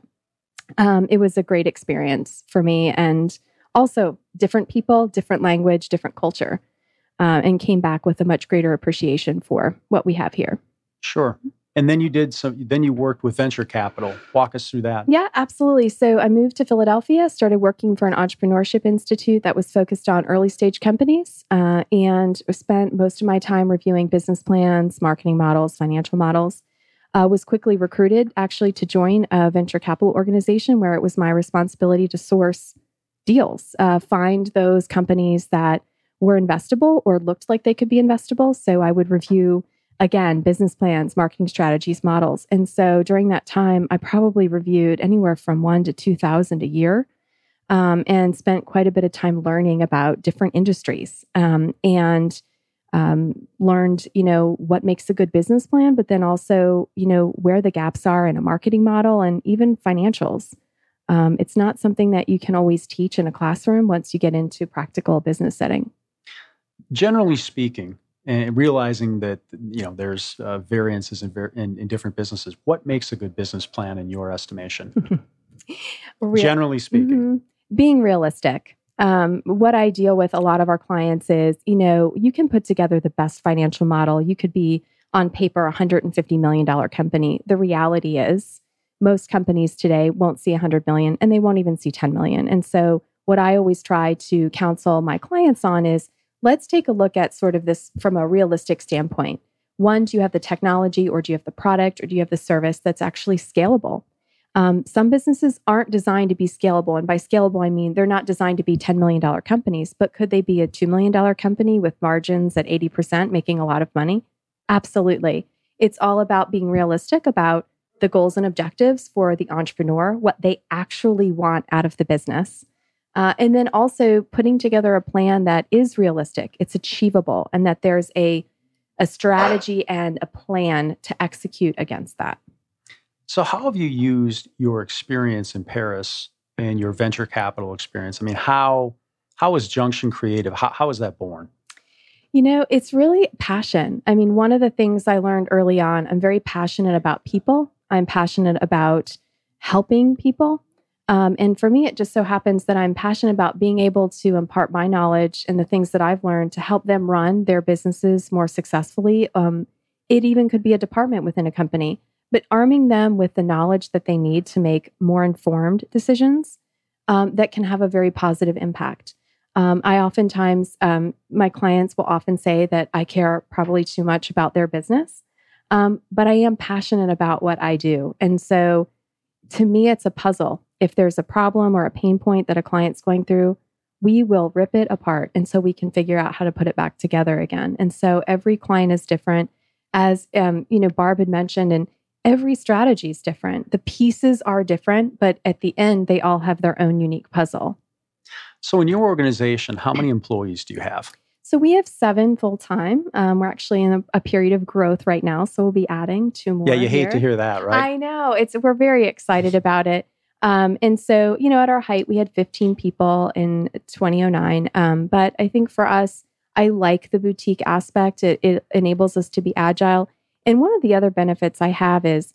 Um, 0.78 1.06
it 1.10 1.18
was 1.18 1.36
a 1.36 1.42
great 1.42 1.66
experience 1.66 2.44
for 2.48 2.62
me. 2.62 2.90
And 2.90 3.36
also, 3.74 4.18
different 4.36 4.68
people, 4.68 5.06
different 5.06 5.42
language, 5.42 5.88
different 5.88 6.16
culture, 6.16 6.60
uh, 7.18 7.42
and 7.44 7.60
came 7.60 7.80
back 7.80 8.06
with 8.06 8.20
a 8.20 8.24
much 8.24 8.48
greater 8.48 8.72
appreciation 8.72 9.40
for 9.40 9.76
what 9.88 10.06
we 10.06 10.14
have 10.14 10.34
here. 10.34 10.58
Sure. 11.02 11.38
And 11.80 11.88
then 11.88 12.02
you 12.02 12.10
did 12.10 12.34
some, 12.34 12.56
then 12.58 12.82
you 12.82 12.92
worked 12.92 13.22
with 13.22 13.38
venture 13.38 13.64
capital. 13.64 14.14
Walk 14.34 14.54
us 14.54 14.68
through 14.68 14.82
that. 14.82 15.06
Yeah, 15.08 15.28
absolutely. 15.34 15.88
So 15.88 16.18
I 16.18 16.28
moved 16.28 16.56
to 16.56 16.66
Philadelphia, 16.66 17.30
started 17.30 17.60
working 17.60 17.96
for 17.96 18.06
an 18.06 18.12
entrepreneurship 18.12 18.84
institute 18.84 19.44
that 19.44 19.56
was 19.56 19.72
focused 19.72 20.06
on 20.06 20.26
early 20.26 20.50
stage 20.50 20.80
companies, 20.80 21.46
uh, 21.50 21.84
and 21.90 22.36
spent 22.50 22.92
most 22.94 23.22
of 23.22 23.26
my 23.26 23.38
time 23.38 23.70
reviewing 23.70 24.08
business 24.08 24.42
plans, 24.42 25.00
marketing 25.00 25.38
models, 25.38 25.78
financial 25.78 26.18
models. 26.18 26.62
Uh, 27.14 27.26
was 27.26 27.46
quickly 27.46 27.78
recruited 27.78 28.30
actually 28.36 28.72
to 28.72 28.84
join 28.84 29.26
a 29.30 29.50
venture 29.50 29.78
capital 29.78 30.12
organization 30.12 30.80
where 30.80 30.92
it 30.92 31.00
was 31.00 31.16
my 31.16 31.30
responsibility 31.30 32.06
to 32.06 32.18
source 32.18 32.74
deals, 33.24 33.74
uh, 33.78 33.98
find 33.98 34.48
those 34.48 34.86
companies 34.86 35.46
that 35.46 35.82
were 36.20 36.38
investable 36.38 37.00
or 37.06 37.18
looked 37.18 37.48
like 37.48 37.64
they 37.64 37.72
could 37.72 37.88
be 37.88 37.96
investable. 37.96 38.54
So 38.54 38.82
I 38.82 38.92
would 38.92 39.10
review 39.10 39.64
again, 40.00 40.40
business 40.40 40.74
plans, 40.74 41.16
marketing 41.16 41.46
strategies, 41.46 42.02
models. 42.02 42.46
And 42.50 42.68
so 42.68 43.02
during 43.02 43.28
that 43.28 43.46
time, 43.46 43.86
I 43.90 43.98
probably 43.98 44.48
reviewed 44.48 45.00
anywhere 45.00 45.36
from 45.36 45.62
one 45.62 45.84
to 45.84 45.92
2,000 45.92 46.62
a 46.62 46.66
year 46.66 47.06
um, 47.68 48.02
and 48.06 48.36
spent 48.36 48.64
quite 48.64 48.86
a 48.86 48.90
bit 48.90 49.04
of 49.04 49.12
time 49.12 49.42
learning 49.42 49.82
about 49.82 50.22
different 50.22 50.56
industries 50.56 51.24
um, 51.34 51.74
and 51.84 52.42
um, 52.92 53.46
learned, 53.60 54.08
you 54.14 54.24
know, 54.24 54.56
what 54.58 54.82
makes 54.82 55.08
a 55.08 55.14
good 55.14 55.30
business 55.30 55.66
plan, 55.66 55.94
but 55.94 56.08
then 56.08 56.24
also, 56.24 56.88
you 56.96 57.06
know, 57.06 57.28
where 57.36 57.62
the 57.62 57.70
gaps 57.70 58.06
are 58.06 58.26
in 58.26 58.36
a 58.36 58.40
marketing 58.40 58.82
model 58.82 59.20
and 59.20 59.42
even 59.44 59.76
financials. 59.76 60.54
Um, 61.08 61.36
it's 61.38 61.56
not 61.56 61.78
something 61.78 62.10
that 62.12 62.28
you 62.28 62.38
can 62.38 62.54
always 62.54 62.86
teach 62.86 63.18
in 63.18 63.26
a 63.26 63.32
classroom 63.32 63.86
once 63.86 64.14
you 64.14 64.18
get 64.18 64.34
into 64.34 64.66
practical 64.66 65.20
business 65.20 65.56
setting. 65.56 65.90
Generally 66.90 67.36
speaking, 67.36 67.98
and 68.30 68.56
realizing 68.56 69.18
that 69.20 69.40
you 69.72 69.82
know 69.82 69.92
there's 69.92 70.36
uh, 70.38 70.58
variances 70.58 71.22
in, 71.22 71.34
in, 71.56 71.78
in, 71.78 71.88
different 71.88 72.14
businesses. 72.14 72.56
What 72.64 72.86
makes 72.86 73.10
a 73.10 73.16
good 73.16 73.34
business 73.34 73.66
plan 73.66 73.98
in 73.98 74.08
your 74.08 74.30
estimation? 74.30 75.26
Real- 76.20 76.42
Generally 76.42 76.78
speaking, 76.78 77.08
mm-hmm. 77.08 77.74
being 77.74 78.02
realistic. 78.02 78.76
Um, 79.00 79.42
what 79.46 79.74
I 79.74 79.90
deal 79.90 80.16
with 80.16 80.32
a 80.32 80.40
lot 80.40 80.60
of 80.60 80.68
our 80.68 80.78
clients 80.78 81.28
is, 81.30 81.56
you 81.64 81.74
know, 81.74 82.12
you 82.14 82.30
can 82.30 82.48
put 82.48 82.64
together 82.64 83.00
the 83.00 83.10
best 83.10 83.42
financial 83.42 83.86
model. 83.86 84.20
You 84.20 84.36
could 84.36 84.52
be 84.52 84.84
on 85.12 85.30
paper 85.30 85.66
a 85.66 85.72
$150 85.72 86.38
million 86.38 86.88
company. 86.90 87.40
The 87.46 87.56
reality 87.56 88.18
is, 88.18 88.60
most 89.00 89.30
companies 89.30 89.74
today 89.74 90.10
won't 90.10 90.38
see 90.38 90.52
100 90.52 90.86
million 90.86 91.16
and 91.20 91.32
they 91.32 91.38
won't 91.40 91.58
even 91.58 91.78
see 91.78 91.90
10 91.90 92.12
million. 92.12 92.46
And 92.46 92.64
so, 92.64 93.02
what 93.24 93.40
I 93.40 93.56
always 93.56 93.82
try 93.82 94.14
to 94.14 94.50
counsel 94.50 95.02
my 95.02 95.18
clients 95.18 95.64
on 95.64 95.84
is 95.84 96.10
let's 96.42 96.66
take 96.66 96.88
a 96.88 96.92
look 96.92 97.16
at 97.16 97.34
sort 97.34 97.54
of 97.54 97.66
this 97.66 97.90
from 98.00 98.16
a 98.16 98.26
realistic 98.26 98.80
standpoint. 98.80 99.40
One, 99.76 100.04
do 100.04 100.16
you 100.16 100.20
have 100.20 100.32
the 100.32 100.38
technology 100.38 101.08
or 101.08 101.22
do 101.22 101.32
you 101.32 101.38
have 101.38 101.44
the 101.44 101.50
product 101.50 102.02
or 102.02 102.06
do 102.06 102.14
you 102.14 102.20
have 102.20 102.30
the 102.30 102.36
service 102.36 102.78
that's 102.78 103.00
actually 103.00 103.38
scalable? 103.38 104.04
Um, 104.54 104.84
some 104.84 105.10
businesses 105.10 105.60
aren't 105.66 105.90
designed 105.90 106.28
to 106.30 106.34
be 106.34 106.48
scalable. 106.48 106.98
And 106.98 107.06
by 107.06 107.16
scalable, 107.16 107.64
I 107.64 107.70
mean 107.70 107.94
they're 107.94 108.06
not 108.06 108.26
designed 108.26 108.58
to 108.58 108.64
be 108.64 108.76
$10 108.76 108.96
million 108.96 109.40
companies, 109.42 109.94
but 109.94 110.12
could 110.12 110.30
they 110.30 110.40
be 110.40 110.60
a 110.60 110.68
$2 110.68 110.88
million 110.88 111.34
company 111.34 111.78
with 111.78 111.94
margins 112.02 112.56
at 112.56 112.66
80%, 112.66 113.30
making 113.30 113.58
a 113.58 113.66
lot 113.66 113.82
of 113.82 113.94
money? 113.94 114.24
Absolutely. 114.68 115.46
It's 115.78 115.98
all 116.00 116.20
about 116.20 116.50
being 116.50 116.70
realistic 116.70 117.26
about 117.26 117.66
the 118.00 118.08
goals 118.08 118.36
and 118.36 118.44
objectives 118.44 119.08
for 119.08 119.36
the 119.36 119.50
entrepreneur, 119.50 120.14
what 120.14 120.40
they 120.40 120.62
actually 120.70 121.30
want 121.30 121.64
out 121.70 121.84
of 121.84 121.96
the 121.96 122.04
business. 122.04 122.64
Uh, 123.14 123.34
and 123.38 123.54
then 123.54 123.68
also 123.72 124.22
putting 124.22 124.58
together 124.58 124.94
a 124.94 125.02
plan 125.02 125.44
that 125.44 125.66
is 125.70 125.98
realistic, 125.98 126.56
it's 126.60 126.74
achievable, 126.74 127.48
and 127.52 127.66
that 127.66 127.82
there's 127.82 128.10
a, 128.16 128.46
a 128.98 129.06
strategy 129.06 129.86
and 129.88 130.18
a 130.22 130.26
plan 130.26 130.96
to 131.02 131.20
execute 131.22 131.74
against 131.76 132.18
that. 132.18 132.38
So, 133.26 133.42
how 133.42 133.64
have 133.64 133.76
you 133.76 133.88
used 133.88 134.48
your 134.58 134.82
experience 134.82 135.54
in 135.54 135.64
Paris 135.64 136.30
and 136.58 136.80
your 136.80 136.92
venture 136.92 137.26
capital 137.26 137.74
experience? 137.74 138.20
I 138.20 138.24
mean, 138.24 138.34
how 138.34 138.94
how 139.36 139.54
is 139.54 139.68
Junction 139.68 140.10
Creative? 140.10 140.52
How, 140.52 140.68
how 140.68 140.90
is 140.90 140.98
that 140.98 141.18
born? 141.18 141.48
You 142.32 142.42
know, 142.42 142.66
it's 142.68 142.92
really 142.92 143.28
passion. 143.38 144.02
I 144.06 144.14
mean, 144.14 144.34
one 144.34 144.52
of 144.52 144.60
the 144.60 144.68
things 144.68 145.08
I 145.08 145.18
learned 145.18 145.48
early 145.50 145.80
on, 145.80 146.06
I'm 146.06 146.20
very 146.20 146.40
passionate 146.40 146.94
about 146.94 147.24
people. 147.24 147.72
I'm 147.90 148.04
passionate 148.04 148.58
about 148.60 149.16
helping 149.58 150.14
people. 150.14 150.62
Um, 151.10 151.34
and 151.40 151.58
for 151.58 151.68
me, 151.68 151.86
it 151.86 151.96
just 151.96 152.12
so 152.12 152.22
happens 152.22 152.66
that 152.66 152.76
I'm 152.76 152.94
passionate 152.94 153.32
about 153.32 153.58
being 153.58 153.80
able 153.80 154.08
to 154.10 154.36
impart 154.36 154.70
my 154.70 154.86
knowledge 154.86 155.44
and 155.48 155.58
the 155.58 155.64
things 155.64 155.90
that 155.90 156.00
I've 156.00 156.22
learned 156.22 156.52
to 156.52 156.60
help 156.60 156.84
them 156.84 157.10
run 157.10 157.46
their 157.46 157.60
businesses 157.60 158.30
more 158.30 158.46
successfully. 158.46 159.28
Um, 159.34 159.66
it 160.08 160.24
even 160.24 160.48
could 160.48 160.62
be 160.62 160.72
a 160.72 160.78
department 160.78 161.24
within 161.24 161.48
a 161.48 161.52
company, 161.52 162.00
but 162.30 162.44
arming 162.48 162.86
them 162.86 163.16
with 163.16 163.34
the 163.34 163.42
knowledge 163.42 163.90
that 163.90 164.04
they 164.04 164.16
need 164.16 164.46
to 164.46 164.60
make 164.60 164.92
more 165.00 165.24
informed 165.24 165.84
decisions 165.90 166.58
um, 167.08 167.34
that 167.34 167.50
can 167.50 167.64
have 167.64 167.82
a 167.82 167.88
very 167.88 168.12
positive 168.12 168.56
impact. 168.56 169.16
Um, 169.56 169.80
I 169.82 169.98
oftentimes, 169.98 170.76
um, 170.80 171.14
my 171.28 171.48
clients 171.48 171.96
will 171.96 172.04
often 172.04 172.38
say 172.38 172.66
that 172.66 172.88
I 172.94 173.02
care 173.02 173.42
probably 173.50 173.82
too 173.82 174.04
much 174.04 174.30
about 174.30 174.54
their 174.54 174.68
business, 174.68 175.24
um, 175.72 176.02
but 176.12 176.28
I 176.28 176.34
am 176.34 176.56
passionate 176.56 177.10
about 177.10 177.42
what 177.42 177.60
I 177.60 177.74
do. 177.74 178.14
And 178.20 178.40
so 178.40 178.86
to 179.50 179.64
me, 179.64 179.88
it's 179.88 180.06
a 180.06 180.12
puzzle 180.12 180.62
if 180.80 180.94
there's 180.94 181.18
a 181.18 181.22
problem 181.22 181.74
or 181.76 181.84
a 181.84 181.90
pain 181.90 182.18
point 182.18 182.48
that 182.48 182.56
a 182.56 182.62
client's 182.62 183.02
going 183.02 183.24
through, 183.24 183.56
we 184.00 184.22
will 184.22 184.50
rip 184.54 184.74
it 184.74 184.88
apart. 184.90 185.30
And 185.34 185.46
so 185.46 185.60
we 185.60 185.72
can 185.72 185.90
figure 185.90 186.18
out 186.18 186.34
how 186.34 186.44
to 186.44 186.52
put 186.52 186.66
it 186.66 186.76
back 186.76 186.96
together 186.96 187.38
again. 187.38 187.76
And 187.78 187.92
so 187.92 188.22
every 188.26 188.56
client 188.56 188.92
is 188.92 189.04
different. 189.04 189.50
As 189.92 190.28
um, 190.34 190.66
you 190.70 190.80
know, 190.80 190.88
Barb 190.88 191.18
had 191.18 191.28
mentioned, 191.28 191.72
and 191.72 191.88
every 192.24 192.54
strategy 192.54 193.10
is 193.10 193.20
different. 193.20 193.72
The 193.72 193.78
pieces 193.78 194.40
are 194.42 194.64
different, 194.64 195.18
but 195.18 195.40
at 195.44 195.60
the 195.60 195.74
end, 195.76 196.06
they 196.06 196.20
all 196.20 196.40
have 196.40 196.62
their 196.62 196.80
own 196.80 197.00
unique 197.00 197.30
puzzle. 197.30 197.78
So, 198.60 198.80
in 198.80 198.88
your 198.88 199.02
organization, 199.02 199.76
how 199.76 199.92
many 199.92 200.08
employees 200.08 200.64
do 200.64 200.74
you 200.74 200.80
have? 200.80 201.12
So, 201.42 201.58
we 201.58 201.72
have 201.72 201.88
seven 201.88 202.36
full 202.36 202.56
time. 202.56 203.04
Um, 203.14 203.40
we're 203.40 203.48
actually 203.48 203.82
in 203.82 203.92
a, 203.92 204.04
a, 204.14 204.20
period 204.20 204.52
of 204.52 204.64
growth 204.64 205.06
right 205.06 205.24
now, 205.24 205.44
so 205.44 205.64
we'll 205.64 205.72
be 205.72 205.88
adding 205.88 206.30
two 206.30 206.54
more. 206.54 206.68
Yeah, 206.68 206.74
you 206.74 206.88
here. 206.88 207.06
hate 207.06 207.10
to 207.12 207.18
hear 207.18 207.36
that, 207.36 207.64
right? 207.64 207.92
I 207.92 207.96
know. 207.96 208.32
It's 208.32 208.54
we're 208.54 208.74
very 208.74 209.06
excited 209.06 209.54
about 209.54 209.86
it. 209.86 210.06
Um, 210.42 210.78
and 210.80 210.98
so, 210.98 211.36
you 211.38 211.50
know, 211.50 211.60
at 211.60 211.68
our 211.68 211.80
height, 211.80 212.08
we 212.08 212.16
had 212.16 212.30
15 212.34 212.74
people 212.74 213.30
in 213.34 213.68
2009. 213.86 214.70
Um, 214.74 215.06
but 215.06 215.34
I 215.38 215.48
think 215.48 215.70
for 215.70 215.86
us, 215.86 216.24
I 216.56 216.68
like 216.68 217.10
the 217.10 217.18
boutique 217.18 217.62
aspect. 217.66 218.22
It, 218.22 218.40
it 218.42 218.64
enables 218.72 219.16
us 219.16 219.28
to 219.30 219.40
be 219.40 219.54
agile. 219.56 220.08
And 220.46 220.60
one 220.60 220.74
of 220.74 220.82
the 220.82 220.94
other 220.94 221.10
benefits 221.10 221.60
I 221.60 221.68
have 221.68 222.04
is 222.04 222.34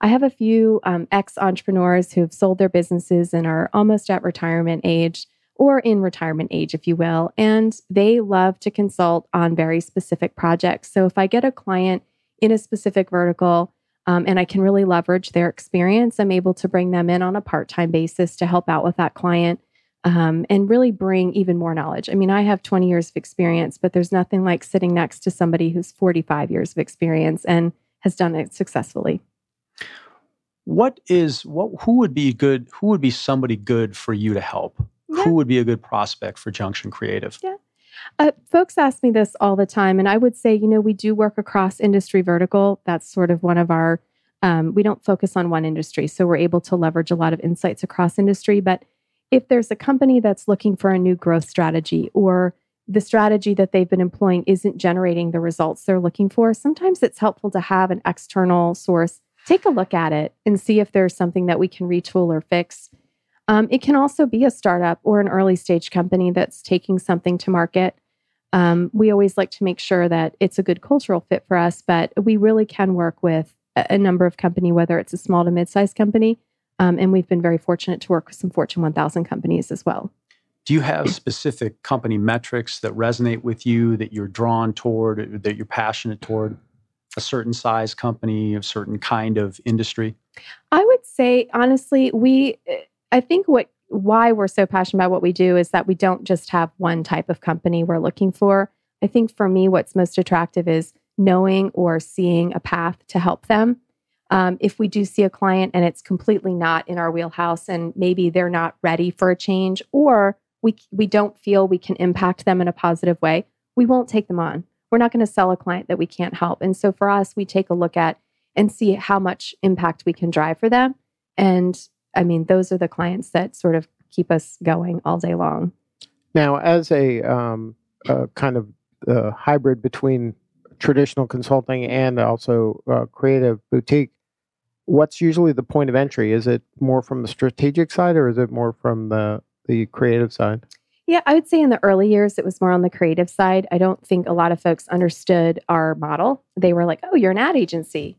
I 0.00 0.08
have 0.08 0.22
a 0.22 0.30
few 0.30 0.80
um, 0.84 1.06
ex 1.12 1.38
entrepreneurs 1.38 2.12
who've 2.12 2.32
sold 2.32 2.58
their 2.58 2.68
businesses 2.68 3.32
and 3.32 3.46
are 3.46 3.70
almost 3.72 4.10
at 4.10 4.24
retirement 4.24 4.80
age, 4.84 5.26
or 5.54 5.78
in 5.78 6.00
retirement 6.00 6.48
age, 6.52 6.74
if 6.74 6.88
you 6.88 6.96
will. 6.96 7.32
And 7.36 7.78
they 7.88 8.20
love 8.20 8.58
to 8.60 8.70
consult 8.70 9.28
on 9.32 9.54
very 9.54 9.80
specific 9.80 10.34
projects. 10.34 10.92
So 10.92 11.06
if 11.06 11.16
I 11.16 11.28
get 11.28 11.44
a 11.44 11.52
client 11.52 12.02
in 12.40 12.50
a 12.50 12.58
specific 12.58 13.10
vertical 13.10 13.72
um, 14.06 14.24
and 14.26 14.38
I 14.38 14.44
can 14.44 14.60
really 14.60 14.84
leverage 14.84 15.30
their 15.30 15.48
experience, 15.48 16.18
I'm 16.18 16.32
able 16.32 16.54
to 16.54 16.68
bring 16.68 16.90
them 16.90 17.08
in 17.08 17.22
on 17.22 17.36
a 17.36 17.40
part 17.40 17.68
time 17.68 17.90
basis 17.90 18.36
to 18.36 18.46
help 18.46 18.68
out 18.68 18.84
with 18.84 18.96
that 18.96 19.14
client. 19.14 19.60
Um, 20.04 20.44
and 20.50 20.68
really 20.68 20.90
bring 20.90 21.32
even 21.34 21.56
more 21.56 21.76
knowledge. 21.76 22.10
I 22.10 22.14
mean, 22.14 22.28
I 22.28 22.42
have 22.42 22.60
20 22.60 22.88
years 22.88 23.10
of 23.10 23.16
experience, 23.16 23.78
but 23.78 23.92
there's 23.92 24.10
nothing 24.10 24.42
like 24.42 24.64
sitting 24.64 24.92
next 24.92 25.20
to 25.20 25.30
somebody 25.30 25.70
who's 25.70 25.92
45 25.92 26.50
years 26.50 26.72
of 26.72 26.78
experience 26.78 27.44
and 27.44 27.70
has 28.00 28.16
done 28.16 28.34
it 28.34 28.52
successfully. 28.52 29.20
What 30.64 30.98
is 31.06 31.44
what? 31.44 31.70
Who 31.82 31.98
would 31.98 32.14
be 32.14 32.32
good? 32.32 32.68
Who 32.72 32.88
would 32.88 33.00
be 33.00 33.12
somebody 33.12 33.54
good 33.54 33.96
for 33.96 34.12
you 34.12 34.34
to 34.34 34.40
help? 34.40 34.74
Yeah. 35.08 35.24
Who 35.24 35.34
would 35.34 35.46
be 35.46 35.58
a 35.58 35.64
good 35.64 35.82
prospect 35.82 36.38
for 36.38 36.50
Junction 36.50 36.90
Creative? 36.90 37.38
Yeah. 37.42 37.56
Uh, 38.18 38.32
folks 38.50 38.78
ask 38.78 39.02
me 39.02 39.10
this 39.10 39.36
all 39.40 39.56
the 39.56 39.66
time, 39.66 39.98
and 39.98 40.08
I 40.08 40.16
would 40.16 40.36
say, 40.36 40.54
you 40.54 40.68
know, 40.68 40.80
we 40.80 40.92
do 40.92 41.14
work 41.14 41.38
across 41.38 41.80
industry 41.80 42.22
vertical. 42.22 42.80
That's 42.84 43.10
sort 43.10 43.30
of 43.30 43.42
one 43.42 43.58
of 43.58 43.70
our. 43.70 44.00
Um, 44.44 44.74
we 44.74 44.82
don't 44.82 45.04
focus 45.04 45.36
on 45.36 45.50
one 45.50 45.64
industry, 45.64 46.08
so 46.08 46.26
we're 46.26 46.36
able 46.36 46.60
to 46.62 46.74
leverage 46.74 47.12
a 47.12 47.16
lot 47.16 47.32
of 47.32 47.40
insights 47.40 47.82
across 47.82 48.18
industry. 48.18 48.60
But 48.60 48.84
if 49.30 49.48
there's 49.48 49.70
a 49.70 49.76
company 49.76 50.18
that's 50.18 50.48
looking 50.48 50.76
for 50.76 50.90
a 50.90 50.98
new 50.98 51.14
growth 51.14 51.48
strategy, 51.48 52.10
or 52.12 52.54
the 52.88 53.00
strategy 53.00 53.54
that 53.54 53.70
they've 53.70 53.88
been 53.88 54.00
employing 54.00 54.42
isn't 54.46 54.78
generating 54.78 55.30
the 55.30 55.38
results 55.38 55.84
they're 55.84 56.00
looking 56.00 56.28
for, 56.28 56.52
sometimes 56.52 57.02
it's 57.02 57.20
helpful 57.20 57.50
to 57.52 57.60
have 57.60 57.90
an 57.90 58.02
external 58.04 58.74
source 58.74 59.20
take 59.46 59.64
a 59.64 59.70
look 59.70 59.94
at 59.94 60.12
it 60.12 60.34
and 60.46 60.60
see 60.60 60.80
if 60.80 60.92
there's 60.92 61.16
something 61.16 61.46
that 61.46 61.58
we 61.58 61.68
can 61.68 61.88
retool 61.88 62.28
or 62.28 62.40
fix. 62.40 62.90
Um, 63.48 63.68
it 63.70 63.82
can 63.82 63.96
also 63.96 64.26
be 64.26 64.44
a 64.44 64.50
startup 64.50 65.00
or 65.02 65.20
an 65.20 65.28
early 65.28 65.56
stage 65.56 65.90
company 65.90 66.30
that's 66.30 66.62
taking 66.62 66.98
something 66.98 67.38
to 67.38 67.50
market. 67.50 67.96
Um, 68.52 68.90
we 68.92 69.10
always 69.10 69.36
like 69.36 69.50
to 69.52 69.64
make 69.64 69.78
sure 69.78 70.08
that 70.08 70.36
it's 70.38 70.58
a 70.58 70.62
good 70.62 70.82
cultural 70.82 71.24
fit 71.28 71.44
for 71.48 71.56
us, 71.56 71.82
but 71.82 72.12
we 72.22 72.36
really 72.36 72.66
can 72.66 72.94
work 72.94 73.22
with 73.22 73.54
a, 73.76 73.86
a 73.90 73.98
number 73.98 74.26
of 74.26 74.36
company, 74.36 74.72
whether 74.72 74.98
it's 74.98 75.12
a 75.12 75.16
small 75.16 75.44
to 75.44 75.50
mid-sized 75.50 75.96
company, 75.96 76.38
um, 76.78 76.98
and 76.98 77.12
we've 77.12 77.28
been 77.28 77.42
very 77.42 77.58
fortunate 77.58 78.00
to 78.02 78.12
work 78.12 78.26
with 78.28 78.36
some 78.36 78.50
Fortune 78.50 78.82
1000 78.82 79.24
companies 79.24 79.70
as 79.70 79.86
well. 79.86 80.10
Do 80.64 80.74
you 80.74 80.80
have 80.80 81.10
specific 81.10 81.82
company 81.82 82.18
metrics 82.18 82.80
that 82.80 82.92
resonate 82.92 83.42
with 83.42 83.66
you 83.66 83.96
that 83.96 84.12
you're 84.12 84.28
drawn 84.28 84.72
toward, 84.72 85.42
that 85.42 85.56
you're 85.56 85.66
passionate 85.66 86.20
toward? 86.20 86.56
A 87.16 87.20
certain 87.20 87.52
size 87.52 87.94
company, 87.94 88.54
a 88.54 88.62
certain 88.62 88.98
kind 88.98 89.36
of 89.36 89.60
industry? 89.66 90.14
I 90.70 90.82
would 90.82 91.04
say 91.04 91.48
honestly, 91.52 92.10
we 92.12 92.58
I 93.12 93.20
think 93.20 93.46
what 93.46 93.70
why 93.88 94.32
we're 94.32 94.48
so 94.48 94.64
passionate 94.64 95.02
about 95.02 95.10
what 95.10 95.22
we 95.22 95.32
do 95.32 95.56
is 95.58 95.68
that 95.68 95.86
we 95.86 95.94
don't 95.94 96.24
just 96.24 96.48
have 96.48 96.70
one 96.78 97.04
type 97.04 97.28
of 97.28 97.42
company 97.42 97.84
we're 97.84 97.98
looking 97.98 98.32
for. 98.32 98.72
I 99.02 99.06
think 99.06 99.36
for 99.36 99.50
me, 99.50 99.68
what's 99.68 99.94
most 99.94 100.16
attractive 100.16 100.66
is 100.66 100.94
knowing 101.18 101.70
or 101.74 102.00
seeing 102.00 102.54
a 102.54 102.60
path 102.60 103.06
to 103.08 103.18
help 103.18 103.48
them. 103.48 103.76
Um, 104.30 104.56
if 104.60 104.78
we 104.78 104.88
do 104.88 105.04
see 105.04 105.24
a 105.24 105.30
client 105.30 105.72
and 105.74 105.84
it's 105.84 106.00
completely 106.00 106.54
not 106.54 106.88
in 106.88 106.96
our 106.96 107.10
wheelhouse 107.10 107.68
and 107.68 107.92
maybe 107.94 108.30
they're 108.30 108.48
not 108.48 108.76
ready 108.82 109.10
for 109.10 109.30
a 109.30 109.36
change 109.36 109.82
or 109.92 110.38
we, 110.62 110.74
we 110.90 111.06
don't 111.06 111.38
feel 111.38 111.68
we 111.68 111.76
can 111.76 111.96
impact 111.96 112.46
them 112.46 112.62
in 112.62 112.68
a 112.68 112.72
positive 112.72 113.20
way, 113.20 113.44
we 113.76 113.84
won't 113.84 114.08
take 114.08 114.26
them 114.28 114.38
on. 114.38 114.64
We're 114.90 114.98
not 114.98 115.12
going 115.12 115.24
to 115.24 115.30
sell 115.30 115.50
a 115.50 115.56
client 115.56 115.88
that 115.88 115.98
we 115.98 116.06
can't 116.06 116.34
help. 116.34 116.62
And 116.62 116.74
so 116.74 116.92
for 116.92 117.10
us, 117.10 117.36
we 117.36 117.44
take 117.44 117.68
a 117.68 117.74
look 117.74 117.94
at 117.96 118.18
and 118.56 118.72
see 118.72 118.92
how 118.92 119.18
much 119.18 119.54
impact 119.62 120.04
we 120.06 120.14
can 120.14 120.30
drive 120.30 120.58
for 120.58 120.70
them. 120.70 120.94
And 121.36 121.78
I 122.14 122.24
mean, 122.24 122.44
those 122.44 122.72
are 122.72 122.78
the 122.78 122.88
clients 122.88 123.30
that 123.30 123.56
sort 123.56 123.74
of 123.74 123.88
keep 124.10 124.30
us 124.30 124.58
going 124.62 125.00
all 125.04 125.18
day 125.18 125.34
long. 125.34 125.72
Now, 126.34 126.56
as 126.56 126.90
a, 126.90 127.22
um, 127.22 127.74
a 128.06 128.28
kind 128.28 128.56
of 128.56 128.68
uh, 129.06 129.30
hybrid 129.32 129.82
between 129.82 130.34
traditional 130.78 131.26
consulting 131.26 131.84
and 131.84 132.18
also 132.18 132.82
uh, 132.90 133.06
creative 133.06 133.60
boutique, 133.70 134.10
what's 134.86 135.20
usually 135.20 135.52
the 135.52 135.62
point 135.62 135.90
of 135.90 135.96
entry? 135.96 136.32
Is 136.32 136.46
it 136.46 136.62
more 136.80 137.02
from 137.02 137.22
the 137.22 137.28
strategic 137.28 137.90
side 137.90 138.16
or 138.16 138.28
is 138.28 138.38
it 138.38 138.50
more 138.50 138.72
from 138.72 139.08
the 139.08 139.42
the 139.66 139.86
creative 139.86 140.32
side? 140.32 140.66
Yeah, 141.06 141.20
I 141.26 141.34
would 141.34 141.48
say 141.48 141.60
in 141.60 141.70
the 141.70 141.82
early 141.82 142.08
years, 142.08 142.38
it 142.38 142.44
was 142.44 142.60
more 142.60 142.72
on 142.72 142.82
the 142.82 142.90
creative 142.90 143.28
side. 143.28 143.66
I 143.70 143.78
don't 143.78 144.04
think 144.06 144.28
a 144.28 144.32
lot 144.32 144.52
of 144.52 144.60
folks 144.60 144.88
understood 144.88 145.60
our 145.68 145.94
model. 145.96 146.44
They 146.56 146.72
were 146.72 146.84
like, 146.84 147.00
oh, 147.02 147.16
you're 147.16 147.32
an 147.32 147.38
ad 147.38 147.56
agency. 147.56 148.18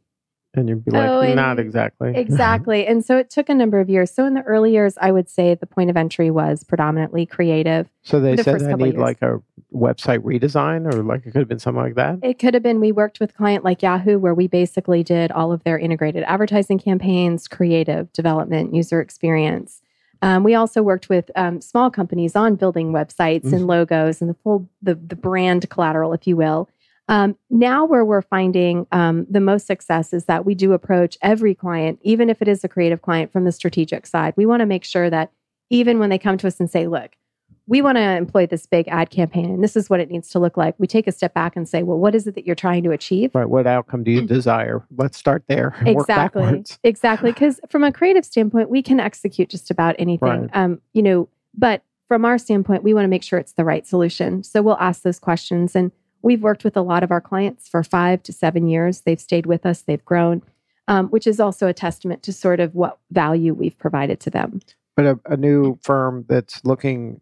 And 0.56 0.70
you'd 0.70 0.86
be 0.86 0.91
like, 0.91 1.10
Oh, 1.10 1.34
not 1.34 1.60
exactly. 1.60 2.14
Exactly. 2.16 2.86
and 2.86 3.04
so 3.04 3.18
it 3.18 3.30
took 3.30 3.49
a 3.49 3.56
number 3.56 3.80
of 3.80 3.89
years. 3.89 4.12
So 4.12 4.26
in 4.26 4.34
the 4.34 4.43
early 4.43 4.72
years, 4.72 4.97
I 5.01 5.12
would 5.12 5.30
say 5.30 5.56
the 5.56 5.66
point 5.66 5.89
of 5.89 5.97
entry 5.97 6.30
was 6.30 6.64
predominantly 6.64 7.26
creative. 7.26 7.89
so 8.04 8.20
they 8.20 8.36
the 8.36 8.43
said 8.43 8.62
I 8.64 8.74
need 8.74 8.86
years. 8.93 8.97
like 8.97 9.22
a 9.22 9.41
website 9.74 10.20
redesign 10.20 10.91
or 10.91 11.01
like 11.04 11.22
it 11.26 11.32
could 11.32 11.39
have 11.39 11.47
been 11.47 11.60
something 11.60 11.82
like 11.82 11.95
that. 11.95 12.20
It 12.22 12.38
could 12.38 12.54
have 12.54 12.62
been 12.62 12.80
we 12.80 12.91
worked 12.91 13.20
with 13.20 13.32
a 13.32 13.34
client 13.34 13.64
like 13.64 13.82
Yahoo, 13.82 14.20
where 14.20 14.36
we 14.36 14.47
basically 14.47 15.01
did 15.04 15.32
all 15.32 15.51
of 15.51 15.64
their 15.64 15.80
integrated 15.80 16.24
advertising 16.28 16.78
campaigns, 16.78 17.47
creative 17.47 18.14
development, 18.14 18.76
user 18.76 19.01
experience. 19.01 19.82
Um, 20.22 20.43
we 20.43 20.56
also 20.56 20.82
worked 20.82 21.10
with 21.10 21.30
um, 21.36 21.60
small 21.60 21.89
companies 21.89 22.36
on 22.36 22.56
building 22.56 22.93
websites 22.93 23.51
and 23.51 23.68
logos 23.68 24.22
and 24.22 24.30
the 24.30 24.36
full 24.36 24.70
the 24.82 24.95
the 24.95 25.16
brand 25.16 25.70
collateral, 25.70 26.14
if 26.14 26.28
you 26.28 26.38
will. 26.38 26.70
Um, 27.14 27.38
now, 27.51 27.86
where 27.86 28.03
we're 28.03 28.24
finding 28.24 28.88
um, 28.91 29.28
the 29.30 29.39
most 29.39 29.68
success 29.68 30.14
is 30.14 30.26
that 30.26 30.47
we 30.47 30.55
do 30.55 30.74
approach 30.74 31.16
every 31.22 31.53
client, 31.53 31.99
even 32.01 32.28
if 32.28 32.41
it 32.41 32.47
is 32.47 32.64
a 32.64 32.68
creative 32.68 33.03
client, 33.03 33.32
from 33.32 33.45
the 33.45 33.51
strategic 33.51 34.07
side. 34.07 34.34
We 34.36 34.47
want 34.47 34.61
to 34.61 34.66
make 34.66 34.84
sure 34.84 35.11
that 35.11 35.32
even 35.70 35.99
when 35.99 36.09
they 36.09 36.18
come 36.18 36.39
to 36.39 36.47
us 36.47 36.59
and 36.59 36.68
say, 36.68 36.88
"Look, 36.88 37.11
we 37.68 37.84
want 37.84 37.97
to 37.97 38.01
employ 38.01 38.47
this 38.47 38.66
big 38.66 38.88
ad 38.88 39.11
campaign 39.11 39.45
and 39.45 39.64
this 39.64 39.76
is 39.76 39.91
what 39.91 39.99
it 39.99 40.09
needs 40.09 40.30
to 40.30 40.39
look 40.39 40.57
like. 40.57 40.74
We 40.80 40.88
take 40.88 41.07
a 41.07 41.11
step 41.11 41.36
back 41.36 41.55
and 41.55 41.70
say, 41.70 41.84
well, 41.84 41.97
what 41.97 42.14
is 42.16 42.28
it 42.28 42.36
that 42.36 42.45
you're 42.45 42.55
trying 42.55 42.84
to 42.84 42.91
achieve? 42.91 43.32
Right. 43.34 43.47
What 43.47 43.68
outcome 43.68 44.03
do 44.03 44.11
you 44.11 44.26
desire? 44.26 44.84
Let's 44.97 45.18
start 45.18 45.43
there. 45.47 45.76
Exactly. 45.86 46.64
Exactly. 46.84 47.32
Because 47.32 47.59
from 47.70 47.84
a 47.84 47.91
creative 47.91 48.26
standpoint, 48.26 48.70
we 48.70 48.82
can 48.82 48.99
execute 48.99 49.49
just 49.49 49.72
about 49.72 49.95
anything. 49.99 50.28
Right. 50.28 50.49
Um, 50.53 50.82
you 50.93 51.01
know, 51.01 51.30
but 51.53 51.84
from 52.07 52.26
our 52.26 52.38
standpoint, 52.38 52.84
we 52.84 52.93
want 52.93 53.05
to 53.05 53.09
make 53.09 53.24
sure 53.24 53.39
it's 53.39 53.53
the 53.53 53.64
right 53.64 53.88
solution. 53.88 54.43
So 54.43 54.61
we'll 54.61 54.78
ask 54.78 55.03
those 55.03 55.20
questions. 55.20 55.76
And 55.76 55.91
we've 56.24 56.41
worked 56.41 56.63
with 56.63 56.76
a 56.76 56.82
lot 56.82 57.03
of 57.03 57.11
our 57.11 57.21
clients 57.21 57.67
for 57.67 57.84
five 57.84 58.24
to 58.24 58.34
seven 58.34 58.67
years. 58.67 59.01
They've 59.01 59.19
stayed 59.19 59.45
with 59.45 59.65
us, 59.65 59.82
they've 59.82 60.03
grown, 60.03 60.41
um, 60.88 61.09
which 61.09 61.28
is 61.28 61.39
also 61.39 61.67
a 61.67 61.74
testament 61.74 62.24
to 62.24 62.34
sort 62.34 62.59
of 62.59 62.74
what 62.74 62.97
value 63.11 63.53
we've 63.53 63.78
provided 63.78 64.19
to 64.21 64.30
them. 64.32 64.61
But 64.95 65.05
a, 65.05 65.19
a 65.26 65.38
new 65.38 65.78
firm 65.84 66.26
that's 66.28 66.63
looking 66.63 67.21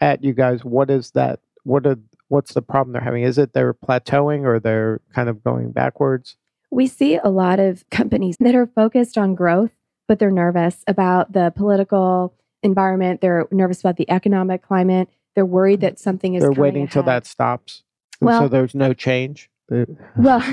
at 0.00 0.24
you 0.24 0.32
guys, 0.32 0.64
what 0.64 0.90
is 0.90 1.12
that? 1.12 1.40
What 1.62 1.86
are 1.86 1.98
what's 2.28 2.54
the 2.54 2.62
problem 2.62 2.92
they're 2.92 3.02
having? 3.02 3.22
Is 3.22 3.38
it 3.38 3.52
they're 3.52 3.74
plateauing 3.74 4.44
or 4.44 4.58
they're 4.58 5.00
kind 5.14 5.28
of 5.28 5.44
going 5.44 5.70
backwards? 5.70 6.36
We 6.70 6.86
see 6.86 7.16
a 7.22 7.28
lot 7.28 7.60
of 7.60 7.88
companies 7.90 8.36
that 8.40 8.54
are 8.54 8.66
focused 8.66 9.18
on 9.18 9.34
growth, 9.34 9.70
but 10.08 10.18
they're 10.18 10.30
nervous 10.30 10.82
about 10.86 11.32
the 11.34 11.52
political 11.54 12.34
environment. 12.62 13.20
They're 13.20 13.46
nervous 13.52 13.80
about 13.80 13.98
the 13.98 14.10
economic 14.10 14.62
climate. 14.62 15.08
They're 15.34 15.44
worried 15.44 15.82
that 15.82 15.98
something 15.98 16.34
is 16.34 16.42
they're 16.42 16.52
waiting 16.52 16.88
till 16.88 17.02
that 17.02 17.26
stops. 17.26 17.82
And 18.28 18.38
so 18.44 18.48
there's 18.48 18.74
no 18.74 18.92
change. 18.94 19.48
Well, 19.70 19.86